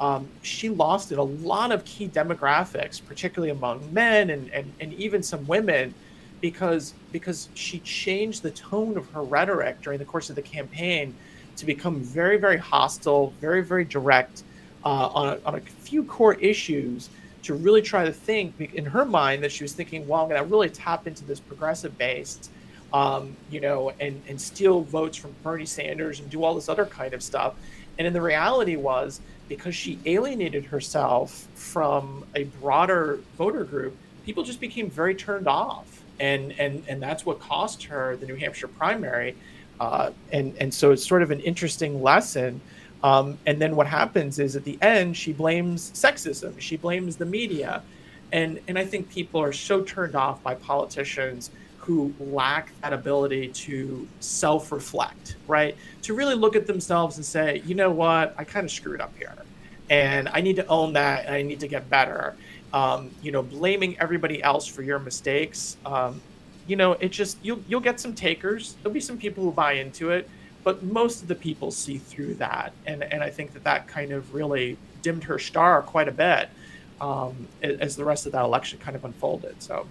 um, 0.00 0.28
she 0.42 0.68
lost 0.68 1.12
in 1.12 1.18
a 1.18 1.22
lot 1.22 1.72
of 1.72 1.84
key 1.84 2.08
demographics, 2.08 3.04
particularly 3.04 3.50
among 3.50 3.92
men 3.92 4.30
and, 4.30 4.50
and, 4.50 4.72
and 4.80 4.94
even 4.94 5.22
some 5.22 5.46
women, 5.46 5.92
because 6.40 6.94
because 7.12 7.48
she 7.54 7.80
changed 7.80 8.42
the 8.42 8.50
tone 8.52 8.96
of 8.96 9.10
her 9.10 9.22
rhetoric 9.22 9.82
during 9.82 9.98
the 9.98 10.04
course 10.04 10.30
of 10.30 10.36
the 10.36 10.42
campaign 10.42 11.14
to 11.56 11.66
become 11.66 12.00
very 12.00 12.38
very 12.38 12.56
hostile, 12.56 13.34
very 13.40 13.62
very 13.62 13.84
direct 13.84 14.44
uh, 14.84 15.06
on, 15.08 15.28
a, 15.28 15.40
on 15.46 15.54
a 15.56 15.60
few 15.60 16.04
core 16.04 16.34
issues 16.34 17.10
to 17.42 17.54
really 17.54 17.82
try 17.82 18.04
to 18.04 18.12
think 18.12 18.74
in 18.74 18.84
her 18.84 19.04
mind 19.04 19.42
that 19.42 19.52
she 19.52 19.64
was 19.64 19.72
thinking, 19.72 20.06
well, 20.06 20.22
I'm 20.22 20.28
going 20.28 20.42
to 20.42 20.48
really 20.48 20.68
tap 20.68 21.06
into 21.06 21.24
this 21.24 21.40
progressive 21.40 21.96
base, 21.96 22.50
um, 22.92 23.36
you 23.50 23.60
know, 23.60 23.92
and, 24.00 24.20
and 24.28 24.40
steal 24.40 24.82
votes 24.82 25.16
from 25.16 25.34
Bernie 25.42 25.66
Sanders 25.66 26.20
and 26.20 26.28
do 26.30 26.44
all 26.44 26.54
this 26.54 26.68
other 26.68 26.86
kind 26.86 27.14
of 27.14 27.22
stuff. 27.22 27.54
And 27.98 28.06
then 28.06 28.12
the 28.12 28.22
reality 28.22 28.76
was 28.76 29.20
because 29.48 29.74
she 29.74 29.98
alienated 30.06 30.64
herself 30.64 31.48
from 31.54 32.24
a 32.34 32.44
broader 32.44 33.20
voter 33.36 33.64
group, 33.64 33.96
people 34.24 34.42
just 34.42 34.60
became 34.60 34.88
very 34.88 35.14
turned 35.14 35.48
off. 35.48 36.02
And, 36.20 36.52
and, 36.58 36.82
and 36.86 37.02
that's 37.02 37.24
what 37.24 37.40
cost 37.40 37.82
her 37.84 38.16
the 38.16 38.26
New 38.26 38.36
Hampshire 38.36 38.68
primary. 38.68 39.34
Uh, 39.80 40.10
and, 40.32 40.54
and 40.58 40.72
so 40.72 40.92
it's 40.92 41.06
sort 41.06 41.22
of 41.22 41.30
an 41.30 41.40
interesting 41.40 42.02
lesson 42.02 42.60
um, 43.02 43.38
and 43.46 43.60
then 43.60 43.76
what 43.76 43.86
happens 43.86 44.38
is 44.38 44.56
at 44.56 44.64
the 44.64 44.78
end, 44.82 45.16
she 45.16 45.32
blames 45.32 45.90
sexism, 45.92 46.58
she 46.60 46.76
blames 46.76 47.16
the 47.16 47.24
media. 47.24 47.82
And, 48.32 48.60
and 48.68 48.78
I 48.78 48.84
think 48.84 49.10
people 49.10 49.40
are 49.40 49.52
so 49.52 49.82
turned 49.82 50.14
off 50.14 50.42
by 50.42 50.54
politicians 50.54 51.50
who 51.78 52.12
lack 52.20 52.72
that 52.82 52.92
ability 52.92 53.48
to 53.48 54.06
self 54.20 54.70
reflect, 54.70 55.36
right? 55.48 55.76
To 56.02 56.14
really 56.14 56.34
look 56.34 56.54
at 56.54 56.66
themselves 56.66 57.16
and 57.16 57.24
say, 57.24 57.62
you 57.64 57.74
know 57.74 57.90
what, 57.90 58.34
I 58.36 58.44
kind 58.44 58.64
of 58.64 58.70
screwed 58.70 59.00
up 59.00 59.16
here. 59.16 59.34
And 59.88 60.28
I 60.28 60.40
need 60.40 60.56
to 60.56 60.66
own 60.66 60.92
that 60.92 61.24
and 61.24 61.34
I 61.34 61.42
need 61.42 61.58
to 61.60 61.68
get 61.68 61.88
better. 61.90 62.36
Um, 62.72 63.10
you 63.22 63.32
know, 63.32 63.42
blaming 63.42 63.98
everybody 63.98 64.40
else 64.42 64.66
for 64.66 64.82
your 64.82 65.00
mistakes, 65.00 65.76
um, 65.84 66.20
you 66.68 66.76
know, 66.76 66.92
it 66.92 67.08
just, 67.08 67.38
you'll, 67.42 67.60
you'll 67.66 67.80
get 67.80 67.98
some 67.98 68.14
takers. 68.14 68.76
There'll 68.82 68.94
be 68.94 69.00
some 69.00 69.18
people 69.18 69.42
who 69.42 69.50
buy 69.50 69.72
into 69.72 70.10
it 70.10 70.28
but 70.64 70.82
most 70.82 71.22
of 71.22 71.28
the 71.28 71.34
people 71.34 71.70
see 71.70 71.98
through 71.98 72.34
that, 72.34 72.72
and 72.86 73.02
and 73.02 73.22
I 73.22 73.30
think 73.30 73.52
that 73.54 73.64
that 73.64 73.86
kind 73.88 74.12
of 74.12 74.34
really 74.34 74.76
dimmed 75.02 75.24
her 75.24 75.38
star 75.38 75.82
quite 75.82 76.08
a 76.08 76.12
bit 76.12 76.50
um, 77.00 77.48
as 77.62 77.96
the 77.96 78.04
rest 78.04 78.26
of 78.26 78.32
that 78.32 78.44
election 78.44 78.78
kind 78.78 78.96
of 78.96 79.04
unfolded. 79.04 79.62
So. 79.62 79.86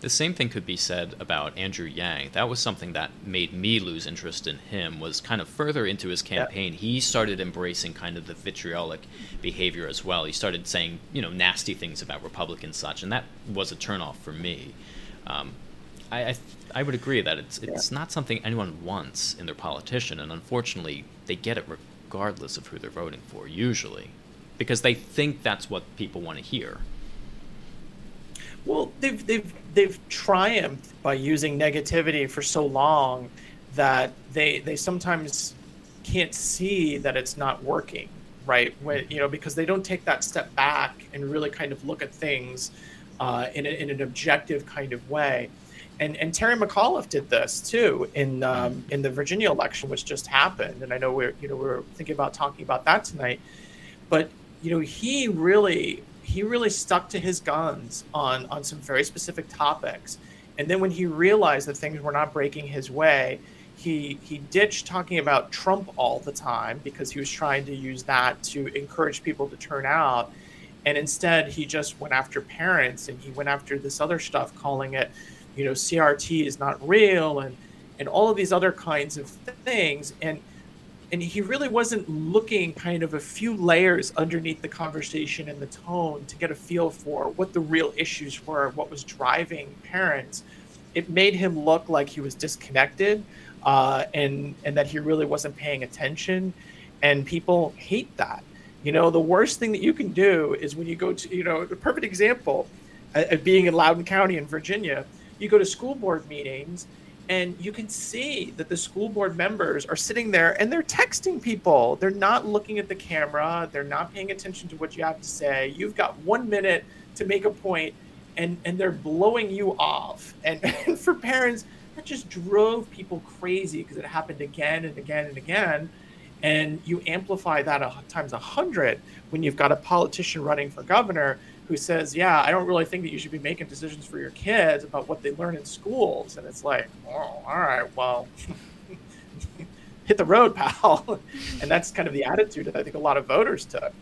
The 0.00 0.08
same 0.08 0.32
thing 0.32 0.48
could 0.48 0.64
be 0.64 0.76
said 0.76 1.16
about 1.18 1.58
Andrew 1.58 1.86
Yang. 1.86 2.30
That 2.30 2.48
was 2.48 2.60
something 2.60 2.92
that 2.92 3.10
made 3.26 3.52
me 3.52 3.80
lose 3.80 4.06
interest 4.06 4.46
in 4.46 4.58
him. 4.58 5.00
Was 5.00 5.20
kind 5.20 5.40
of 5.40 5.48
further 5.48 5.84
into 5.86 6.06
his 6.08 6.22
campaign, 6.22 6.72
yeah. 6.72 6.78
he 6.78 7.00
started 7.00 7.40
embracing 7.40 7.94
kind 7.94 8.16
of 8.16 8.28
the 8.28 8.34
vitriolic 8.34 9.00
behavior 9.42 9.88
as 9.88 10.04
well. 10.04 10.24
He 10.24 10.30
started 10.30 10.68
saying, 10.68 11.00
you 11.12 11.20
know, 11.20 11.30
nasty 11.30 11.74
things 11.74 12.00
about 12.00 12.22
Republicans, 12.22 12.76
such, 12.76 13.02
and 13.02 13.10
that 13.10 13.24
was 13.52 13.72
a 13.72 13.76
turnoff 13.76 14.14
for 14.16 14.32
me. 14.32 14.72
Um, 15.26 15.54
I, 16.12 16.26
I, 16.26 16.36
I 16.74 16.82
would 16.82 16.94
agree 16.94 17.20
that 17.20 17.38
it's 17.38 17.58
it's 17.58 17.90
yeah. 17.90 17.98
not 17.98 18.12
something 18.12 18.44
anyone 18.44 18.84
wants 18.84 19.34
in 19.34 19.46
their 19.46 19.54
politician, 19.54 20.20
and 20.20 20.32
unfortunately, 20.32 21.04
they 21.26 21.36
get 21.36 21.58
it 21.58 21.64
regardless 21.68 22.56
of 22.56 22.66
who 22.68 22.78
they're 22.78 22.90
voting 22.90 23.20
for, 23.26 23.46
usually, 23.46 24.10
because 24.56 24.82
they 24.82 24.94
think 24.94 25.42
that's 25.42 25.70
what 25.70 25.82
people 25.96 26.20
want 26.20 26.38
to 26.38 26.44
hear. 26.44 26.78
Well, 28.64 28.92
they've 29.00 29.26
they've 29.26 29.52
they've 29.74 29.98
triumphed 30.08 31.02
by 31.02 31.14
using 31.14 31.58
negativity 31.58 32.28
for 32.28 32.42
so 32.42 32.66
long 32.66 33.30
that 33.74 34.12
they 34.32 34.60
they 34.60 34.76
sometimes 34.76 35.54
can't 36.04 36.34
see 36.34 36.98
that 36.98 37.16
it's 37.16 37.36
not 37.36 37.62
working, 37.62 38.08
right? 38.46 38.74
When 38.82 39.06
you 39.08 39.18
know 39.18 39.28
because 39.28 39.54
they 39.54 39.66
don't 39.66 39.84
take 39.84 40.04
that 40.04 40.24
step 40.24 40.54
back 40.54 41.06
and 41.12 41.24
really 41.30 41.50
kind 41.50 41.72
of 41.72 41.84
look 41.86 42.02
at 42.02 42.12
things 42.12 42.70
uh, 43.20 43.48
in 43.54 43.66
a, 43.66 43.70
in 43.70 43.90
an 43.90 44.02
objective 44.02 44.66
kind 44.66 44.92
of 44.92 45.08
way 45.10 45.50
and 46.00 46.16
and 46.16 46.32
Terry 46.32 46.54
McAuliffe 46.56 47.08
did 47.08 47.28
this 47.28 47.60
too 47.60 48.08
in 48.14 48.42
um, 48.42 48.84
in 48.90 49.02
the 49.02 49.10
Virginia 49.10 49.50
election, 49.50 49.88
which 49.88 50.04
just 50.04 50.26
happened. 50.26 50.82
And 50.82 50.92
I 50.92 50.98
know 50.98 51.12
we're 51.12 51.34
you 51.40 51.48
know 51.48 51.56
we're 51.56 51.82
thinking 51.94 52.14
about 52.14 52.34
talking 52.34 52.64
about 52.64 52.84
that 52.84 53.04
tonight, 53.04 53.40
but 54.08 54.30
you 54.62 54.70
know 54.70 54.80
he 54.80 55.28
really 55.28 56.02
he 56.22 56.42
really 56.42 56.70
stuck 56.70 57.08
to 57.10 57.18
his 57.18 57.40
guns 57.40 58.04
on 58.14 58.46
on 58.46 58.62
some 58.64 58.78
very 58.78 59.04
specific 59.04 59.48
topics. 59.48 60.18
And 60.58 60.68
then 60.68 60.80
when 60.80 60.90
he 60.90 61.06
realized 61.06 61.68
that 61.68 61.76
things 61.76 62.00
were 62.00 62.12
not 62.12 62.32
breaking 62.32 62.66
his 62.66 62.90
way, 62.90 63.40
he 63.76 64.18
he 64.22 64.38
ditched 64.38 64.86
talking 64.86 65.18
about 65.18 65.50
Trump 65.50 65.90
all 65.96 66.20
the 66.20 66.32
time 66.32 66.80
because 66.84 67.10
he 67.10 67.18
was 67.18 67.30
trying 67.30 67.64
to 67.66 67.74
use 67.74 68.04
that 68.04 68.42
to 68.44 68.66
encourage 68.78 69.22
people 69.22 69.48
to 69.48 69.56
turn 69.56 69.86
out. 69.86 70.32
And 70.86 70.96
instead, 70.96 71.48
he 71.48 71.66
just 71.66 72.00
went 72.00 72.14
after 72.14 72.40
parents 72.40 73.08
and 73.08 73.20
he 73.20 73.30
went 73.32 73.48
after 73.48 73.78
this 73.78 74.00
other 74.00 74.18
stuff, 74.18 74.54
calling 74.54 74.94
it 74.94 75.10
you 75.58 75.64
know 75.64 75.72
CRT 75.72 76.46
is 76.46 76.58
not 76.58 76.86
real 76.86 77.40
and 77.40 77.56
and 77.98 78.08
all 78.08 78.30
of 78.30 78.36
these 78.36 78.52
other 78.52 78.72
kinds 78.72 79.16
of 79.16 79.28
things. 79.28 80.14
And 80.22 80.40
and 81.10 81.22
he 81.22 81.40
really 81.40 81.68
wasn't 81.68 82.08
looking 82.08 82.74
kind 82.74 83.02
of 83.02 83.14
a 83.14 83.20
few 83.20 83.56
layers 83.56 84.12
underneath 84.16 84.60
the 84.60 84.68
conversation 84.68 85.48
and 85.48 85.58
the 85.58 85.66
tone 85.66 86.22
to 86.26 86.36
get 86.36 86.50
a 86.50 86.54
feel 86.54 86.90
for 86.90 87.30
what 87.30 87.54
the 87.54 87.60
real 87.60 87.94
issues 87.96 88.46
were 88.46 88.68
what 88.70 88.90
was 88.90 89.02
driving 89.02 89.74
parents. 89.84 90.44
It 90.94 91.08
made 91.08 91.34
him 91.34 91.58
look 91.58 91.88
like 91.88 92.10
he 92.10 92.20
was 92.20 92.34
disconnected 92.34 93.24
uh, 93.62 94.04
and 94.14 94.54
and 94.64 94.76
that 94.76 94.86
he 94.86 94.98
really 94.98 95.26
wasn't 95.26 95.56
paying 95.56 95.82
attention. 95.82 96.52
And 97.02 97.24
people 97.26 97.74
hate 97.76 98.16
that. 98.16 98.42
You 98.84 98.92
know 98.92 99.10
the 99.10 99.20
worst 99.20 99.58
thing 99.58 99.72
that 99.72 99.82
you 99.82 99.92
can 99.92 100.12
do 100.12 100.54
is 100.54 100.76
when 100.76 100.86
you 100.86 100.94
go 100.94 101.12
to 101.12 101.36
you 101.36 101.42
know 101.42 101.64
the 101.64 101.76
perfect 101.76 102.04
example 102.04 102.68
uh, 103.14 103.36
being 103.42 103.66
in 103.66 103.74
loudoun 103.74 104.04
county 104.04 104.36
in 104.36 104.46
virginia 104.46 105.04
you 105.38 105.48
go 105.48 105.58
to 105.58 105.64
school 105.64 105.94
board 105.94 106.28
meetings 106.28 106.86
and 107.28 107.56
you 107.60 107.72
can 107.72 107.88
see 107.88 108.52
that 108.56 108.68
the 108.68 108.76
school 108.76 109.08
board 109.08 109.36
members 109.36 109.84
are 109.84 109.96
sitting 109.96 110.30
there 110.30 110.60
and 110.60 110.72
they're 110.72 110.82
texting 110.82 111.40
people. 111.40 111.96
They're 111.96 112.10
not 112.10 112.46
looking 112.46 112.78
at 112.78 112.88
the 112.88 112.94
camera. 112.94 113.68
They're 113.70 113.84
not 113.84 114.14
paying 114.14 114.30
attention 114.30 114.68
to 114.70 114.76
what 114.76 114.96
you 114.96 115.04
have 115.04 115.20
to 115.20 115.28
say. 115.28 115.74
You've 115.76 115.94
got 115.94 116.16
one 116.20 116.48
minute 116.48 116.84
to 117.16 117.26
make 117.26 117.44
a 117.44 117.50
point, 117.50 117.94
and 118.36 118.56
and 118.64 118.78
they're 118.78 118.90
blowing 118.90 119.50
you 119.50 119.76
off. 119.78 120.34
And, 120.42 120.64
and 120.86 120.98
for 120.98 121.14
parents, 121.14 121.66
that 121.96 122.06
just 122.06 122.30
drove 122.30 122.90
people 122.90 123.22
crazy 123.38 123.82
because 123.82 123.98
it 123.98 124.06
happened 124.06 124.40
again 124.40 124.86
and 124.86 124.96
again 124.96 125.26
and 125.26 125.36
again. 125.36 125.90
And 126.42 126.80
you 126.84 127.02
amplify 127.06 127.62
that 127.62 127.82
a, 127.82 127.92
times 128.08 128.32
a 128.32 128.38
hundred 128.38 129.00
when 129.30 129.42
you've 129.42 129.56
got 129.56 129.72
a 129.72 129.76
politician 129.76 130.42
running 130.42 130.70
for 130.70 130.84
governor 130.84 131.38
who 131.68 131.76
says, 131.76 132.16
"Yeah, 132.16 132.42
I 132.42 132.50
don't 132.50 132.66
really 132.66 132.84
think 132.84 133.02
that 133.04 133.12
you 133.12 133.18
should 133.18 133.30
be 133.30 133.38
making 133.38 133.68
decisions 133.68 134.06
for 134.06 134.18
your 134.18 134.30
kids 134.30 134.84
about 134.84 135.08
what 135.08 135.22
they 135.22 135.32
learn 135.32 135.54
in 135.54 135.64
schools." 135.64 136.36
And 136.36 136.46
it's 136.46 136.64
like, 136.64 136.88
"Oh, 137.06 137.42
all 137.46 137.58
right, 137.58 137.84
well, 137.96 138.26
hit 140.04 140.16
the 140.16 140.24
road, 140.24 140.54
pal." 140.54 141.20
and 141.62 141.70
that's 141.70 141.90
kind 141.90 142.08
of 142.08 142.14
the 142.14 142.24
attitude 142.24 142.66
that 142.66 142.76
I 142.76 142.82
think 142.82 142.96
a 142.96 142.98
lot 142.98 143.16
of 143.16 143.26
voters 143.26 143.64
took. 143.64 143.92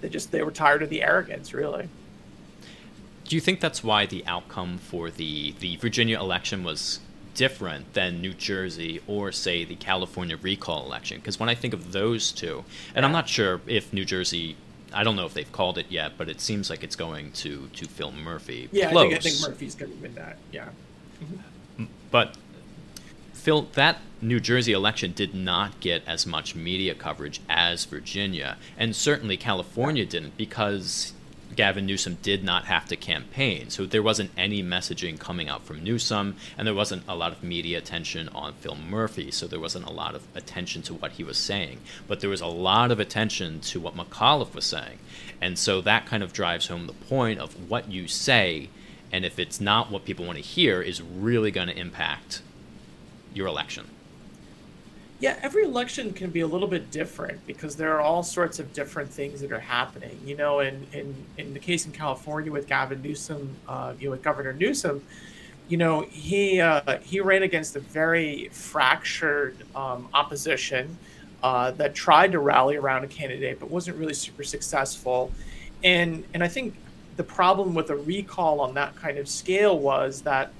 They 0.00 0.08
just 0.08 0.30
they 0.30 0.42
were 0.42 0.50
tired 0.50 0.82
of 0.82 0.90
the 0.90 1.02
arrogance, 1.02 1.54
really. 1.54 1.88
Do 3.24 3.34
you 3.34 3.40
think 3.40 3.60
that's 3.60 3.82
why 3.82 4.04
the 4.04 4.24
outcome 4.26 4.78
for 4.78 5.10
the 5.10 5.54
the 5.58 5.76
Virginia 5.76 6.20
election 6.20 6.62
was 6.62 7.00
different 7.34 7.94
than 7.94 8.20
New 8.20 8.32
Jersey 8.32 9.00
or, 9.06 9.32
say, 9.32 9.64
the 9.64 9.74
California 9.74 10.36
recall 10.40 10.86
election. 10.86 11.18
Because 11.18 11.38
when 11.38 11.48
I 11.48 11.54
think 11.54 11.74
of 11.74 11.92
those 11.92 12.32
two, 12.32 12.64
and. 12.94 13.04
I'm 13.04 13.12
not 13.12 13.28
sure 13.28 13.60
if 13.66 13.92
New 13.92 14.04
Jersey 14.04 14.56
I 14.94 15.04
don't 15.04 15.16
know 15.16 15.26
if 15.26 15.34
they've 15.34 15.50
called 15.50 15.78
it 15.78 15.86
yet, 15.88 16.12
but 16.16 16.28
it 16.28 16.40
seems 16.40 16.70
like 16.70 16.84
it's 16.84 16.96
going 16.96 17.32
to 17.32 17.68
to 17.74 17.86
Phil 17.86 18.12
Murphy. 18.12 18.68
Yeah, 18.72 18.90
I 18.90 18.92
think, 18.92 19.14
I 19.14 19.18
think, 19.18 19.40
Murphy's 19.40 19.74
going 19.74 19.92
to 19.92 19.98
win 19.98 20.14
that. 20.14 20.36
Yeah. 20.52 20.68
Mm-hmm. 21.22 21.84
But 22.10 22.36
Phil, 23.32 23.62
that 23.74 23.98
New 24.20 24.40
Jersey 24.40 24.72
election 24.72 25.12
did 25.12 25.34
not 25.34 25.80
get 25.80 26.02
as 26.06 26.26
much 26.26 26.54
media 26.54 26.94
coverage 26.94 27.40
as 27.48 27.84
Virginia, 27.84 28.56
and 28.78 28.94
certainly 28.94 29.36
California 29.36 30.06
didn't 30.06 30.36
because 30.36 31.13
Gavin 31.56 31.86
Newsom 31.86 32.18
did 32.22 32.42
not 32.42 32.64
have 32.64 32.86
to 32.88 32.96
campaign. 32.96 33.70
So 33.70 33.86
there 33.86 34.02
wasn't 34.02 34.30
any 34.36 34.62
messaging 34.62 35.18
coming 35.18 35.48
out 35.48 35.64
from 35.64 35.84
Newsom, 35.84 36.36
and 36.58 36.66
there 36.66 36.74
wasn't 36.74 37.04
a 37.08 37.14
lot 37.14 37.32
of 37.32 37.42
media 37.42 37.78
attention 37.78 38.28
on 38.30 38.54
Phil 38.54 38.76
Murphy. 38.76 39.30
So 39.30 39.46
there 39.46 39.60
wasn't 39.60 39.86
a 39.86 39.92
lot 39.92 40.14
of 40.14 40.26
attention 40.34 40.82
to 40.82 40.94
what 40.94 41.12
he 41.12 41.24
was 41.24 41.38
saying. 41.38 41.80
But 42.08 42.20
there 42.20 42.30
was 42.30 42.40
a 42.40 42.46
lot 42.46 42.90
of 42.90 43.00
attention 43.00 43.60
to 43.60 43.80
what 43.80 43.96
McAuliffe 43.96 44.54
was 44.54 44.64
saying. 44.64 44.98
And 45.40 45.58
so 45.58 45.80
that 45.82 46.06
kind 46.06 46.22
of 46.22 46.32
drives 46.32 46.68
home 46.68 46.86
the 46.86 46.92
point 46.92 47.40
of 47.40 47.70
what 47.70 47.90
you 47.90 48.08
say, 48.08 48.68
and 49.12 49.24
if 49.24 49.38
it's 49.38 49.60
not 49.60 49.90
what 49.90 50.04
people 50.04 50.24
want 50.24 50.38
to 50.38 50.44
hear, 50.44 50.82
is 50.82 51.00
really 51.00 51.50
going 51.50 51.68
to 51.68 51.78
impact 51.78 52.42
your 53.32 53.46
election. 53.46 53.86
Yeah, 55.20 55.38
every 55.42 55.64
election 55.64 56.12
can 56.12 56.30
be 56.30 56.40
a 56.40 56.46
little 56.46 56.66
bit 56.68 56.90
different 56.90 57.46
because 57.46 57.76
there 57.76 57.94
are 57.94 58.00
all 58.00 58.22
sorts 58.22 58.58
of 58.58 58.72
different 58.72 59.10
things 59.10 59.40
that 59.40 59.52
are 59.52 59.60
happening. 59.60 60.18
You 60.24 60.36
know, 60.36 60.60
in 60.60 60.86
in, 60.92 61.14
in 61.38 61.54
the 61.54 61.60
case 61.60 61.86
in 61.86 61.92
California 61.92 62.50
with 62.50 62.66
Gavin 62.66 63.00
Newsom, 63.00 63.56
uh, 63.68 63.94
you 63.98 64.06
know, 64.06 64.10
with 64.12 64.22
Governor 64.22 64.52
Newsom, 64.52 65.02
you 65.68 65.76
know, 65.76 66.02
he 66.02 66.60
uh, 66.60 66.98
he 66.98 67.20
ran 67.20 67.42
against 67.42 67.76
a 67.76 67.80
very 67.80 68.48
fractured 68.50 69.56
um, 69.74 70.08
opposition 70.12 70.98
uh, 71.42 71.70
that 71.72 71.94
tried 71.94 72.32
to 72.32 72.38
rally 72.38 72.76
around 72.76 73.04
a 73.04 73.06
candidate 73.06 73.60
but 73.60 73.70
wasn't 73.70 73.96
really 73.96 74.14
super 74.14 74.42
successful. 74.42 75.30
And 75.82 76.24
and 76.34 76.42
I 76.42 76.48
think 76.48 76.74
the 77.16 77.24
problem 77.24 77.74
with 77.74 77.90
a 77.90 77.96
recall 77.96 78.60
on 78.60 78.74
that 78.74 78.96
kind 78.96 79.18
of 79.18 79.28
scale 79.28 79.78
was 79.78 80.22
that, 80.22 80.50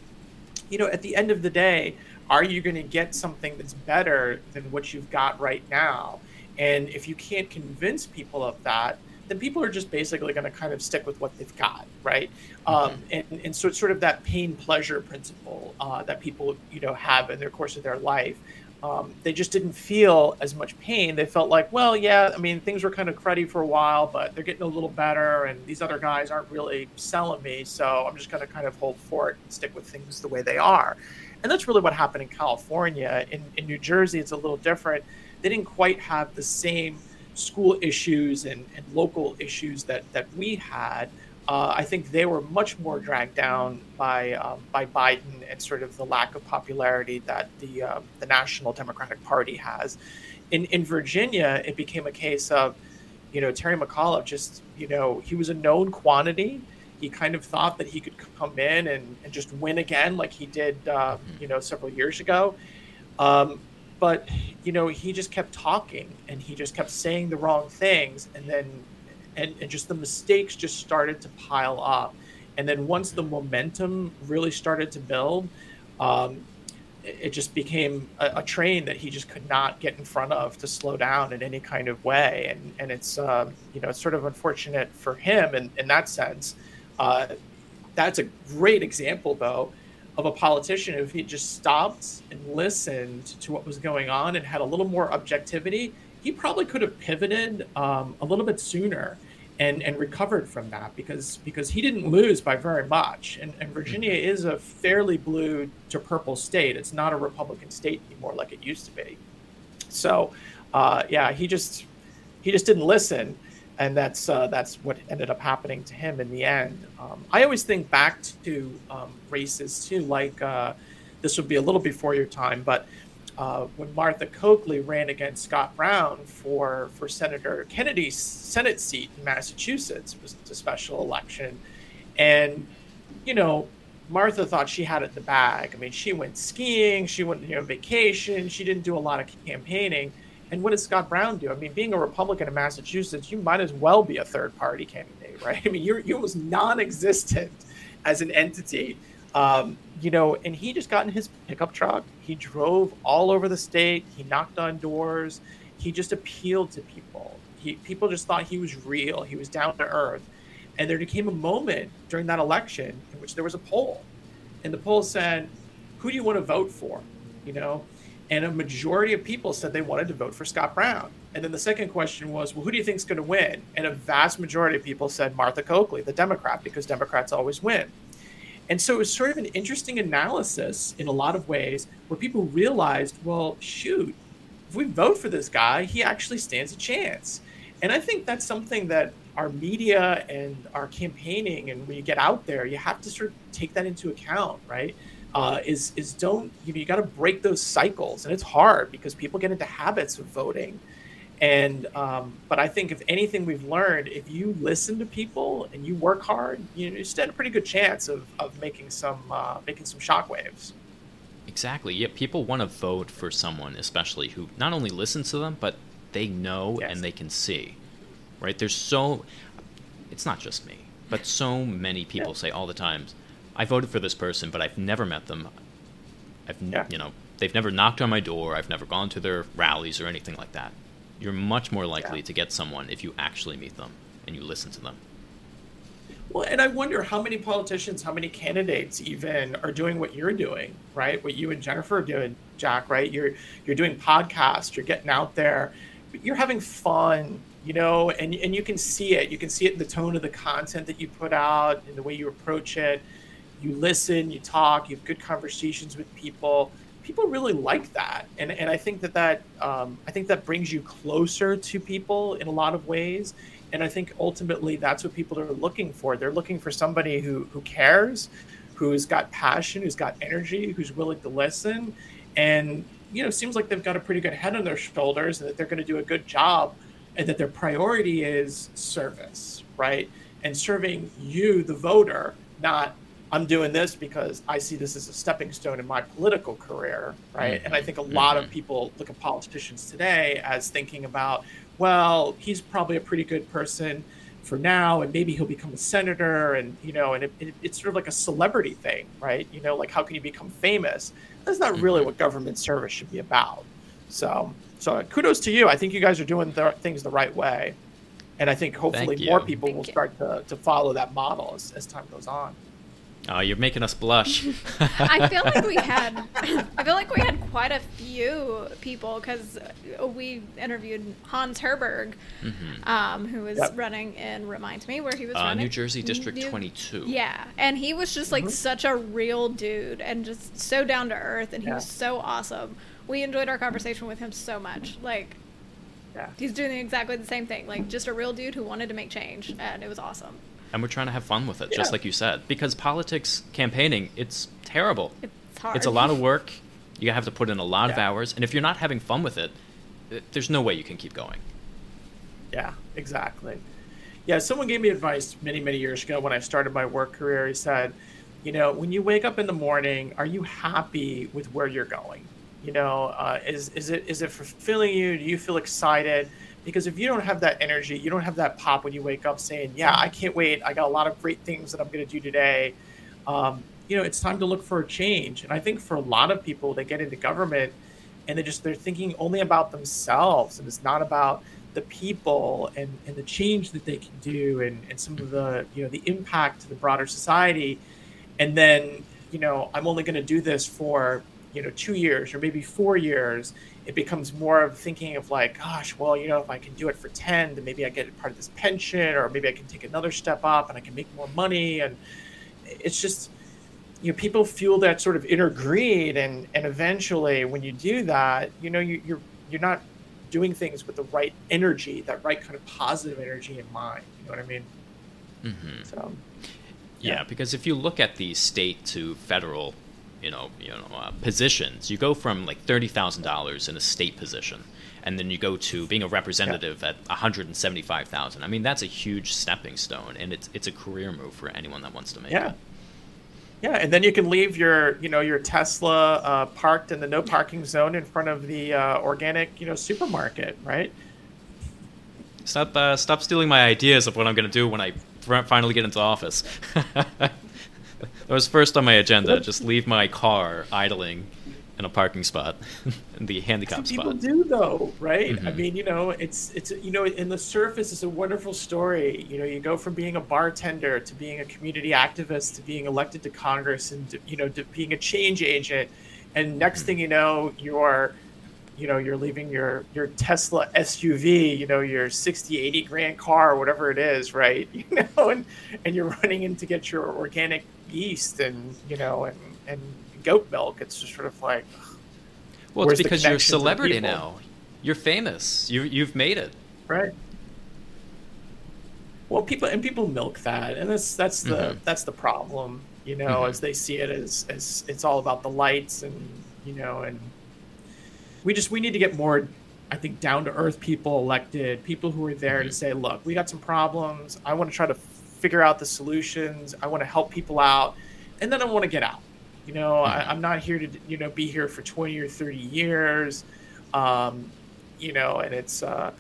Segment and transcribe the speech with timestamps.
[0.71, 1.97] you know, at the end of the day,
[2.31, 6.21] are you going to get something that's better than what you've got right now?
[6.59, 8.99] And if you can't convince people of that,
[9.29, 12.31] then people are just basically going to kind of stick with what they've got, right?
[12.67, 12.85] Um, mm-hmm.
[12.85, 16.81] Um, and, and so it's sort of that pain pleasure principle uh, that people, you
[16.81, 18.37] know, have in their course of their life.
[18.83, 21.17] Um, they just didn't feel as much pain.
[21.17, 24.07] They felt like, well, yeah, I mean, things were kind of cruddy for a while,
[24.07, 28.07] but they're getting a little better, and these other guys aren't really selling me, so
[28.07, 30.59] I'm just going to kind of hold fort and stick with things the way they
[30.59, 30.99] are.
[31.45, 33.27] And that's really what happened in California.
[33.31, 35.05] In, in New Jersey, it's a little different.
[35.43, 36.99] They didn't quite have the same
[37.35, 41.11] school issues and, and local issues that, that we had.
[41.47, 45.83] Uh, I think they were much more dragged down by um, by Biden and sort
[45.83, 49.99] of the lack of popularity that the uh, the National Democratic Party has.
[50.51, 52.75] In in Virginia, it became a case of,
[53.31, 56.63] you know, Terry McAuliffe just you know he was a known quantity.
[57.01, 60.33] He kind of thought that he could come in and, and just win again like
[60.33, 62.55] he did, uh, you know, several years ago.
[63.19, 63.61] Um,
[64.01, 64.29] but
[64.65, 68.47] you know he just kept talking and he just kept saying the wrong things and
[68.47, 68.83] then
[69.37, 72.15] and, and just the mistakes just started to pile up.
[72.57, 75.49] And then once the momentum really started to build
[75.99, 76.45] um,
[77.03, 80.33] it, it just became a, a, train that he just could not get in front
[80.33, 82.47] of to slow down in any kind of way.
[82.51, 86.09] And and it's um, you know it's sort of unfortunate for him in, in that
[86.09, 86.55] sense
[86.99, 87.27] uh,
[87.95, 89.73] that's a great example though
[90.17, 94.47] of a politician if he just stopped and listened to what was going on and
[94.47, 95.93] had a little more objectivity.
[96.23, 99.19] He probably could have pivoted um, a little bit sooner
[99.61, 103.39] and and recovered from that because because he didn't lose by very much.
[103.41, 104.31] And, and virginia mm-hmm.
[104.31, 106.77] is a fairly blue to purple state.
[106.77, 109.17] It's not a republican state anymore like it used to be.
[109.89, 110.33] So
[110.73, 111.85] uh, yeah he just
[112.43, 113.39] he just didn't listen
[113.79, 116.87] and that's uh, that's what ended up happening to him in the end.
[116.99, 120.75] Um, I always think back to um, races too, like uh,
[121.23, 122.87] this would be a little before your time, but
[123.37, 129.25] uh, when Martha Coakley ran against Scott Brown for for Senator Kennedy's Senate seat in
[129.25, 131.59] Massachusetts, it was a special election,
[132.19, 132.67] and
[133.25, 133.69] you know.
[134.11, 135.71] Martha thought she had it in the bag.
[135.75, 139.19] I mean, she went skiing, she went you know vacation, she didn't do a lot
[139.19, 140.13] of campaigning
[140.55, 141.51] and what does Scott Brown do?
[141.51, 144.85] I mean, being a Republican in Massachusetts, you might as well be a third party
[144.85, 145.61] candidate, right?
[145.67, 147.51] I mean, you're you almost non-existent
[148.05, 148.97] as an entity.
[149.35, 152.05] Um, you know, and he just got in his pickup truck.
[152.21, 154.05] He drove all over the state.
[154.17, 155.41] He knocked on doors.
[155.77, 157.37] He just appealed to people.
[157.59, 159.25] He, people just thought he was real.
[159.25, 160.23] He was down to earth.
[160.79, 164.05] And there became a moment during that election in which there was a poll,
[164.63, 165.49] and the poll said,
[165.99, 167.01] "Who do you want to vote for?"
[167.45, 167.85] You know,
[168.31, 171.11] and a majority of people said they wanted to vote for Scott Brown.
[171.35, 173.63] And then the second question was, well, who do you think is going to win?
[173.77, 177.91] And a vast majority of people said Martha Coakley, the Democrat, because Democrats always win.
[178.71, 182.17] And so it was sort of an interesting analysis in a lot of ways where
[182.19, 184.15] people realized, well, shoot,
[184.71, 187.41] if we vote for this guy, he actually stands a chance.
[187.83, 192.19] And I think that's something that our media and our campaigning and when you get
[192.19, 194.95] out there, you have to sort of take that into account, right?
[195.35, 198.91] Uh, is is don't you know you got to break those cycles, and it's hard
[198.91, 200.79] because people get into habits of voting.
[201.41, 205.85] And um, but I think if anything we've learned, if you listen to people and
[205.85, 209.21] you work hard, you, know, you stand a pretty good chance of, of making some
[209.31, 210.73] uh, making some shockwaves.
[211.47, 211.95] Exactly.
[211.95, 215.77] Yeah, people want to vote for someone, especially who not only listens to them, but
[216.13, 216.91] they know yes.
[216.93, 217.77] and they can see.
[218.41, 218.57] Right?
[218.57, 219.25] There's so
[220.11, 220.79] it's not just me,
[221.11, 222.35] but so many people yeah.
[222.35, 223.07] say all the time,
[223.57, 225.49] I voted for this person, but I've never met them.
[226.49, 226.87] I've yeah.
[226.91, 228.57] you know they've never knocked on my door.
[228.57, 230.73] I've never gone to their rallies or anything like that.
[231.21, 232.25] You're much more likely yeah.
[232.25, 233.93] to get someone if you actually meet them
[234.27, 234.97] and you listen to them.
[236.31, 240.33] Well, and I wonder how many politicians, how many candidates even are doing what you're
[240.33, 241.23] doing, right?
[241.23, 243.11] What you and Jennifer are doing, Jack, right?
[243.11, 243.31] You're
[243.67, 245.73] you're doing podcasts, you're getting out there,
[246.23, 249.31] you're having fun, you know, and and you can see it.
[249.31, 251.97] You can see it in the tone of the content that you put out, and
[251.97, 253.01] the way you approach it
[253.65, 256.71] you listen, you talk, you have good conversations with people.
[257.03, 260.73] People really like that, and and I think that that um, I think that brings
[260.73, 263.35] you closer to people in a lot of ways.
[263.73, 266.17] And I think ultimately that's what people are looking for.
[266.17, 268.29] They're looking for somebody who who cares,
[268.75, 271.95] who's got passion, who's got energy, who's willing to listen,
[272.37, 275.51] and you know seems like they've got a pretty good head on their shoulders, and
[275.51, 276.75] that they're going to do a good job,
[277.17, 280.09] and that their priority is service, right?
[280.43, 282.95] And serving you, the voter, not
[283.33, 287.15] I'm doing this because I see this as a stepping stone in my political career,
[287.33, 287.55] right?
[287.55, 287.67] Mm-hmm.
[287.67, 288.45] And I think a lot mm-hmm.
[288.45, 291.45] of people look at politicians today as thinking about,
[291.79, 294.05] well, he's probably a pretty good person
[294.45, 297.79] for now, and maybe he'll become a senator, and you know, and it, it, it's
[297.79, 299.49] sort of like a celebrity thing, right?
[299.53, 301.13] You know, like how can you become famous?
[301.45, 302.07] That's not really mm-hmm.
[302.07, 303.65] what government service should be about.
[304.11, 305.69] So, so kudos to you.
[305.69, 307.75] I think you guys are doing the, things the right way,
[308.39, 309.93] and I think hopefully more people Thank will you.
[309.93, 312.55] start to, to follow that model as, as time goes on.
[313.29, 314.47] Oh, you're making us blush.
[314.81, 316.23] I feel like we had,
[316.77, 319.59] I feel like we had quite a few people because
[320.01, 322.89] we interviewed Hans Herberg, mm-hmm.
[322.89, 323.73] um, who was yep.
[323.75, 327.05] running in Remind Me, where he was uh, running New Jersey District New, 22.
[327.07, 328.51] Yeah, and he was just like mm-hmm.
[328.51, 331.77] such a real dude and just so down to earth, and he yeah.
[331.77, 332.77] was so awesome.
[333.07, 334.99] We enjoyed our conversation with him so much.
[335.03, 335.37] Like,
[336.15, 336.31] yeah.
[336.39, 337.67] he's doing exactly the same thing.
[337.67, 340.39] Like, just a real dude who wanted to make change, and it was awesome
[340.75, 341.77] and we're trying to have fun with it, yeah.
[341.77, 342.49] just like you said.
[342.49, 345.13] Because politics campaigning, it's terrible.
[345.23, 345.77] It's hard.
[345.77, 346.51] It's a lot of work.
[346.99, 347.93] You have to put in a lot yeah.
[347.93, 349.53] of hours, and if you're not having fun with it,
[350.33, 351.39] there's no way you can keep going.
[352.53, 353.59] Yeah, exactly.
[354.27, 357.47] Yeah, someone gave me advice many, many years ago when I started my work career.
[357.47, 357.93] He said,
[358.43, 361.85] you know, when you wake up in the morning, are you happy with where you're
[361.85, 362.27] going?
[362.65, 365.19] You know, uh, is is it is it fulfilling you?
[365.19, 366.29] Do you feel excited?
[366.65, 369.27] Because if you don't have that energy you don't have that pop when you wake
[369.27, 370.63] up saying yeah i can't wait.
[370.65, 372.75] I got a lot of great things that i'm going to do today.
[373.27, 375.45] Um, you know it's time to look for a change.
[375.45, 377.73] And i think for a lot of people they get into government
[378.29, 381.43] and they just they're thinking only about themselves and it's not about
[381.75, 385.67] the people and, and the change that they can do and, and some of the
[385.75, 387.79] you know the impact to the broader society.
[388.39, 389.05] And then
[389.35, 392.63] you know i'm only going to do this for you know two years or maybe
[392.63, 393.53] four years
[393.87, 396.89] it becomes more of thinking of like, gosh, well, you know, if I can do
[396.89, 399.67] it for 10, then maybe I get part of this pension, or maybe I can
[399.67, 401.81] take another step up and I can make more money.
[401.81, 401.97] And
[402.67, 403.31] it's just,
[404.03, 406.17] you know, people feel that sort of inner greed.
[406.17, 409.21] And, and eventually when you do that, you know, you, you're,
[409.51, 409.83] you're not
[410.31, 414.05] doing things with the right energy, that right kind of positive energy in mind.
[414.21, 414.65] You know what I mean?
[415.45, 415.83] Mm-hmm.
[415.85, 416.13] So,
[417.01, 417.17] yeah.
[417.17, 419.75] yeah, because if you look at the state to federal
[420.25, 421.91] you know, you know, uh, positions.
[421.91, 424.65] You go from like thirty thousand dollars in a state position,
[425.03, 426.89] and then you go to being a representative yeah.
[426.89, 428.43] at one hundred and seventy-five thousand.
[428.43, 431.83] I mean, that's a huge stepping stone, and it's it's a career move for anyone
[431.83, 432.51] that wants to make yeah.
[432.51, 432.55] it.
[433.63, 437.07] Yeah, and then you can leave your, you know, your Tesla uh, parked in the
[437.07, 440.93] no parking zone in front of the uh, organic, you know, supermarket, right?
[442.45, 444.93] Stop, uh, stop stealing my ideas of what I'm going to do when I
[445.45, 446.45] finally get into office.
[448.27, 449.41] that was first on my agenda.
[449.41, 451.27] Just leave my car idling
[451.79, 452.57] in a parking spot,
[453.19, 454.05] in the handicap spot.
[454.05, 455.33] People do though, right?
[455.33, 455.49] Mm-hmm.
[455.49, 459.27] I mean, you know, it's it's you know, in the surface, it's a wonderful story.
[459.29, 462.87] You know, you go from being a bartender to being a community activist to being
[462.87, 465.91] elected to Congress and you know to being a change agent,
[466.35, 466.87] and next mm-hmm.
[466.87, 468.15] thing you know, you're
[468.77, 473.57] you know you're leaving your your tesla suv you know your 60 80 grand car
[473.57, 475.45] whatever it is right you know and
[475.85, 479.81] and you're running in to get your organic yeast and you know and and
[480.25, 480.81] goat milk.
[480.81, 481.65] It's just sort of like.
[482.75, 484.37] Well, it's because you're a celebrity now.
[484.83, 485.71] You're famous.
[485.71, 486.53] You you've made it.
[486.89, 487.13] Right.
[489.29, 491.79] Well, people and people milk that, and that's that's the mm-hmm.
[491.85, 492.81] that's the problem.
[493.05, 493.51] You know, mm-hmm.
[493.51, 496.29] as they see it as as it's all about the lights, and
[496.67, 497.21] you know, and
[498.45, 499.49] we just we need to get more
[499.91, 502.69] I think down to earth people elected, people who are there mm-hmm.
[502.69, 504.41] to say, look, we got some problems.
[504.45, 506.75] I want to try to figure out the solutions.
[506.83, 507.95] I want to help people out,
[508.41, 509.21] and then I want to get out.
[509.67, 510.31] You know, mm-hmm.
[510.31, 513.45] I, am not here to you know be here for 20 or 30 years.
[513.93, 514.51] Um,
[514.99, 516.13] you know, and it's uh,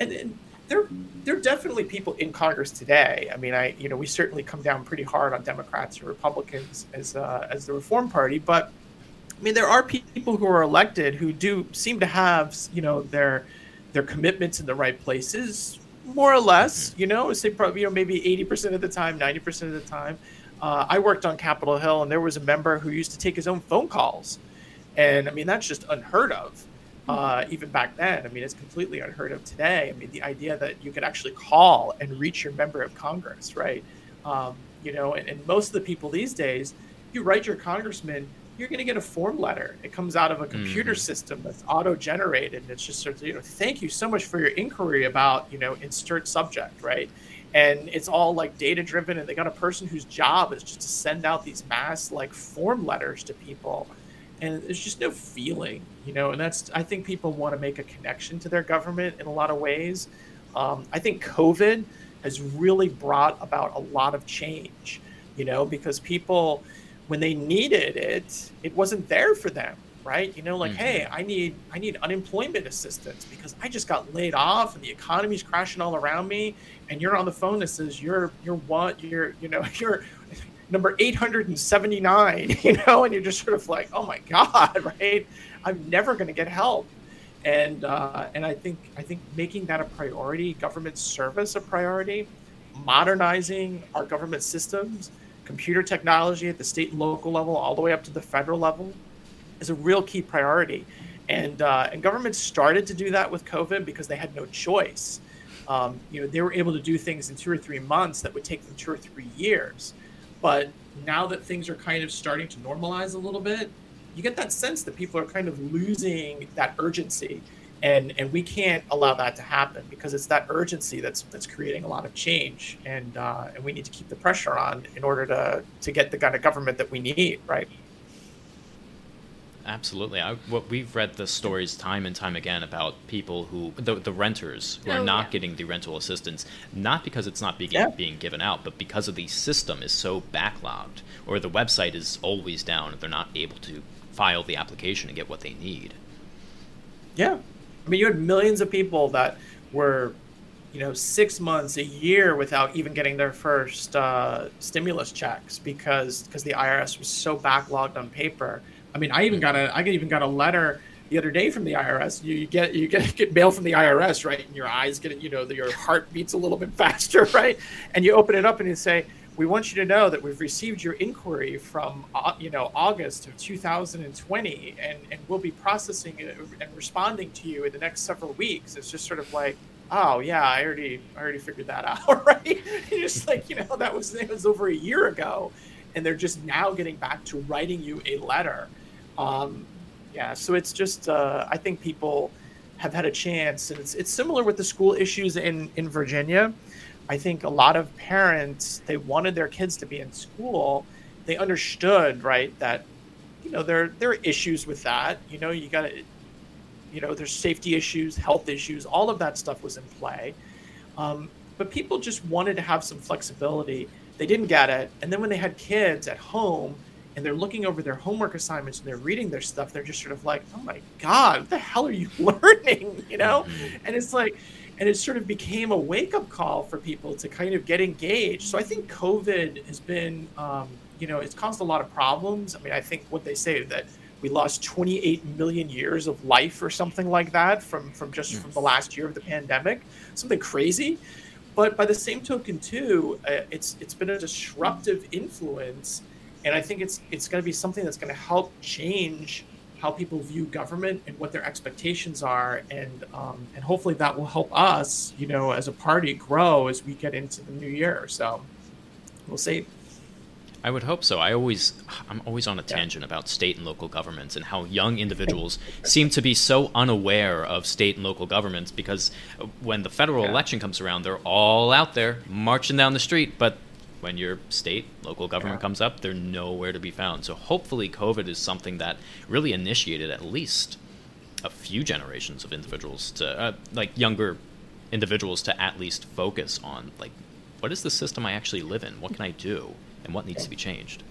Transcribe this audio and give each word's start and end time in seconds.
and, 0.00 0.12
and 0.12 0.38
there 0.68 0.86
there 1.24 1.36
are 1.36 1.40
definitely 1.40 1.84
people 1.84 2.14
in 2.14 2.32
Congress 2.32 2.70
today. 2.70 3.30
I 3.32 3.36
mean, 3.36 3.54
I 3.54 3.74
you 3.78 3.88
know 3.88 3.96
we 3.96 4.06
certainly 4.06 4.42
come 4.42 4.62
down 4.62 4.84
pretty 4.84 5.02
hard 5.02 5.32
on 5.32 5.42
Democrats 5.42 5.98
and 5.98 6.08
Republicans 6.08 6.86
as 6.92 7.16
uh, 7.16 7.46
as 7.50 7.66
the 7.66 7.72
Reform 7.72 8.08
Party, 8.08 8.38
but 8.38 8.72
I 9.38 9.42
mean 9.42 9.54
there 9.54 9.68
are 9.68 9.82
people 9.82 10.36
who 10.36 10.46
are 10.46 10.62
elected 10.62 11.14
who 11.14 11.32
do 11.32 11.66
seem 11.72 12.00
to 12.00 12.06
have 12.06 12.56
you 12.72 12.82
know 12.82 13.02
their 13.02 13.44
their 13.92 14.02
commitments 14.02 14.60
in 14.60 14.66
the 14.66 14.74
right 14.74 15.00
places 15.02 15.78
more 16.04 16.32
or 16.32 16.40
less. 16.40 16.94
You 16.96 17.06
know, 17.06 17.32
say 17.32 17.50
probably 17.50 17.82
you 17.82 17.86
know 17.86 17.92
maybe 17.92 18.26
eighty 18.26 18.44
percent 18.44 18.74
of 18.74 18.80
the 18.80 18.88
time, 18.88 19.18
ninety 19.18 19.40
percent 19.40 19.74
of 19.74 19.82
the 19.82 19.88
time. 19.88 20.18
Uh, 20.60 20.86
I 20.88 20.98
worked 20.98 21.24
on 21.24 21.36
Capitol 21.36 21.78
Hill, 21.78 22.02
and 22.02 22.10
there 22.10 22.20
was 22.20 22.36
a 22.36 22.40
member 22.40 22.78
who 22.78 22.90
used 22.90 23.12
to 23.12 23.18
take 23.18 23.36
his 23.36 23.46
own 23.46 23.60
phone 23.60 23.88
calls, 23.88 24.38
and 24.96 25.28
I 25.28 25.32
mean 25.32 25.46
that's 25.46 25.66
just 25.66 25.84
unheard 25.88 26.32
of. 26.32 26.64
Uh, 27.08 27.46
even 27.48 27.70
back 27.70 27.96
then, 27.96 28.26
I 28.26 28.28
mean, 28.28 28.42
it's 28.42 28.52
completely 28.52 29.00
unheard 29.00 29.32
of 29.32 29.42
today. 29.42 29.88
I 29.88 29.98
mean, 29.98 30.10
the 30.10 30.22
idea 30.22 30.58
that 30.58 30.84
you 30.84 30.92
could 30.92 31.04
actually 31.04 31.30
call 31.30 31.94
and 32.02 32.20
reach 32.20 32.44
your 32.44 32.52
member 32.52 32.82
of 32.82 32.94
Congress, 32.94 33.56
right? 33.56 33.82
Um, 34.26 34.56
you 34.84 34.92
know, 34.92 35.14
and, 35.14 35.26
and 35.26 35.46
most 35.46 35.68
of 35.68 35.72
the 35.72 35.80
people 35.80 36.10
these 36.10 36.34
days, 36.34 36.74
you 37.14 37.22
write 37.22 37.46
your 37.46 37.56
congressman 37.56 38.28
you're 38.58 38.68
going 38.68 38.78
to 38.78 38.84
get 38.84 38.96
a 38.96 39.00
form 39.00 39.38
letter. 39.38 39.76
It 39.82 39.92
comes 39.92 40.16
out 40.16 40.32
of 40.32 40.40
a 40.40 40.46
computer 40.46 40.92
mm-hmm. 40.92 40.98
system 40.98 41.40
that's 41.42 41.62
auto 41.68 41.94
generated. 41.94 42.62
And 42.62 42.70
it's 42.70 42.84
just 42.84 43.00
sort 43.00 43.16
of, 43.16 43.22
you 43.22 43.32
know, 43.32 43.40
thank 43.40 43.80
you 43.80 43.88
so 43.88 44.08
much 44.08 44.24
for 44.24 44.38
your 44.38 44.48
inquiry 44.48 45.04
about, 45.04 45.46
you 45.50 45.58
know, 45.58 45.74
insert 45.74 46.26
subject, 46.28 46.82
right? 46.82 47.08
And 47.54 47.88
it's 47.88 48.08
all 48.08 48.34
like 48.34 48.58
data 48.58 48.82
driven. 48.82 49.18
And 49.18 49.28
they 49.28 49.34
got 49.34 49.46
a 49.46 49.52
person 49.52 49.86
whose 49.86 50.04
job 50.04 50.52
is 50.52 50.62
just 50.62 50.80
to 50.80 50.88
send 50.88 51.24
out 51.24 51.44
these 51.44 51.64
mass 51.68 52.12
like 52.12 52.32
form 52.32 52.84
letters 52.84 53.22
to 53.24 53.34
people. 53.34 53.86
And 54.40 54.62
there's 54.62 54.82
just 54.82 55.00
no 55.00 55.10
feeling, 55.10 55.82
you 56.04 56.12
know, 56.12 56.30
and 56.30 56.40
that's, 56.40 56.70
I 56.74 56.82
think 56.82 57.06
people 57.06 57.32
want 57.32 57.54
to 57.54 57.60
make 57.60 57.78
a 57.78 57.82
connection 57.84 58.38
to 58.40 58.48
their 58.48 58.62
government 58.62 59.20
in 59.20 59.26
a 59.26 59.32
lot 59.32 59.50
of 59.50 59.58
ways. 59.58 60.08
Um, 60.54 60.84
I 60.92 60.98
think 60.98 61.24
COVID 61.24 61.84
has 62.22 62.40
really 62.40 62.88
brought 62.88 63.38
about 63.40 63.74
a 63.74 63.78
lot 63.78 64.14
of 64.14 64.26
change 64.26 65.00
you 65.38 65.44
know, 65.44 65.64
because 65.64 66.00
people, 66.00 66.62
when 67.08 67.20
they 67.20 67.34
needed 67.34 67.96
it, 67.96 68.50
it 68.62 68.76
wasn't 68.76 69.08
there 69.08 69.34
for 69.34 69.50
them, 69.50 69.76
right? 70.04 70.34
You 70.36 70.42
know, 70.42 70.56
like, 70.56 70.72
mm-hmm. 70.72 70.80
hey, 70.80 71.08
I 71.10 71.22
need 71.22 71.54
I 71.72 71.78
need 71.78 71.96
unemployment 71.96 72.66
assistance 72.66 73.24
because 73.24 73.56
I 73.60 73.68
just 73.68 73.88
got 73.88 74.14
laid 74.14 74.34
off 74.34 74.74
and 74.74 74.84
the 74.84 74.90
economy's 74.90 75.42
crashing 75.42 75.82
all 75.82 75.96
around 75.96 76.28
me, 76.28 76.54
and 76.90 77.02
you're 77.02 77.16
on 77.16 77.24
the 77.24 77.32
phone 77.32 77.58
that 77.60 77.68
says 77.68 78.02
you're 78.02 78.30
you're 78.44 78.56
what 78.56 79.02
you're 79.02 79.34
you 79.40 79.48
know 79.48 79.64
you're 79.74 80.04
number 80.70 80.94
879 80.98 82.56
you 82.62 82.76
know 82.86 83.04
and 83.04 83.12
you're 83.12 83.22
just 83.22 83.42
sort 83.42 83.54
of 83.54 83.68
like 83.68 83.88
oh 83.92 84.04
my 84.04 84.18
god 84.28 84.76
right 85.00 85.26
i'm 85.64 85.88
never 85.88 86.14
going 86.14 86.26
to 86.26 86.32
get 86.32 86.46
help 86.46 86.86
and 87.44 87.84
uh, 87.84 88.26
and 88.34 88.44
i 88.44 88.54
think 88.54 88.78
i 88.96 89.02
think 89.02 89.20
making 89.36 89.64
that 89.66 89.80
a 89.80 89.84
priority 89.84 90.54
government 90.54 90.98
service 90.98 91.56
a 91.56 91.60
priority 91.60 92.28
modernizing 92.84 93.82
our 93.94 94.04
government 94.04 94.42
systems 94.42 95.10
computer 95.48 95.82
technology 95.82 96.46
at 96.46 96.58
the 96.58 96.62
state 96.62 96.90
and 96.90 97.00
local 97.00 97.32
level 97.32 97.56
all 97.56 97.74
the 97.74 97.80
way 97.80 97.90
up 97.90 98.04
to 98.04 98.10
the 98.10 98.20
federal 98.20 98.58
level 98.58 98.92
is 99.60 99.70
a 99.70 99.74
real 99.74 100.02
key 100.02 100.20
priority. 100.20 100.84
And 101.30 101.62
uh, 101.62 101.88
and 101.90 102.02
governments 102.02 102.38
started 102.38 102.86
to 102.86 102.94
do 102.94 103.10
that 103.10 103.30
with 103.30 103.46
covid 103.46 103.86
because 103.86 104.06
they 104.06 104.16
had 104.16 104.36
no 104.36 104.44
choice. 104.46 105.20
Um, 105.66 105.98
you 106.12 106.20
know 106.20 106.26
they 106.26 106.42
were 106.42 106.52
able 106.52 106.72
to 106.74 106.80
do 106.80 106.98
things 106.98 107.30
in 107.30 107.36
two 107.36 107.50
or 107.50 107.56
three 107.56 107.78
months 107.78 108.20
that 108.22 108.34
would 108.34 108.44
take 108.44 108.60
them 108.66 108.74
two 108.76 108.90
or 108.92 108.98
three 108.98 109.30
years. 109.36 109.94
But 110.42 110.68
now 111.06 111.26
that 111.28 111.42
things 111.42 111.70
are 111.70 111.74
kind 111.74 112.04
of 112.04 112.12
starting 112.12 112.48
to 112.48 112.58
normalize 112.58 113.14
a 113.14 113.18
little 113.18 113.40
bit, 113.40 113.70
you 114.14 114.22
get 114.22 114.36
that 114.36 114.52
sense 114.52 114.82
that 114.82 114.96
people 114.96 115.18
are 115.18 115.24
kind 115.24 115.48
of 115.48 115.72
losing 115.72 116.46
that 116.56 116.74
urgency. 116.78 117.40
And, 117.80 118.12
and 118.18 118.32
we 118.32 118.42
can't 118.42 118.82
allow 118.90 119.14
that 119.14 119.36
to 119.36 119.42
happen 119.42 119.84
because 119.88 120.12
it's 120.12 120.26
that 120.26 120.46
urgency 120.48 121.00
that's 121.00 121.22
that's 121.22 121.46
creating 121.46 121.84
a 121.84 121.88
lot 121.88 122.04
of 122.04 122.12
change 122.14 122.76
and 122.84 123.16
uh, 123.16 123.46
and 123.54 123.62
we 123.62 123.72
need 123.72 123.84
to 123.84 123.90
keep 123.92 124.08
the 124.08 124.16
pressure 124.16 124.58
on 124.58 124.84
in 124.96 125.04
order 125.04 125.26
to 125.26 125.62
to 125.82 125.92
get 125.92 126.10
the 126.10 126.18
kind 126.18 126.34
of 126.34 126.42
government 126.42 126.76
that 126.78 126.90
we 126.90 126.98
need 126.98 127.40
right 127.46 127.68
Absolutely. 129.68 130.18
I, 130.18 130.36
what 130.48 130.70
we've 130.70 130.96
read 130.96 131.14
the 131.14 131.26
stories 131.26 131.76
time 131.76 132.06
and 132.06 132.16
time 132.16 132.36
again 132.36 132.62
about 132.62 132.94
people 133.06 133.44
who 133.44 133.74
the, 133.76 133.96
the 133.96 134.12
renters 134.12 134.80
who 134.82 134.90
oh, 134.90 134.94
are 134.94 135.04
not 135.04 135.26
yeah. 135.26 135.30
getting 135.30 135.56
the 135.56 135.64
rental 135.64 135.98
assistance, 135.98 136.46
not 136.72 137.04
because 137.04 137.26
it's 137.26 137.42
not 137.42 137.58
being 137.58 137.70
yeah. 137.70 137.90
being 137.90 138.16
given 138.16 138.40
out, 138.40 138.64
but 138.64 138.78
because 138.78 139.08
of 139.08 139.14
the 139.14 139.28
system 139.28 139.82
is 139.82 139.92
so 139.92 140.22
backlogged, 140.32 141.02
or 141.26 141.38
the 141.38 141.50
website 141.50 141.94
is 141.94 142.18
always 142.22 142.62
down, 142.62 142.92
and 142.92 143.00
they're 143.00 143.10
not 143.10 143.28
able 143.34 143.58
to 143.58 143.82
file 144.10 144.42
the 144.42 144.56
application 144.56 145.10
and 145.10 145.16
get 145.16 145.28
what 145.28 145.40
they 145.40 145.52
need. 145.52 145.92
Yeah, 147.14 147.38
I 147.88 147.90
mean, 147.90 148.00
you 148.00 148.06
had 148.06 148.18
millions 148.18 148.60
of 148.60 148.70
people 148.70 149.08
that 149.08 149.38
were, 149.72 150.12
you 150.72 150.80
know, 150.80 150.92
six 150.92 151.40
months, 151.40 151.78
a 151.78 151.84
year 151.84 152.36
without 152.36 152.76
even 152.76 152.92
getting 152.92 153.16
their 153.16 153.32
first 153.32 153.96
uh, 153.96 154.48
stimulus 154.60 155.10
checks 155.10 155.58
because 155.58 156.22
because 156.22 156.42
the 156.42 156.52
IRS 156.52 156.98
was 156.98 157.08
so 157.08 157.36
backlogged 157.36 157.96
on 157.96 158.10
paper 158.10 158.62
I 158.94 158.98
mean, 158.98 159.12
I 159.12 159.24
even 159.24 159.40
got 159.40 159.54
a 159.54 159.74
I 159.76 159.82
even 159.82 160.08
got 160.08 160.22
a 160.22 160.26
letter 160.26 160.80
the 161.08 161.18
other 161.18 161.30
day 161.30 161.50
from 161.50 161.64
the 161.64 161.74
IRS. 161.74 162.22
You, 162.22 162.34
you 162.34 162.46
get 162.46 162.74
you 162.74 162.88
get 162.88 163.14
get 163.16 163.32
mail 163.32 163.50
from 163.50 163.64
the 163.64 163.72
IRS, 163.72 164.24
right? 164.24 164.44
And 164.44 164.54
your 164.56 164.66
eyes 164.66 164.98
get 164.98 165.20
you 165.20 165.30
know 165.30 165.42
your 165.44 165.72
heart 165.72 166.12
beats 166.12 166.32
a 166.32 166.36
little 166.36 166.58
bit 166.58 166.72
faster, 166.74 167.24
right? 167.26 167.58
And 167.94 168.04
you 168.04 168.12
open 168.12 168.34
it 168.34 168.44
up 168.44 168.60
and 168.60 168.68
you 168.68 168.74
say, 168.74 169.06
"We 169.38 169.46
want 169.46 169.74
you 169.74 169.82
to 169.82 169.86
know 169.86 170.10
that 170.10 170.22
we've 170.22 170.40
received 170.40 170.82
your 170.82 170.94
inquiry 170.94 171.56
from 171.56 172.04
uh, 172.14 172.34
you 172.38 172.50
know 172.50 172.70
August 172.74 173.26
of 173.26 173.36
2020, 173.38 174.76
and 174.78 174.98
and 175.10 175.20
we'll 175.28 175.38
be 175.38 175.52
processing 175.52 176.16
it 176.18 176.36
and 176.60 176.76
responding 176.76 177.30
to 177.32 177.48
you 177.48 177.64
in 177.64 177.72
the 177.72 177.78
next 177.78 178.02
several 178.02 178.34
weeks." 178.34 178.76
It's 178.76 178.90
just 178.90 179.06
sort 179.06 179.20
of 179.20 179.32
like. 179.32 179.56
Oh 179.90 180.20
yeah, 180.20 180.42
I 180.42 180.66
already 180.66 181.00
I 181.16 181.20
already 181.20 181.38
figured 181.38 181.68
that 181.68 181.84
out, 182.08 182.26
right? 182.26 182.60
just 182.90 183.26
like 183.26 183.48
you 183.48 183.56
know 183.56 183.76
that 183.76 183.94
was 183.94 184.14
it 184.14 184.28
was 184.28 184.44
over 184.44 184.68
a 184.68 184.74
year 184.74 185.06
ago, 185.06 185.50
and 185.94 186.04
they're 186.04 186.14
just 186.14 186.44
now 186.44 186.72
getting 186.72 186.96
back 186.96 187.24
to 187.26 187.38
writing 187.48 187.82
you 187.82 188.02
a 188.04 188.18
letter 188.18 188.68
um, 189.18 189.66
yeah, 190.14 190.32
so 190.32 190.54
it's 190.54 190.72
just 190.72 191.08
uh, 191.08 191.46
I 191.50 191.56
think 191.58 191.80
people 191.82 192.30
have 192.78 192.94
had 192.94 193.04
a 193.04 193.10
chance, 193.10 193.70
and 193.70 193.80
it's 193.80 193.94
it's 193.94 194.10
similar 194.10 194.44
with 194.44 194.56
the 194.56 194.64
school 194.64 194.94
issues 194.94 195.36
in 195.36 195.70
in 195.76 195.88
Virginia. 195.88 196.52
I 197.08 197.18
think 197.18 197.44
a 197.44 197.48
lot 197.48 197.76
of 197.76 197.94
parents 197.96 198.82
they 198.86 198.96
wanted 198.96 199.34
their 199.34 199.48
kids 199.48 199.76
to 199.78 199.86
be 199.86 200.00
in 200.00 200.12
school. 200.12 200.84
They 201.26 201.36
understood 201.36 202.22
right 202.22 202.56
that 202.58 202.84
you 203.44 203.50
know 203.50 203.62
there 203.62 203.88
there 203.98 204.10
are 204.10 204.18
issues 204.22 204.66
with 204.66 204.82
that. 204.82 205.18
You 205.30 205.38
know 205.38 205.50
you 205.50 205.68
got 205.68 205.82
to 205.82 206.02
you 206.92 207.00
know 207.00 207.14
there's 207.14 207.32
safety 207.32 207.74
issues, 207.74 208.16
health 208.16 208.48
issues, 208.48 208.86
all 208.86 209.10
of 209.10 209.18
that 209.18 209.38
stuff 209.38 209.62
was 209.62 209.76
in 209.76 209.84
play. 209.98 210.34
Um, 210.96 211.30
but 211.56 211.70
people 211.70 211.98
just 211.98 212.24
wanted 212.26 212.56
to 212.56 212.62
have 212.62 212.84
some 212.84 212.98
flexibility. 212.98 213.88
They 214.16 214.26
didn't 214.26 214.46
get 214.46 214.68
it, 214.70 214.90
and 215.02 215.12
then 215.12 215.20
when 215.20 215.30
they 215.30 215.36
had 215.36 215.56
kids 215.56 216.08
at 216.08 216.18
home 216.18 216.74
and 217.18 217.26
they're 217.26 217.34
looking 217.34 217.66
over 217.66 217.82
their 217.82 217.96
homework 217.96 218.36
assignments 218.36 218.78
and 218.78 218.86
they're 218.86 218.96
reading 218.96 219.28
their 219.28 219.40
stuff, 219.40 219.72
they're 219.72 219.82
just 219.82 220.00
sort 220.00 220.12
of 220.12 220.24
like, 220.24 220.40
oh 220.54 220.62
my 220.62 220.80
God, 221.00 221.40
what 221.40 221.50
the 221.50 221.58
hell 221.58 221.84
are 221.84 221.90
you 221.90 222.08
learning? 222.20 223.04
You 223.10 223.16
know? 223.16 223.42
Mm-hmm. 223.42 223.86
And 223.86 223.96
it's 223.96 224.12
like, 224.12 224.36
and 224.78 224.88
it 224.88 224.96
sort 224.96 225.16
of 225.16 225.26
became 225.26 225.72
a 225.72 225.76
wake 225.76 226.14
up 226.14 226.28
call 226.28 226.62
for 226.62 226.78
people 226.78 227.14
to 227.14 227.28
kind 227.28 227.54
of 227.54 227.66
get 227.66 227.80
engaged. 227.80 228.42
So 228.42 228.58
I 228.58 228.62
think 228.62 228.90
COVID 228.90 229.64
has 229.66 229.80
been, 229.80 230.28
um, 230.36 230.68
you 230.98 231.06
know, 231.06 231.18
it's 231.18 231.34
caused 231.34 231.60
a 231.60 231.64
lot 231.64 231.80
of 231.80 231.92
problems. 231.92 232.54
I 232.54 232.60
mean, 232.60 232.72
I 232.72 232.80
think 232.80 233.04
what 233.10 233.24
they 233.24 233.34
say 233.34 233.64
that 233.64 233.86
we 234.22 234.28
lost 234.28 234.62
28 234.62 235.24
million 235.36 235.68
years 235.68 236.06
of 236.06 236.24
life 236.24 236.62
or 236.62 236.70
something 236.70 237.08
like 237.08 237.32
that 237.32 237.62
from 237.62 237.92
from 237.92 238.12
just 238.12 238.32
yes. 238.32 238.42
from 238.42 238.50
the 238.52 238.60
last 238.60 238.96
year 238.96 239.06
of 239.06 239.14
the 239.14 239.20
pandemic, 239.20 239.82
something 240.14 240.38
crazy. 240.38 240.98
But 241.54 241.76
by 241.76 241.86
the 241.86 241.94
same 241.94 242.20
token, 242.20 242.58
too, 242.60 243.18
uh, 243.26 243.40
it's 243.50 243.76
it's 243.80 243.94
been 243.94 244.10
a 244.10 244.18
disruptive 244.18 245.06
influence 245.12 246.02
and 246.44 246.54
I 246.54 246.60
think 246.60 246.80
it's 246.80 247.00
it's 247.10 247.28
going 247.28 247.42
to 247.42 247.44
be 247.44 247.52
something 247.52 247.84
that's 247.84 247.96
going 247.96 248.12
to 248.12 248.20
help 248.20 248.52
change 248.60 249.44
how 249.80 249.90
people 249.90 250.18
view 250.20 250.44
government 250.44 251.02
and 251.06 251.18
what 251.18 251.32
their 251.32 251.44
expectations 251.44 252.22
are, 252.22 252.62
and 252.70 253.04
um, 253.14 253.46
and 253.54 253.64
hopefully 253.64 253.94
that 253.94 254.18
will 254.18 254.26
help 254.26 254.50
us, 254.52 255.12
you 255.18 255.26
know, 255.26 255.52
as 255.52 255.68
a 255.68 255.72
party 255.72 256.14
grow 256.14 256.68
as 256.68 256.84
we 256.84 256.94
get 256.94 257.14
into 257.14 257.42
the 257.42 257.52
new 257.52 257.68
year. 257.68 258.06
So 258.08 258.42
we'll 259.26 259.38
see. 259.38 259.66
I 260.62 260.70
would 260.70 260.82
hope 260.82 261.04
so. 261.04 261.20
I 261.20 261.32
always, 261.32 261.72
I'm 262.10 262.20
always 262.26 262.48
on 262.48 262.58
a 262.58 262.62
tangent 262.62 263.02
yeah. 263.02 263.06
about 263.06 263.28
state 263.28 263.56
and 263.56 263.64
local 263.64 263.86
governments 263.86 264.34
and 264.34 264.44
how 264.44 264.64
young 264.64 264.98
individuals 264.98 265.58
seem 265.84 266.10
to 266.10 266.20
be 266.20 266.34
so 266.34 266.72
unaware 266.74 267.44
of 267.44 267.64
state 267.64 267.94
and 267.94 268.04
local 268.04 268.26
governments 268.26 268.72
because 268.72 269.12
when 269.60 269.84
the 269.84 269.88
federal 269.88 270.24
yeah. 270.24 270.30
election 270.30 270.58
comes 270.58 270.80
around, 270.80 271.02
they're 271.02 271.18
all 271.18 271.72
out 271.72 271.94
there 271.94 272.18
marching 272.28 272.76
down 272.76 272.92
the 272.92 272.98
street, 272.98 273.38
but 273.38 273.56
when 274.00 274.18
your 274.18 274.38
state, 274.48 274.86
local 275.02 275.28
government 275.28 275.58
yeah. 275.58 275.62
comes 275.62 275.80
up, 275.80 276.00
they're 276.00 276.14
nowhere 276.14 276.72
to 276.72 276.80
be 276.80 276.90
found. 276.90 277.24
So 277.24 277.34
hopefully, 277.34 277.88
COVID 277.88 278.28
is 278.28 278.38
something 278.38 278.78
that 278.78 278.96
really 279.28 279.52
initiated 279.52 280.10
at 280.10 280.24
least 280.24 280.78
a 281.44 281.50
few 281.50 281.84
generations 281.84 282.44
of 282.44 282.52
individuals 282.52 283.10
to, 283.12 283.38
uh, 283.38 283.52
like 283.72 283.96
younger 283.96 284.36
individuals, 284.90 285.42
to 285.42 285.60
at 285.60 285.78
least 285.78 286.04
focus 286.06 286.58
on 286.64 286.90
like, 286.98 287.12
what 287.60 287.72
is 287.72 287.82
the 287.82 287.90
system 287.90 288.24
I 288.26 288.32
actually 288.32 288.62
live 288.62 288.84
in? 288.84 289.00
What 289.00 289.14
can 289.14 289.24
I 289.24 289.30
do? 289.30 289.74
And 290.04 290.14
what 290.14 290.26
needs 290.26 290.44
to 290.44 290.50
be 290.50 290.56
changed? 290.56 291.02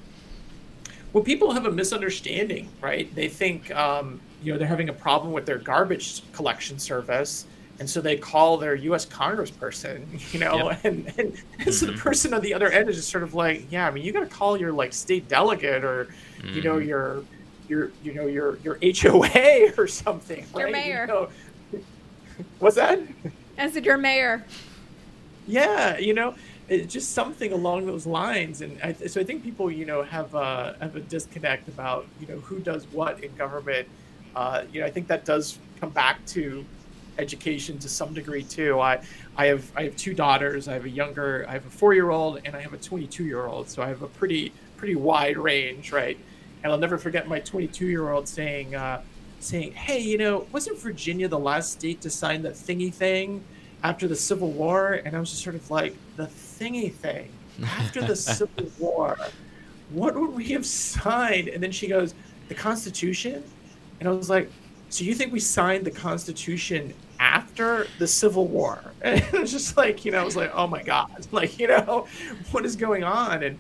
Well, 1.13 1.23
people 1.23 1.51
have 1.51 1.65
a 1.65 1.71
misunderstanding, 1.71 2.69
right? 2.81 3.13
They 3.15 3.27
think, 3.27 3.73
um, 3.75 4.19
you 4.43 4.51
know, 4.51 4.59
they're 4.59 4.67
having 4.67 4.89
a 4.89 4.93
problem 4.93 5.33
with 5.33 5.45
their 5.45 5.57
garbage 5.57 6.21
collection 6.33 6.79
service 6.79 7.45
and 7.80 7.89
so 7.89 8.01
they 8.01 8.17
call 8.17 8.57
their 8.57 8.75
U.S. 8.75 9.05
Congressperson, 9.05 10.03
you 10.34 10.39
know, 10.39 10.71
yep. 10.71 10.86
and, 10.86 11.13
and, 11.17 11.41
and 11.59 11.73
so 11.73 11.86
the 11.86 11.91
mm-hmm. 11.91 12.01
person 12.01 12.34
on 12.34 12.41
the 12.41 12.53
other 12.53 12.69
end 12.69 12.89
is 12.89 12.95
just 12.95 13.09
sort 13.09 13.23
of 13.23 13.34
like, 13.34 13.71
yeah, 13.71 13.88
I 13.88 13.91
mean, 13.91 14.03
you 14.03 14.11
got 14.11 14.21
to 14.21 14.25
call 14.25 14.57
your 14.57 14.71
like 14.71 14.93
state 14.93 15.28
delegate 15.28 15.84
or, 15.84 16.05
mm-hmm. 16.39 16.55
you 16.55 16.61
know, 16.63 16.75
mm-hmm. 16.75 16.89
your 16.89 17.23
your 17.67 17.91
you 18.03 18.13
know 18.13 18.25
your 18.25 18.57
your 18.59 18.78
HOA 18.82 19.73
or 19.78 19.88
something. 19.88 20.45
Your 20.55 20.65
right? 20.65 20.71
mayor. 20.71 21.01
You 21.01 21.07
know? 21.07 21.30
What's 22.59 22.75
that? 22.75 22.99
As 23.57 23.73
said 23.73 23.86
your 23.86 23.97
mayor. 23.97 24.45
Yeah, 25.47 25.97
you 25.97 26.13
know, 26.13 26.36
it's 26.67 26.91
just 26.91 27.13
something 27.13 27.53
along 27.53 27.86
those 27.86 28.05
lines, 28.05 28.61
and 28.61 28.80
I, 28.84 28.93
so 28.93 29.21
I 29.21 29.23
think 29.23 29.43
people, 29.43 29.71
you 29.71 29.86
know, 29.86 30.03
have 30.03 30.36
a 30.36 30.75
have 30.80 30.95
a 30.95 30.99
disconnect 30.99 31.67
about 31.67 32.05
you 32.19 32.28
know 32.28 32.39
who 32.39 32.59
does 32.59 32.86
what 32.88 33.23
in 33.23 33.34
government. 33.36 33.88
Uh, 34.36 34.63
you 34.71 34.82
know, 34.82 34.86
I 34.86 34.91
think 34.91 35.07
that 35.07 35.25
does 35.25 35.57
come 35.80 35.89
back 35.89 36.23
to 36.28 36.65
education 37.18 37.78
to 37.80 37.89
some 37.89 38.13
degree 38.13 38.43
too. 38.43 38.80
I 38.80 39.01
I 39.36 39.47
have 39.47 39.72
I 39.76 39.84
have 39.84 39.95
two 39.95 40.13
daughters. 40.13 40.68
I 40.68 40.74
have 40.74 40.86
a 40.86 40.89
younger, 40.89 41.45
I 41.47 41.53
have 41.53 41.65
a 41.65 41.70
four 41.70 41.93
year 41.93 42.09
old, 42.09 42.41
and 42.45 42.55
I 42.55 42.61
have 42.61 42.74
a 42.74 42.78
22 42.78 43.26
year 43.26 43.45
old. 43.45 43.70
So 43.70 43.82
I 43.82 43.88
have 43.88 44.01
a 44.01 44.07
pretty 44.07 44.51
pretty 44.78 44.95
wide 44.95 45.38
range, 45.38 45.91
right? 45.91 46.18
And 46.63 46.72
I'll 46.72 46.80
never 46.80 46.97
forget 46.97 47.28
my 47.28 47.39
22 47.39 47.86
year 47.86 48.09
old 48.09 48.28
saying 48.28 48.76
uh, 48.76 49.01
saying, 49.39 49.74
"Hey, 49.74 49.99
you 49.99 50.18
know, 50.18 50.47
wasn't 50.51 50.80
Virginia 50.80 51.28
the 51.28 51.39
last 51.39 51.74
state 51.74 52.01
to 52.01 52.09
sign 52.09 52.41
the 52.41 52.51
thingy 52.51 52.93
thing 52.93 53.43
after 53.84 54.07
the 54.07 54.15
Civil 54.15 54.51
War?" 54.51 54.93
And 55.05 55.15
I 55.15 55.20
was 55.20 55.30
just 55.30 55.43
sort 55.43 55.55
of 55.55 55.70
like, 55.70 55.95
"The 56.15 56.28
thingy 56.28 56.93
thing 56.93 57.30
after 57.63 58.01
the 58.01 58.15
Civil 58.15 58.72
War." 58.80 59.18
What 59.91 60.15
would 60.15 60.36
we 60.36 60.49
have 60.49 60.65
signed? 60.65 61.47
And 61.47 61.63
then 61.63 61.72
she 61.72 61.88
goes, 61.88 62.13
"The 62.49 62.55
Constitution." 62.55 63.43
And 63.99 64.07
I 64.07 64.11
was 64.11 64.30
like, 64.30 64.51
so 64.89 65.03
you 65.03 65.13
think 65.15 65.34
we 65.34 65.39
signed 65.39 65.86
the 65.86 65.91
Constitution 65.91 66.93
after 67.20 67.93
the 67.99 68.07
Civil 68.07 68.47
War. 68.47 68.95
And 69.01 69.22
it 69.22 69.34
was 69.34 69.51
just 69.51 69.78
like, 69.78 70.05
you 70.05 70.11
know, 70.11 70.22
I 70.22 70.24
was 70.24 70.36
like, 70.36 70.51
oh 70.53 70.68
my 70.68 70.84
God, 70.84 71.07
like, 71.32 71.59
you 71.59 71.68
know, 71.68 72.07
what 72.51 72.65
is 72.65 72.76
going 72.76 73.03
on? 73.03 73.43
And 73.43 73.59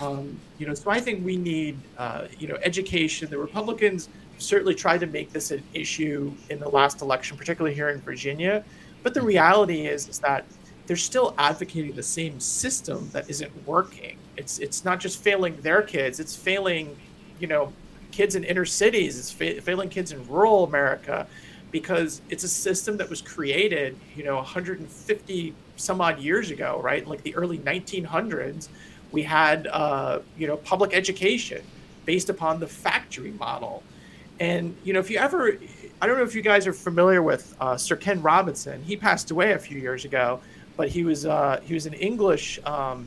Um, 0.00 0.40
you 0.58 0.66
know, 0.66 0.74
so 0.74 0.90
I 0.90 1.00
think 1.00 1.24
we 1.24 1.36
need, 1.36 1.84
uh, 1.96 2.26
you 2.38 2.48
know, 2.48 2.58
education. 2.62 3.30
The 3.30 3.38
Republicans 3.38 4.08
certainly 4.38 4.74
tried 4.74 5.00
to 5.00 5.06
make 5.06 5.32
this 5.32 5.50
an 5.52 5.62
issue 5.72 6.36
in 6.50 6.58
the 6.60 6.68
last 6.68 7.02
election, 7.02 7.36
particularly 7.36 7.74
here 7.74 7.90
in 7.90 8.00
Virginia. 8.02 8.64
But 9.02 9.14
the 9.14 9.22
reality 9.22 9.86
is, 9.86 10.08
is 10.08 10.18
that 10.20 10.46
they're 10.86 10.96
still 10.96 11.34
advocating 11.38 11.94
the 11.94 12.02
same 12.02 12.40
system 12.40 13.10
that 13.12 13.28
isn't 13.30 13.52
working. 13.66 14.18
It's 14.36 14.58
it's 14.58 14.84
not 14.84 15.00
just 15.00 15.22
failing 15.22 15.60
their 15.62 15.82
kids; 15.82 16.20
it's 16.20 16.36
failing, 16.36 16.98
you 17.38 17.46
know, 17.46 17.72
kids 18.10 18.34
in 18.34 18.44
inner 18.44 18.64
cities. 18.64 19.18
It's 19.18 19.30
fa- 19.32 19.60
failing 19.62 19.88
kids 19.88 20.12
in 20.12 20.26
rural 20.28 20.64
America, 20.64 21.26
because 21.74 22.22
it's 22.30 22.44
a 22.44 22.48
system 22.48 22.96
that 22.98 23.10
was 23.10 23.20
created, 23.20 23.98
you 24.14 24.22
know, 24.22 24.36
150 24.36 25.54
some 25.76 26.00
odd 26.00 26.20
years 26.20 26.50
ago, 26.50 26.80
right? 26.80 27.06
Like 27.06 27.22
the 27.22 27.34
early 27.34 27.58
1900s, 27.58 28.68
we 29.10 29.24
had, 29.24 29.66
uh, 29.66 30.20
you 30.38 30.46
know, 30.46 30.56
public 30.56 30.94
education 30.94 31.62
based 32.04 32.30
upon 32.30 32.60
the 32.60 32.66
factory 32.68 33.32
model. 33.32 33.82
And 34.38 34.76
you 34.84 34.92
know, 34.92 35.00
if 35.00 35.10
you 35.10 35.18
ever, 35.18 35.58
I 36.00 36.06
don't 36.06 36.16
know 36.16 36.24
if 36.24 36.34
you 36.34 36.42
guys 36.42 36.66
are 36.66 36.72
familiar 36.72 37.22
with 37.22 37.54
uh, 37.60 37.76
Sir 37.76 37.96
Ken 37.96 38.22
Robinson. 38.22 38.82
He 38.84 38.96
passed 38.96 39.32
away 39.32 39.52
a 39.52 39.58
few 39.58 39.78
years 39.78 40.04
ago 40.04 40.40
but 40.76 40.88
he 40.88 41.04
was 41.04 41.26
uh, 41.26 41.60
he 41.64 41.74
was 41.74 41.86
an 41.86 41.94
English, 41.94 42.60
um, 42.64 43.06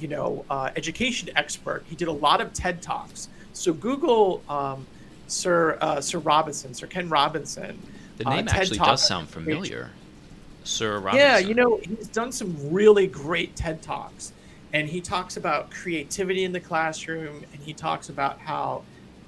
you 0.00 0.08
know, 0.08 0.44
uh, 0.50 0.70
education 0.76 1.30
expert. 1.36 1.84
He 1.88 1.96
did 1.96 2.08
a 2.08 2.12
lot 2.12 2.40
of 2.40 2.52
TED 2.52 2.82
talks. 2.82 3.28
So 3.52 3.72
Google 3.72 4.42
um, 4.48 4.86
Sir 5.26 5.78
uh, 5.80 6.00
Sir 6.00 6.18
Robinson, 6.18 6.74
Sir 6.74 6.86
Ken 6.86 7.08
Robinson. 7.08 7.80
The 8.18 8.26
uh, 8.26 8.36
name 8.36 8.48
actually 8.48 8.78
does 8.78 9.06
sound 9.06 9.28
familiar. 9.28 9.90
Sir 10.64 10.98
Robinson. 10.98 11.18
Yeah, 11.18 11.38
you 11.38 11.54
know, 11.54 11.80
he's 11.82 12.08
done 12.08 12.32
some 12.32 12.72
really 12.72 13.06
great 13.06 13.54
TED 13.54 13.82
talks, 13.82 14.32
and 14.72 14.88
he 14.88 15.00
talks 15.00 15.36
about 15.36 15.70
creativity 15.70 16.44
in 16.44 16.52
the 16.52 16.60
classroom, 16.60 17.44
and 17.52 17.62
he 17.62 17.72
talks 17.72 18.08
about 18.08 18.38
how, 18.40 18.82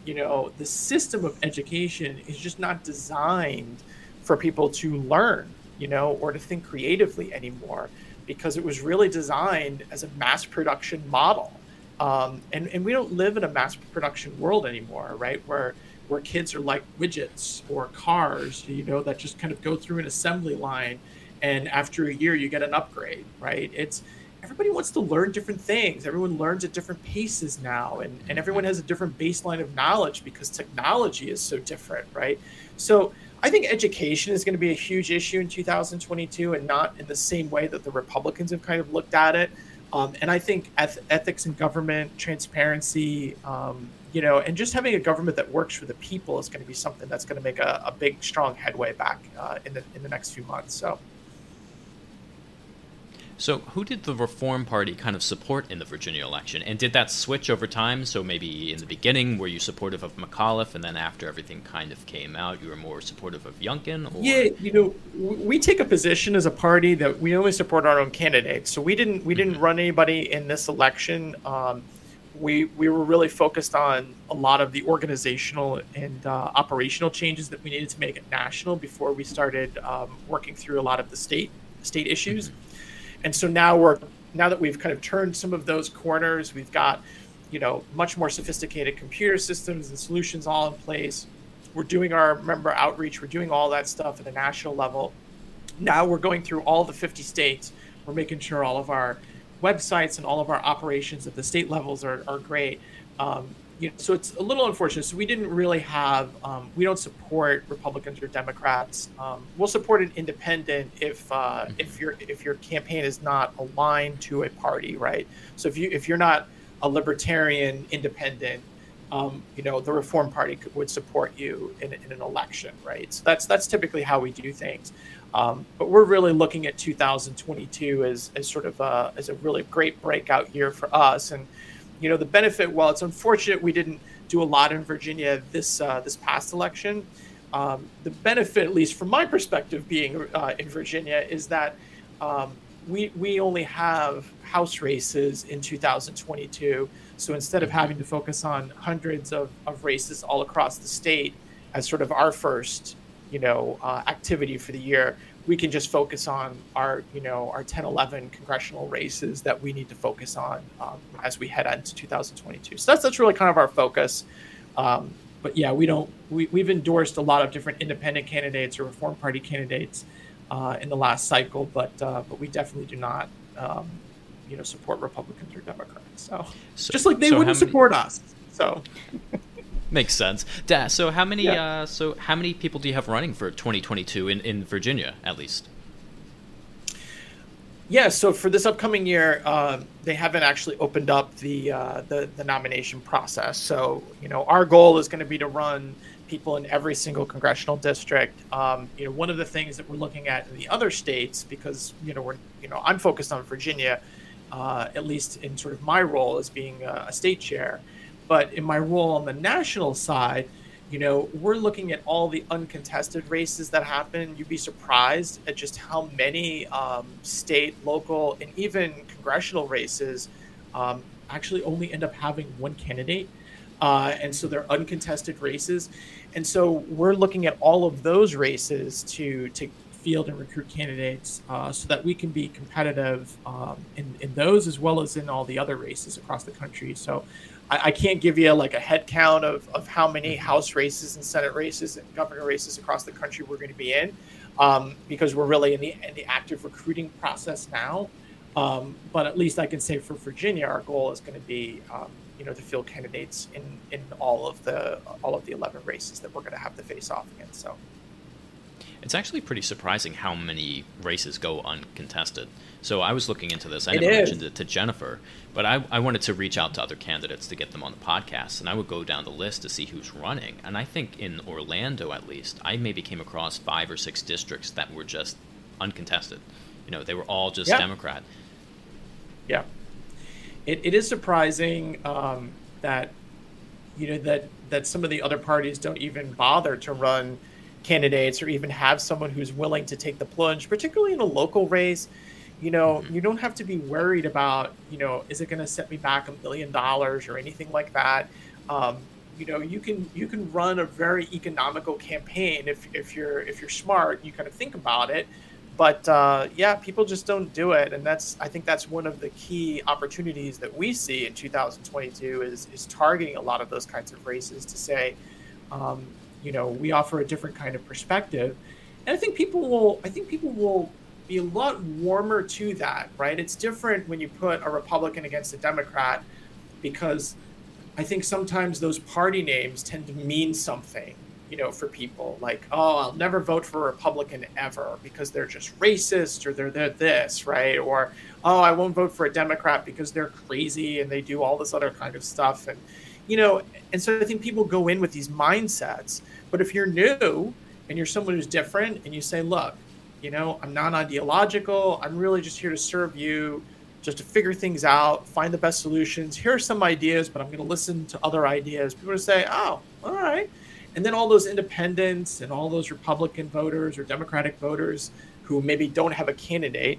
you 0.05 0.14
know, 0.14 0.53
the 0.59 0.66
system 0.66 1.24
of 1.24 1.38
education 1.42 2.20
is 2.26 2.36
just 2.36 2.59
not 2.59 2.82
designed 2.82 3.82
for 4.22 4.36
people 4.36 4.68
to 4.68 4.96
learn 4.96 5.55
you 5.78 5.88
know, 5.88 6.18
or 6.20 6.32
to 6.32 6.38
think 6.38 6.64
creatively 6.64 7.32
anymore 7.32 7.88
because 8.26 8.57
it 8.57 8.64
was 8.64 8.80
really 8.80 9.09
designed 9.09 9.84
as 9.90 10.03
a 10.03 10.09
mass 10.18 10.44
production 10.44 11.09
model. 11.09 11.53
Um, 11.99 12.42
and, 12.53 12.68
and 12.68 12.84
we 12.84 12.92
don't 12.92 13.12
live 13.12 13.36
in 13.36 13.44
a 13.44 13.49
mass 13.49 13.74
production 13.74 14.38
world 14.38 14.66
anymore, 14.66 15.14
right? 15.16 15.40
Where 15.46 15.74
where 16.09 16.21
kids 16.21 16.55
are 16.55 16.61
like 16.61 16.83
widgets 16.99 17.63
or 17.69 17.87
cars, 17.87 18.67
you 18.69 18.83
know, 18.85 19.03
that 19.03 19.19
just 19.19 19.39
kind 19.39 19.53
of 19.53 19.63
go 19.63 19.77
through 19.77 19.99
an 19.99 20.07
assembly 20.07 20.57
line, 20.57 20.99
and 21.43 21.69
after 21.69 22.07
a 22.07 22.15
year 22.15 22.35
you 22.35 22.49
get 22.49 22.63
an 22.63 22.75
upgrade, 22.75 23.25
right? 23.41 23.71
It's 23.75 24.03
everybody 24.43 24.71
wants 24.71 24.91
to 24.93 25.01
learn 25.01 25.33
different 25.33 25.61
things. 25.61 26.07
Everyone 26.07 26.39
learns 26.39 26.65
at 26.65 26.73
different 26.73 27.03
paces 27.05 27.61
now, 27.61 27.99
and, 27.99 28.19
and 28.29 28.39
everyone 28.39 28.65
has 28.65 28.79
a 28.79 28.83
different 28.83 29.19
baseline 29.19 29.61
of 29.61 29.75
knowledge 29.75 30.25
because 30.25 30.49
technology 30.49 31.31
is 31.31 31.41
so 31.41 31.59
different, 31.59 32.09
right? 32.15 32.39
So 32.77 33.13
I 33.43 33.51
think 33.51 33.67
education 33.67 34.33
is 34.33 34.45
going 34.45 34.55
to 34.55 34.59
be 34.59 34.71
a 34.71 34.75
huge 34.75 35.11
issue 35.11 35.41
in 35.41 35.49
2022 35.49 36.55
and 36.55 36.67
not 36.67 36.95
in 36.99 37.07
the 37.07 37.17
same 37.17 37.51
way 37.51 37.67
that 37.67 37.85
the 37.85 37.91
Republicans 37.91 38.51
have 38.51 38.63
kind 38.63 38.81
of 38.81 38.93
looked 38.93 39.15
at 39.15 39.37
it. 39.37 39.51
Um, 39.93 40.15
and 40.21 40.31
I 40.31 40.39
think 40.39 40.71
eth- 40.77 40.99
ethics 41.09 41.47
and 41.47 41.57
government, 41.57 42.17
transparency, 42.19 43.37
um, 43.45 43.89
you 44.13 44.23
know, 44.23 44.39
and 44.39 44.57
just 44.57 44.73
having 44.73 44.95
a 44.95 44.99
government 44.99 45.37
that 45.37 45.51
works 45.51 45.75
for 45.75 45.87
the 45.87 45.95
people 45.95 46.39
is 46.39 46.49
going 46.49 46.63
to 46.63 46.69
be 46.69 46.75
something 46.75 47.09
that's 47.09 47.25
going 47.25 47.37
to 47.37 47.45
make 47.45 47.59
a, 47.59 47.83
a 47.85 47.93
big, 47.93 48.23
strong 48.23 48.55
headway 48.55 48.93
back 48.93 49.21
uh, 49.39 49.59
in 49.65 49.75
the 49.75 49.83
in 49.95 50.03
the 50.03 50.09
next 50.09 50.31
few 50.31 50.45
months. 50.45 50.75
So. 50.75 50.99
So, 53.41 53.59
who 53.59 53.85
did 53.85 54.03
the 54.03 54.17
Reform 54.17 54.65
Party 54.65 54.97
kind 54.97 55.15
of 55.15 55.23
support 55.23 55.71
in 55.71 55.79
the 55.79 55.85
Virginia 55.85 56.25
election? 56.25 56.61
And 56.61 56.77
did 56.77 56.93
that 56.95 57.09
switch 57.09 57.49
over 57.49 57.69
time? 57.69 58.05
So, 58.05 58.25
maybe 58.25 58.73
in 58.73 58.81
the 58.81 58.87
beginning, 58.87 59.39
were 59.39 59.47
you 59.47 59.61
supportive 59.61 60.03
of 60.03 60.17
McAuliffe, 60.17 60.75
and 60.75 60.83
then 60.83 60.97
after 60.97 61.29
everything 61.29 61.63
kind 61.63 61.93
of 61.93 62.05
came 62.07 62.35
out, 62.35 62.61
you 62.61 62.69
were 62.69 62.75
more 62.75 63.01
supportive 63.01 63.47
of 63.47 63.61
Youngkin? 63.61 64.13
Or? 64.13 64.21
Yeah, 64.21 64.51
you 64.59 64.73
know, 64.73 64.95
we 65.15 65.61
take 65.61 65.79
a 65.79 65.85
position 65.85 66.35
as 66.35 66.47
a 66.47 66.51
party 66.51 66.95
that 66.97 67.21
we 67.21 67.37
only 67.37 67.53
support 67.53 67.87
our 67.87 68.01
own 68.01 68.11
candidates. 68.11 68.73
So 68.73 68.83
we 68.83 68.97
didn't 68.97 69.25
we 69.25 69.37
didn't 69.37 69.55
mm-hmm. 69.55 69.63
run 69.63 69.79
anybody 69.79 70.33
in 70.33 70.49
this 70.49 70.67
election. 70.67 71.37
Um, 71.47 71.85
we 72.41 72.66
we 72.66 72.89
were 72.89 73.03
really 73.05 73.28
focused 73.28 73.74
on 73.74 74.14
a 74.30 74.34
lot 74.34 74.61
of 74.61 74.72
the 74.72 74.82
organizational 74.84 75.80
and 75.95 76.26
uh, 76.26 76.51
operational 76.55 77.11
changes 77.11 77.49
that 77.49 77.62
we 77.62 77.70
needed 77.70 77.89
to 77.89 78.01
make 78.01 78.16
at 78.16 78.30
national 78.30 78.76
before 78.76 79.12
we 79.12 79.24
started 79.24 79.76
um, 79.78 80.11
working 80.28 80.55
through 80.55 80.80
a 80.80 80.82
lot 80.82 81.01
of 81.01 81.11
the 81.11 81.16
state 81.16 81.51
state 81.82 82.07
issues. 82.07 82.49
Mm-hmm. 82.49 83.24
And 83.24 83.34
so 83.34 83.49
now 83.49 83.76
we're 83.76 83.99
now 84.34 84.49
that 84.49 84.61
we've 84.61 84.78
kind 84.78 84.93
of 84.93 85.01
turned 85.01 85.36
some 85.36 85.53
of 85.53 85.66
those 85.66 85.89
corners, 85.89 86.55
we've 86.55 86.72
got 86.72 87.03
you 87.51 87.59
know 87.59 87.84
much 87.95 88.16
more 88.16 88.30
sophisticated 88.30 88.97
computer 88.97 89.39
systems 89.39 89.89
and 89.89 89.99
solutions 89.99 90.47
all 90.47 90.68
in 90.68 90.74
place. 90.74 91.26
We're 91.74 91.84
doing 91.84 92.12
our 92.12 92.36
member 92.43 92.72
outreach. 92.72 93.20
We're 93.20 93.28
doing 93.28 93.51
all 93.51 93.70
that 93.70 93.89
stuff 93.89 94.20
at 94.20 94.26
a 94.26 94.32
national 94.32 94.74
level. 94.74 95.12
Now 95.78 96.05
we're 96.05 96.18
going 96.18 96.43
through 96.43 96.61
all 96.62 96.84
the 96.84 96.93
50 96.93 97.22
states. 97.22 97.72
We're 98.07 98.14
making 98.14 98.41
sure 98.41 98.64
all 98.64 98.78
of 98.78 98.91
our 98.91 99.18
websites 99.63 100.19
and 100.19 100.27
all 100.27 100.41
of 100.41 100.51
our 100.51 100.61
operations 100.61 101.27
at 101.27 101.35
the 101.35 101.43
state 101.43 101.71
levels 101.71 102.05
are, 102.05 102.23
are 102.29 102.39
great. 102.39 102.81
Um, 103.19 103.55
you 103.79 103.91
know, 103.91 103.95
so 103.97 104.13
it's 104.13 104.35
a 104.35 104.43
little 104.43 104.67
unfortunate. 104.67 105.05
So 105.05 105.17
we 105.17 105.27
didn't 105.27 105.49
really 105.49 105.79
have, 105.81 106.31
um, 106.45 106.71
we 106.75 106.85
don't 106.85 106.99
support 106.99 107.65
Republicans 107.69 108.21
or 108.23 108.27
Democrats. 108.27 109.09
Um, 109.19 109.47
we'll 109.57 109.69
support 109.69 110.03
an 110.03 110.13
independent 110.17 110.91
if 111.01 111.31
uh, 111.31 111.65
mm-hmm. 111.65 111.75
if 111.79 112.01
your 112.01 112.17
if 112.19 112.45
your 112.45 112.55
campaign 112.55 113.05
is 113.05 113.23
not 113.23 113.55
aligned 113.59 114.21
to 114.23 114.43
a 114.43 114.49
party, 114.49 114.97
right? 114.97 115.29
So 115.57 115.69
if 115.69 115.79
you 115.79 115.91
if 115.93 116.09
you're 116.09 116.19
not 116.19 116.49
a 116.83 116.89
libertarian 116.89 117.87
independent, 117.91 118.63
um, 119.11 119.43
you 119.57 119.63
know, 119.63 119.81
the 119.81 119.93
Reform 119.93 120.31
Party 120.31 120.59
would 120.75 120.91
support 120.91 121.33
you 121.37 121.75
in, 121.81 121.93
in, 121.93 122.13
an 122.13 122.21
election, 122.21 122.75
right? 122.85 123.13
So 123.13 123.23
that's 123.25 123.47
that's 123.47 123.67
typically 123.67 124.03
how 124.03 124.19
we 124.21 124.31
do 124.33 124.53
things. 124.53 124.93
Um, 125.35 125.66
but 125.79 125.91
we're 125.91 126.05
really 126.05 126.33
looking 126.33 126.66
at 126.66 126.79
2022 126.79 128.05
as, 128.05 128.31
as 128.35 128.49
sort 128.49 128.64
of 128.64 128.81
a, 128.81 129.12
as 129.16 129.29
a 129.29 129.35
really 129.35 129.62
great 129.64 130.01
breakout 130.01 130.55
year 130.55 130.70
for 130.70 130.95
us, 130.95 131.33
and 131.33 131.47
you 132.01 132.09
know, 132.09 132.16
the 132.16 132.24
benefit, 132.24 132.70
while 132.70 132.91
it's 132.91 133.03
unfortunate 133.03 133.61
we 133.61 133.72
didn't 133.72 134.01
do 134.29 134.43
a 134.43 134.45
lot 134.45 134.72
in 134.72 134.85
Virginia 134.85 135.43
this 135.53 135.81
uh, 135.81 136.01
this 136.01 136.16
past 136.16 136.53
election, 136.53 137.07
um, 137.53 137.89
the 138.05 138.11
benefit, 138.11 138.64
at 138.64 138.74
least 138.74 138.95
from 138.95 139.09
my 139.09 139.24
perspective, 139.24 139.89
being 139.89 140.26
uh, 140.35 140.55
in 140.59 140.68
Virginia, 140.68 141.26
is 141.29 141.47
that 141.49 141.74
um, 142.20 142.53
we 142.87 143.11
we 143.16 143.41
only 143.41 143.64
have 143.64 144.31
House 144.43 144.81
races 144.81 145.45
in 145.45 145.61
2022. 145.61 146.89
So 147.16 147.35
instead 147.35 147.62
of 147.62 147.70
having 147.70 147.99
to 147.99 148.05
focus 148.05 148.45
on 148.45 148.70
hundreds 148.70 149.33
of, 149.33 149.51
of 149.66 149.85
races 149.85 150.22
all 150.22 150.41
across 150.41 150.79
the 150.79 150.89
state 150.89 151.35
as 151.74 151.87
sort 151.87 152.01
of 152.01 152.12
our 152.12 152.33
first, 152.33 152.97
you 153.31 153.39
know, 153.39 153.79
uh, 153.83 154.03
activity 154.07 154.59
for 154.59 154.72
the 154.72 154.79
year, 154.79 155.16
we 155.49 155.57
can 155.57 155.70
just 155.70 155.91
focus 155.91 156.29
on 156.29 156.57
our 156.76 157.03
you 157.14 157.22
know 157.22 157.51
our 157.51 157.64
10 157.64 157.85
11 157.85 158.31
congressional 158.31 158.87
races 158.89 159.43
that 159.43 159.61
we 159.61 159.72
need 159.72 159.89
to 159.89 159.95
focus 159.95 160.37
on 160.37 160.62
um, 160.81 160.99
as 161.24 161.41
we 161.41 161.49
head 161.49 161.66
into 161.66 161.95
2022 161.95 162.76
so 162.76 162.93
that's 162.93 163.03
that's 163.03 163.18
really 163.18 163.35
kind 163.35 163.51
of 163.51 163.57
our 163.57 163.66
focus. 163.66 164.24
Um, 164.76 165.11
but 165.43 165.57
yeah 165.57 165.72
we 165.72 165.87
don't 165.87 166.11
we, 166.31 166.47
we've 166.47 166.68
endorsed 166.68 167.16
a 167.16 167.20
lot 167.22 167.45
of 167.45 167.51
different 167.51 167.81
independent 167.81 168.26
candidates 168.26 168.79
or 168.79 168.85
reform 168.85 169.16
party 169.16 169.41
candidates 169.41 170.05
uh, 170.51 170.76
in 170.81 170.89
the 170.89 170.97
last 170.97 171.26
cycle 171.26 171.64
but 171.72 171.91
uh, 172.03 172.22
but 172.29 172.39
we 172.39 172.47
definitely 172.49 172.87
do 172.87 172.97
not 172.97 173.29
um, 173.57 173.89
you 174.51 174.57
know 174.57 174.62
support 174.62 175.01
republicans 175.01 175.55
or 175.55 175.61
democrats. 175.61 176.03
So, 176.16 176.47
so 176.74 176.93
just 176.93 177.07
like 177.07 177.18
they 177.18 177.31
so 177.31 177.39
wouldn't 177.39 177.57
many... 177.59 177.66
support 177.66 177.93
us. 177.93 178.20
So 178.53 178.83
Makes 179.91 180.14
sense. 180.14 180.45
Da, 180.66 180.89
so 180.89 181.11
how 181.11 181.24
many 181.24 181.45
yeah. 181.45 181.80
uh, 181.82 181.86
so 181.86 182.14
how 182.14 182.34
many 182.34 182.53
people 182.53 182.78
do 182.78 182.89
you 182.89 182.95
have 182.95 183.09
running 183.09 183.32
for 183.32 183.51
2022 183.51 184.28
in, 184.28 184.41
in 184.41 184.64
Virginia 184.64 185.14
at 185.24 185.39
least? 185.39 185.68
Yeah, 187.91 188.11
so 188.11 188.34
for 188.34 188.51
this 188.51 188.66
upcoming 188.66 189.07
year, 189.07 189.41
uh, 189.47 189.80
they 190.05 190.12
haven't 190.12 190.43
actually 190.43 190.76
opened 190.76 191.09
up 191.09 191.34
the, 191.36 191.72
uh, 191.72 192.03
the 192.09 192.28
the 192.36 192.45
nomination 192.45 193.01
process. 193.01 193.57
So 193.57 194.03
you 194.20 194.28
know, 194.28 194.45
our 194.45 194.66
goal 194.66 194.99
is 194.99 195.09
going 195.09 195.20
to 195.20 195.24
be 195.24 195.39
to 195.39 195.47
run 195.47 195.95
people 196.28 196.59
in 196.59 196.66
every 196.66 196.95
single 196.95 197.24
congressional 197.24 197.78
district. 197.78 198.39
Um, 198.53 198.91
you 198.99 199.07
know, 199.07 199.11
one 199.12 199.30
of 199.30 199.39
the 199.39 199.45
things 199.47 199.78
that 199.78 199.89
we're 199.89 199.97
looking 199.97 200.28
at 200.28 200.47
in 200.49 200.59
the 200.59 200.68
other 200.68 200.91
states, 200.91 201.45
because 201.45 201.95
you 202.05 202.12
know 202.12 202.20
we're 202.20 202.36
you 202.61 202.68
know 202.68 202.82
I'm 202.84 202.99
focused 202.99 203.32
on 203.32 203.43
Virginia, 203.45 204.03
uh, 204.53 204.89
at 204.95 205.07
least 205.07 205.43
in 205.43 205.57
sort 205.57 205.72
of 205.72 205.82
my 205.82 206.03
role 206.03 206.36
as 206.36 206.51
being 206.51 206.82
a, 206.82 207.07
a 207.09 207.12
state 207.12 207.41
chair 207.41 207.80
but 208.29 208.53
in 208.53 208.62
my 208.62 208.79
role 208.79 209.16
on 209.16 209.24
the 209.24 209.33
national 209.33 209.95
side, 209.95 210.49
you 210.91 210.99
know, 210.99 211.29
we're 211.35 211.57
looking 211.57 211.93
at 211.93 212.01
all 212.07 212.29
the 212.29 212.45
uncontested 212.51 213.29
races 213.29 213.70
that 213.70 213.85
happen. 213.85 214.37
You'd 214.37 214.49
be 214.49 214.57
surprised 214.57 215.41
at 215.47 215.57
just 215.57 215.76
how 215.76 216.09
many 216.16 216.66
um, 216.68 217.07
state, 217.22 217.74
local, 217.85 218.39
and 218.41 218.51
even 218.57 218.95
congressional 219.09 219.66
races 219.66 220.29
um, 220.74 221.03
actually 221.29 221.62
only 221.64 221.93
end 221.93 222.05
up 222.05 222.14
having 222.14 222.47
one 222.59 222.74
candidate. 222.74 223.29
Uh, 223.81 224.14
and 224.20 224.35
so 224.35 224.47
they're 224.49 224.70
uncontested 224.70 225.41
races. 225.41 225.91
And 226.35 226.47
so 226.47 226.70
we're 226.70 227.14
looking 227.14 227.47
at 227.47 227.57
all 227.61 227.87
of 227.87 228.03
those 228.03 228.35
races 228.35 229.03
to 229.05 229.49
to 229.51 229.68
field 229.91 230.29
and 230.29 230.39
recruit 230.39 230.68
candidates 230.68 231.43
uh, 231.49 231.72
so 231.72 231.89
that 231.89 232.05
we 232.05 232.14
can 232.14 232.31
be 232.31 232.49
competitive 232.49 233.37
um, 233.45 233.76
in, 233.97 234.14
in 234.20 234.33
those 234.35 234.68
as 234.68 234.79
well 234.79 235.01
as 235.01 235.16
in 235.16 235.29
all 235.29 235.45
the 235.45 235.59
other 235.59 235.76
races 235.76 236.16
across 236.16 236.45
the 236.45 236.53
country. 236.53 236.95
So 236.95 237.24
I, 237.71 237.81
I, 237.85 237.91
can't 237.91 238.21
give 238.21 238.39
you 238.39 238.53
like 238.53 238.75
a 238.75 238.81
head 238.81 239.07
count 239.07 239.45
of, 239.45 239.69
of 239.75 239.87
how 239.89 240.11
many. 240.11 240.37
House 240.37 240.75
races 240.75 241.16
and 241.16 241.25
Senate 241.25 241.55
races 241.55 241.97
and 241.97 242.14
governor 242.14 242.45
races 242.45 242.79
across 242.79 243.05
the 243.05 243.12
country 243.12 243.45
we're 243.49 243.57
going 243.57 243.69
to 243.69 243.77
be 243.77 243.93
in 243.93 244.16
um, 244.59 244.95
because 245.09 245.35
we're 245.35 245.47
really 245.47 245.75
in 245.75 245.81
the, 245.81 245.95
in 246.07 246.14
the 246.14 246.25
active 246.27 246.64
recruiting 246.64 247.09
process 247.21 247.69
now. 247.73 248.09
Um, 248.57 248.95
but 249.12 249.27
at 249.27 249.39
least 249.39 249.59
I 249.59 249.66
can 249.66 249.81
say 249.81 249.99
for 249.99 250.14
Virginia, 250.14 250.66
our 250.66 250.81
goal 250.81 251.12
is 251.12 251.21
going 251.21 251.39
to 251.39 251.47
be 251.47 251.81
um, 251.93 252.11
you 252.39 252.45
know 252.45 252.55
to 252.55 252.62
field 252.62 252.87
candidates 252.87 253.49
in 253.55 253.62
in 253.91 254.03
all 254.19 254.47
of 254.47 254.62
the 254.64 254.99
all 255.23 255.35
of 255.35 255.45
the 255.45 255.53
11 255.53 255.83
races 255.85 256.21
that 256.21 256.35
we're 256.35 256.41
going 256.41 256.53
to 256.53 256.59
have 256.59 256.77
to 256.77 256.83
face 256.83 257.11
off 257.11 257.27
against. 257.37 257.61
So. 257.61 257.77
It's 259.01 259.14
actually 259.14 259.41
pretty 259.41 259.62
surprising 259.62 260.14
how 260.14 260.35
many 260.35 260.85
races 261.03 261.39
go 261.39 261.61
uncontested. 261.61 262.49
So 262.89 263.03
I 263.03 263.12
was 263.12 263.28
looking 263.28 263.51
into 263.51 263.68
this. 263.68 263.86
I 263.86 263.93
it 263.93 264.01
never 264.01 264.12
is. 264.12 264.18
mentioned 264.30 264.43
it 264.45 264.55
to 264.55 264.64
Jennifer, 264.64 265.20
but 265.53 265.66
I, 265.66 265.84
I 265.91 265.99
wanted 265.99 266.22
to 266.22 266.32
reach 266.32 266.57
out 266.57 266.72
to 266.72 266.82
other 266.82 266.97
candidates 266.97 267.47
to 267.49 267.55
get 267.55 267.72
them 267.72 267.82
on 267.82 267.93
the 267.93 267.99
podcast, 267.99 268.61
and 268.61 268.68
I 268.68 268.72
would 268.72 268.89
go 268.89 269.05
down 269.05 269.24
the 269.24 269.30
list 269.30 269.61
to 269.61 269.68
see 269.68 269.84
who's 269.84 270.14
running. 270.14 270.57
And 270.64 270.74
I 270.74 270.86
think 270.86 271.20
in 271.20 271.43
Orlando, 271.47 272.12
at 272.12 272.26
least, 272.26 272.59
I 272.64 272.78
maybe 272.78 273.03
came 273.03 273.20
across 273.20 273.59
five 273.59 273.91
or 273.91 273.99
six 273.99 274.22
districts 274.22 274.70
that 274.70 274.95
were 274.95 275.05
just 275.05 275.36
uncontested. 275.78 276.41
You 276.86 276.93
know, 276.93 277.05
they 277.05 277.12
were 277.12 277.24
all 277.24 277.51
just 277.51 277.68
yeah. 277.68 277.76
Democrat. 277.76 278.22
Yeah, 279.49 279.64
it, 280.64 280.80
it 280.82 280.95
is 280.95 281.07
surprising 281.07 282.01
um, 282.07 282.53
that 282.80 283.11
you 283.99 284.09
know 284.09 284.18
that 284.20 284.49
that 284.70 284.86
some 284.86 285.05
of 285.05 285.11
the 285.11 285.20
other 285.20 285.36
parties 285.36 285.78
don't 285.78 285.99
even 285.99 286.32
bother 286.32 286.74
to 286.78 286.95
run 286.95 287.36
candidates 287.82 288.43
or 288.43 288.49
even 288.49 288.70
have 288.70 289.03
someone 289.03 289.28
who's 289.28 289.53
willing 289.53 289.84
to 289.84 289.97
take 289.97 290.18
the 290.18 290.24
plunge, 290.24 290.70
particularly 290.70 291.12
in 291.12 291.20
a 291.20 291.24
local 291.24 291.68
race. 291.68 292.09
You 292.61 292.71
know, 292.71 292.97
mm-hmm. 292.97 293.15
you 293.15 293.21
don't 293.21 293.39
have 293.39 293.55
to 293.57 293.65
be 293.65 293.79
worried 293.79 294.27
about, 294.27 294.75
you 294.91 294.99
know, 294.99 295.25
is 295.29 295.41
it 295.41 295.49
going 295.49 295.61
to 295.61 295.67
set 295.67 295.91
me 295.91 295.97
back 295.97 296.29
a 296.29 296.33
million 296.43 296.73
dollars 296.73 297.29
or 297.29 297.39
anything 297.39 297.71
like 297.73 297.93
that. 297.93 298.29
Um, 298.69 298.99
you 299.39 299.47
know, 299.47 299.59
you 299.61 299.81
can 299.81 300.11
you 300.15 300.27
can 300.27 300.51
run 300.53 300.81
a 300.81 300.85
very 300.85 301.29
economical 301.33 301.95
campaign 301.95 302.65
if, 302.67 302.89
if 302.93 303.15
you're 303.15 303.41
if 303.41 303.61
you're 303.61 303.71
smart. 303.71 304.25
You 304.25 304.33
kind 304.33 304.49
of 304.49 304.55
think 304.55 304.75
about 304.75 305.11
it, 305.11 305.29
but 305.77 306.09
uh, 306.09 306.49
yeah, 306.57 306.75
people 306.75 307.05
just 307.05 307.25
don't 307.25 307.53
do 307.55 307.71
it, 307.73 307.93
and 307.93 308.05
that's 308.05 308.37
I 308.41 308.49
think 308.49 308.65
that's 308.65 308.91
one 308.91 309.07
of 309.07 309.21
the 309.21 309.29
key 309.31 309.81
opportunities 309.87 310.59
that 310.59 310.77
we 310.77 310.93
see 310.93 311.25
in 311.25 311.35
2022 311.35 312.43
is 312.43 312.67
is 312.75 312.87
targeting 312.87 313.37
a 313.37 313.41
lot 313.41 313.61
of 313.61 313.71
those 313.71 313.87
kinds 313.87 314.13
of 314.13 314.27
races 314.27 314.65
to 314.65 314.77
say, 314.77 315.15
um, 315.71 316.05
you 316.43 316.51
know, 316.51 316.67
we 316.67 316.91
offer 316.91 317.21
a 317.21 317.25
different 317.25 317.55
kind 317.55 317.77
of 317.77 317.87
perspective, 317.87 318.57
and 319.07 319.15
I 319.15 319.17
think 319.17 319.37
people 319.37 319.69
will 319.69 320.01
I 320.03 320.09
think 320.09 320.27
people 320.27 320.51
will 320.51 320.91
be 321.29 321.37
a 321.37 321.43
lot 321.43 321.81
warmer 321.81 322.43
to 322.43 322.74
that, 322.74 323.11
right? 323.18 323.39
It's 323.39 323.55
different 323.55 324.09
when 324.09 324.20
you 324.20 324.29
put 324.29 324.62
a 324.64 324.70
Republican 324.70 325.24
against 325.24 325.55
a 325.55 325.59
Democrat 325.59 326.24
because 326.83 327.37
I 327.97 328.03
think 328.03 328.24
sometimes 328.24 328.81
those 328.81 328.99
party 328.99 329.43
names 329.43 329.83
tend 329.83 330.07
to 330.07 330.12
mean 330.14 330.55
something 330.55 331.14
you 331.51 331.57
know, 331.57 331.72
for 331.72 331.89
people 331.89 332.39
like, 332.41 332.66
oh, 332.70 332.97
I'll 332.97 333.12
never 333.14 333.41
vote 333.41 333.64
for 333.64 333.89
a 333.89 333.93
Republican 333.93 334.45
ever 334.57 334.99
because 335.03 335.31
they're 335.31 335.47
just 335.47 335.79
racist 335.81 336.45
or 336.47 336.53
they're, 336.53 336.70
they're 336.70 336.91
this, 336.91 337.47
right? 337.47 337.79
Or, 337.79 338.12
oh, 338.45 338.61
I 338.61 338.72
won't 338.72 338.95
vote 338.95 339.12
for 339.12 339.26
a 339.26 339.33
Democrat 339.33 339.85
because 339.85 340.12
they're 340.12 340.29
crazy 340.29 341.01
and 341.01 341.11
they 341.11 341.22
do 341.22 341.43
all 341.43 341.57
this 341.57 341.72
other 341.72 341.91
kind 341.91 342.14
of 342.14 342.22
stuff. 342.22 342.68
And, 342.68 342.79
you 343.26 343.37
know, 343.37 343.62
and 343.93 344.03
so 344.03 344.18
I 344.20 344.24
think 344.24 344.43
people 344.43 344.64
go 344.64 344.89
in 344.89 345.01
with 345.01 345.12
these 345.12 345.29
mindsets. 345.29 346.20
But 346.51 346.61
if 346.61 346.74
you're 346.74 346.87
new 346.87 347.55
and 347.89 347.97
you're 347.97 348.07
someone 348.07 348.35
who's 348.35 348.47
different 348.47 349.05
and 349.07 349.14
you 349.14 349.22
say, 349.22 349.41
look, 349.41 349.74
you 350.23 350.31
know, 350.31 350.59
I'm 350.62 350.75
non 350.75 350.95
ideological, 350.95 352.01
I'm 352.03 352.16
really 352.16 352.41
just 352.41 352.59
here 352.59 352.71
to 352.71 352.77
serve 352.77 353.16
you, 353.16 353.62
just 354.03 354.19
to 354.19 354.25
figure 354.25 354.55
things 354.55 354.85
out, 354.85 355.27
find 355.27 355.53
the 355.53 355.59
best 355.59 355.81
solutions. 355.81 356.37
Here 356.37 356.53
are 356.55 356.59
some 356.59 356.83
ideas, 356.83 357.29
but 357.29 357.41
I'm 357.41 357.49
going 357.49 357.59
to 357.59 357.64
listen 357.64 358.07
to 358.07 358.19
other 358.23 358.47
ideas. 358.47 358.95
People 358.95 359.19
say, 359.19 359.47
oh, 359.51 359.81
all 360.05 360.14
right 360.14 360.51
and 360.99 361.07
then 361.07 361.14
all 361.14 361.29
those 361.29 361.47
independents 361.47 362.41
and 362.41 362.51
all 362.51 362.69
those 362.69 362.91
Republican 362.91 363.49
voters 363.49 363.99
or 363.99 364.03
Democratic 364.03 364.59
voters 364.59 365.12
who 365.45 365.62
maybe 365.62 365.87
don't 365.87 366.11
have 366.12 366.29
a 366.29 366.33
candidate, 366.33 366.99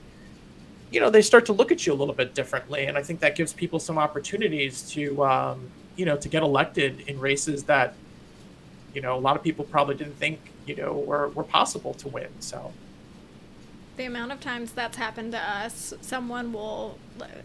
you 0.89 1.01
know, 1.01 1.09
they 1.09 1.21
start 1.21 1.45
to 1.47 1.51
look 1.51 1.69
at 1.69 1.85
you 1.85 1.91
a 1.91 1.95
little 1.95 2.13
bit 2.13 2.33
differently. 2.33 2.85
And 2.85 2.97
I 2.97 3.03
think 3.03 3.19
that 3.19 3.35
gives 3.35 3.51
people 3.51 3.77
some 3.77 3.97
opportunities 3.97 4.89
to, 4.91 5.21
um, 5.25 5.69
you 5.97 6.05
know, 6.05 6.15
to 6.15 6.29
get 6.29 6.43
elected 6.43 7.01
in 7.07 7.19
races 7.19 7.63
that, 7.65 7.93
you 8.93 9.01
know, 9.01 9.17
a 9.17 9.19
lot 9.19 9.35
of 9.35 9.43
people 9.43 9.65
probably 9.65 9.95
didn't 9.95 10.15
think, 10.15 10.39
you 10.65 10.77
know, 10.77 10.93
were, 10.93 11.27
were 11.29 11.43
possible 11.43 11.93
to 11.95 12.07
win. 12.07 12.29
So 12.39 12.71
the 13.99 14.05
amount 14.05 14.31
of 14.31 14.39
times 14.39 14.71
that's 14.71 14.95
happened 14.95 15.33
to 15.33 15.37
us 15.37 15.93
someone 15.99 16.53
will 16.53 16.97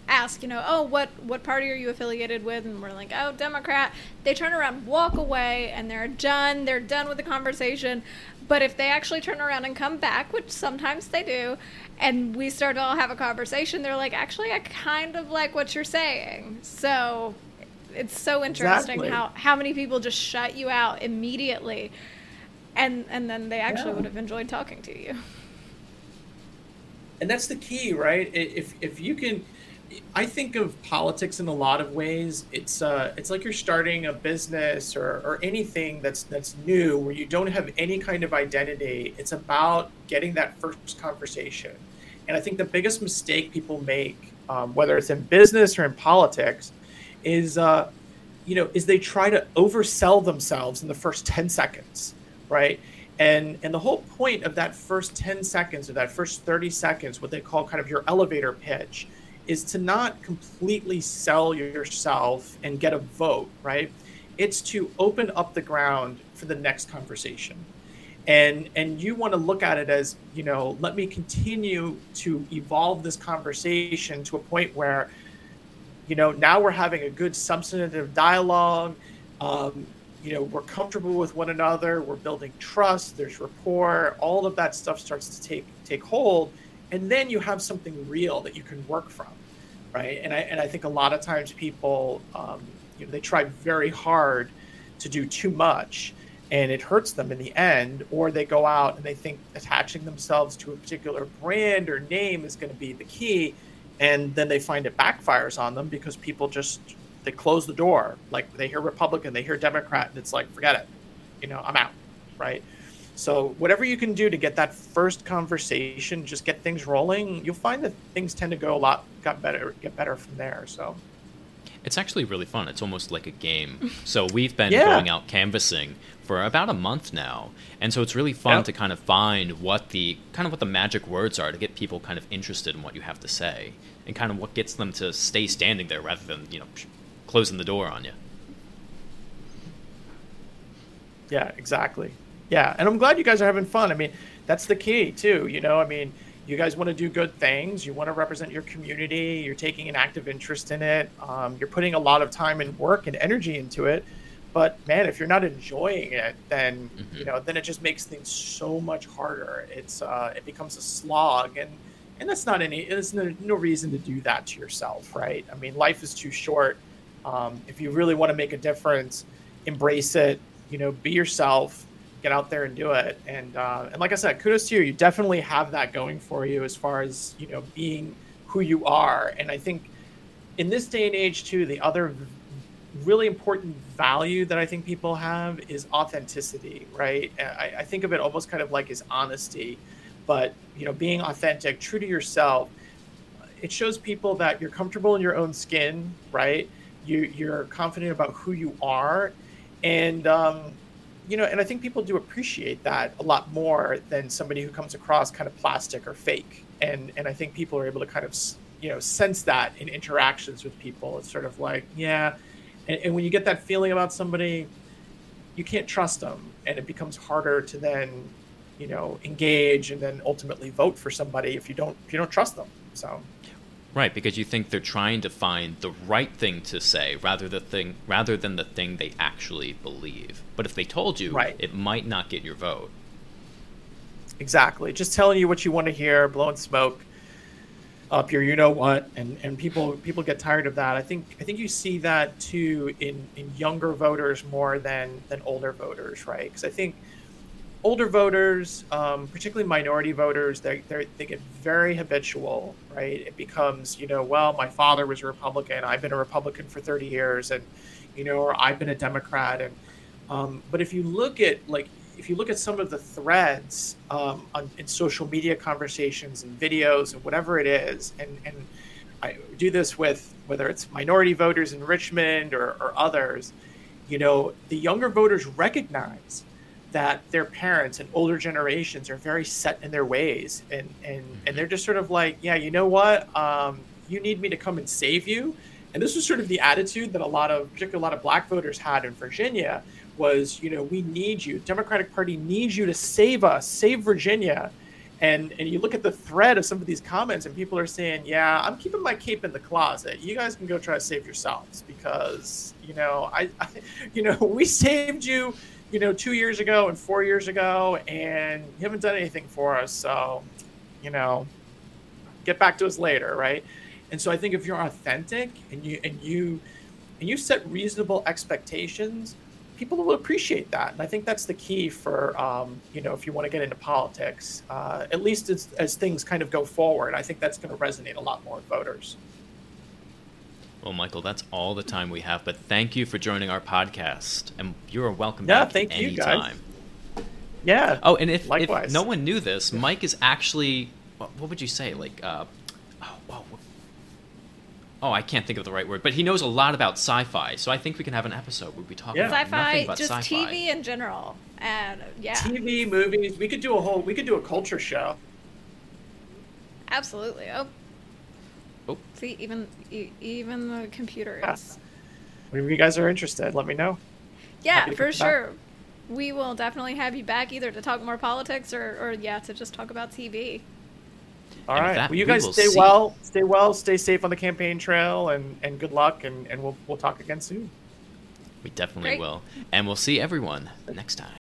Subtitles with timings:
[0.06, 2.64] ask you know oh what what party are you affiliated with?
[2.64, 3.92] And we're like oh democrat.
[4.22, 6.64] They turn around walk away and they're done.
[6.64, 8.04] They're done with the conversation.
[8.46, 11.56] But if they actually turn around and come back which sometimes they do
[11.98, 15.56] and we start to all have a conversation they're like actually i kind of like
[15.56, 16.58] what you're saying.
[16.62, 17.34] So
[17.96, 19.08] it's so interesting exactly.
[19.08, 21.90] how how many people just shut you out immediately
[22.76, 23.96] and and then they actually yeah.
[23.96, 25.16] would have enjoyed talking to you
[27.24, 28.30] and that's the key, right?
[28.34, 29.42] If if you can,
[30.14, 32.44] I think of politics in a lot of ways.
[32.52, 37.14] It's uh, it's like you're starting a business or, or anything that's that's new where
[37.14, 39.14] you don't have any kind of identity.
[39.16, 41.74] It's about getting that first conversation,
[42.28, 45.94] and I think the biggest mistake people make, um, whether it's in business or in
[45.94, 46.72] politics,
[47.22, 47.90] is uh,
[48.44, 52.14] you know, is they try to oversell themselves in the first ten seconds,
[52.50, 52.78] right?
[53.18, 57.22] And and the whole point of that first 10 seconds or that first 30 seconds,
[57.22, 59.06] what they call kind of your elevator pitch,
[59.46, 63.90] is to not completely sell yourself and get a vote, right?
[64.36, 67.56] It's to open up the ground for the next conversation.
[68.26, 72.44] And and you want to look at it as, you know, let me continue to
[72.50, 75.10] evolve this conversation to a point where,
[76.08, 78.96] you know, now we're having a good substantive dialogue.
[79.40, 79.86] Um,
[80.24, 84.74] you know we're comfortable with one another we're building trust there's rapport all of that
[84.74, 86.50] stuff starts to take take hold
[86.90, 89.28] and then you have something real that you can work from
[89.92, 90.20] right?
[90.22, 92.60] And i and i think a lot of times people um,
[92.98, 94.48] you know they try very hard
[95.00, 96.14] to do too much
[96.50, 100.04] and it hurts them in the end or they go out and they think attaching
[100.04, 103.54] themselves to a particular brand or name is going to be the key
[104.00, 106.80] and then they find it backfires on them because people just
[107.24, 108.16] they close the door.
[108.30, 110.88] Like they hear Republican, they hear Democrat, and it's like, forget it.
[111.42, 111.90] You know, I'm out.
[112.38, 112.62] Right.
[113.16, 117.54] So whatever you can do to get that first conversation, just get things rolling, you'll
[117.54, 120.64] find that things tend to go a lot got better get better from there.
[120.66, 120.96] So
[121.84, 122.68] it's actually really fun.
[122.68, 123.90] It's almost like a game.
[124.04, 124.84] So we've been yeah.
[124.84, 127.50] going out canvassing for about a month now,
[127.80, 128.64] and so it's really fun yep.
[128.66, 131.74] to kind of find what the kind of what the magic words are to get
[131.74, 133.72] people kind of interested in what you have to say,
[134.06, 136.66] and kind of what gets them to stay standing there rather than you know
[137.34, 138.12] closing the door on you.
[141.30, 142.12] Yeah, exactly.
[142.48, 143.90] Yeah, and I'm glad you guys are having fun.
[143.90, 144.12] I mean,
[144.46, 145.48] that's the key too.
[145.48, 146.12] You know, I mean,
[146.46, 147.84] you guys want to do good things.
[147.84, 149.42] You want to represent your community.
[149.44, 151.10] You're taking an active interest in it.
[151.20, 154.04] Um, you're putting a lot of time and work and energy into it.
[154.52, 157.16] But man, if you're not enjoying it, then mm-hmm.
[157.16, 159.66] you know, then it just makes things so much harder.
[159.72, 161.70] It's uh, it becomes a slog, and
[162.20, 162.84] and that's not any.
[162.84, 165.44] There's no, no reason to do that to yourself, right?
[165.50, 166.78] I mean, life is too short.
[167.24, 169.24] Um, if you really want to make a difference,
[169.66, 170.40] embrace it.
[170.70, 171.86] You know, be yourself.
[172.22, 173.20] Get out there and do it.
[173.26, 174.82] And uh, and like I said, kudos to you.
[174.82, 178.14] You definitely have that going for you as far as you know being
[178.46, 179.34] who you are.
[179.38, 179.82] And I think
[180.58, 182.14] in this day and age too, the other
[183.02, 187.32] really important value that I think people have is authenticity, right?
[187.38, 189.78] I, I, think of it almost kind of like as honesty,
[190.26, 192.68] but you know, being authentic, true to yourself.
[193.62, 196.68] It shows people that you're comfortable in your own skin, right?
[197.04, 199.32] You you're confident about who you are,
[199.82, 200.72] and um,
[201.28, 204.68] you know, and I think people do appreciate that a lot more than somebody who
[204.68, 206.64] comes across kind of plastic or fake.
[206.80, 208.34] And and I think people are able to kind of
[208.80, 211.18] you know sense that in interactions with people.
[211.18, 212.34] It's sort of like, yeah,
[212.88, 214.66] and, and when you get that feeling about somebody,
[215.56, 218.28] you can't trust them, and it becomes harder to then,
[218.78, 222.30] you know, engage and then ultimately vote for somebody if you don't if you don't
[222.30, 222.68] trust them.
[222.94, 223.20] So.
[223.94, 227.60] Right, because you think they're trying to find the right thing to say rather the
[227.60, 230.42] thing rather than the thing they actually believe.
[230.56, 231.54] But if they told you, right.
[231.58, 232.90] it might not get your vote.
[234.40, 234.92] Exactly.
[234.92, 237.00] Just telling you what you want to hear, blowing smoke
[238.10, 241.36] up your you know what and and people people get tired of that i think
[241.40, 246.26] i think you see that too in in younger voters more than than older voters
[246.26, 246.94] right because i think
[247.84, 253.20] older voters um, particularly minority voters they they get very habitual right?
[253.20, 256.80] It becomes you know well my father was a republican i've been a republican for
[256.80, 257.62] 30 years and
[258.16, 259.74] you know or i've been a democrat and
[260.30, 263.96] um, but if you look at like if you look at some of the threads
[264.10, 268.54] um, on, in social media conversations and videos and whatever it is, and, and
[269.22, 273.52] I do this with whether it's minority voters in Richmond or, or others,
[274.08, 276.44] you know, the younger voters recognize
[276.94, 281.56] that their parents and older generations are very set in their ways and and and
[281.56, 284.78] they're just sort of like yeah you know what um, you need me to come
[284.78, 285.54] and save you
[285.92, 288.22] and this was sort of the attitude that a lot of particularly a lot of
[288.22, 289.82] black voters had in virginia
[290.16, 291.58] was, you know, we need you.
[291.60, 294.70] Democratic Party needs you to save us, save Virginia.
[295.20, 297.86] And and you look at the thread of some of these comments, and people are
[297.86, 300.18] saying, "Yeah, I'm keeping my cape in the closet.
[300.20, 303.68] You guys can go try to save yourselves because you know I, I
[304.14, 305.54] you know, we saved you,
[305.90, 309.76] you know, two years ago and four years ago, and you haven't done anything for
[309.76, 309.92] us.
[309.92, 310.42] So,
[311.02, 311.46] you know,
[312.44, 313.64] get back to us later, right?"
[314.10, 316.60] And so I think if you're authentic and you and you
[317.20, 319.36] and you set reasonable expectations,
[319.76, 320.92] people will appreciate that.
[320.92, 323.62] And I think that's the key for, um, you know, if you want to get
[323.62, 327.58] into politics, uh, at least as, as things kind of go forward, I think that's
[327.58, 329.16] going to resonate a lot more with voters.
[330.84, 334.50] Well, Michael, that's all the time we have, but thank you for joining our podcast.
[334.58, 336.58] And you're welcome yeah, back thank anytime.
[337.16, 337.26] You guys.
[337.64, 337.98] Yeah.
[338.02, 341.94] Oh, and if, if, no one knew this, Mike is actually, what would you say?
[341.94, 342.44] Like, uh,
[343.00, 343.44] oh, whoa,
[345.02, 347.56] oh, I can't think of the right word, but he knows a lot about sci-fi.
[347.56, 349.28] So I think we can have an episode where we talk yeah.
[349.28, 350.52] about sci-fi, about just sci-fi.
[350.52, 353.38] TV in general, and yeah, TV, movies.
[353.38, 354.02] We could do a whole.
[354.02, 355.16] We could do a culture show.
[356.90, 357.48] Absolutely.
[357.50, 357.68] Oh.
[358.88, 358.98] Oh.
[359.14, 359.66] See, even
[360.20, 361.52] even the computer ah.
[361.52, 361.78] is.
[362.52, 362.60] Yeah.
[362.60, 363.98] If you guys are interested, let me know.
[364.62, 365.46] Yeah, for sure.
[365.48, 365.56] Back.
[366.08, 369.54] We will definitely have you back either to talk more politics or, or yeah, to
[369.54, 370.60] just talk about TV.
[371.68, 371.94] All right.
[371.94, 372.78] That, well, you guys stay see.
[372.78, 376.62] well, stay well, stay safe on the campaign trail, and, and good luck, and, and
[376.62, 377.70] we'll we'll talk again soon.
[378.62, 379.20] We definitely Great.
[379.20, 381.36] will, and we'll see everyone next time.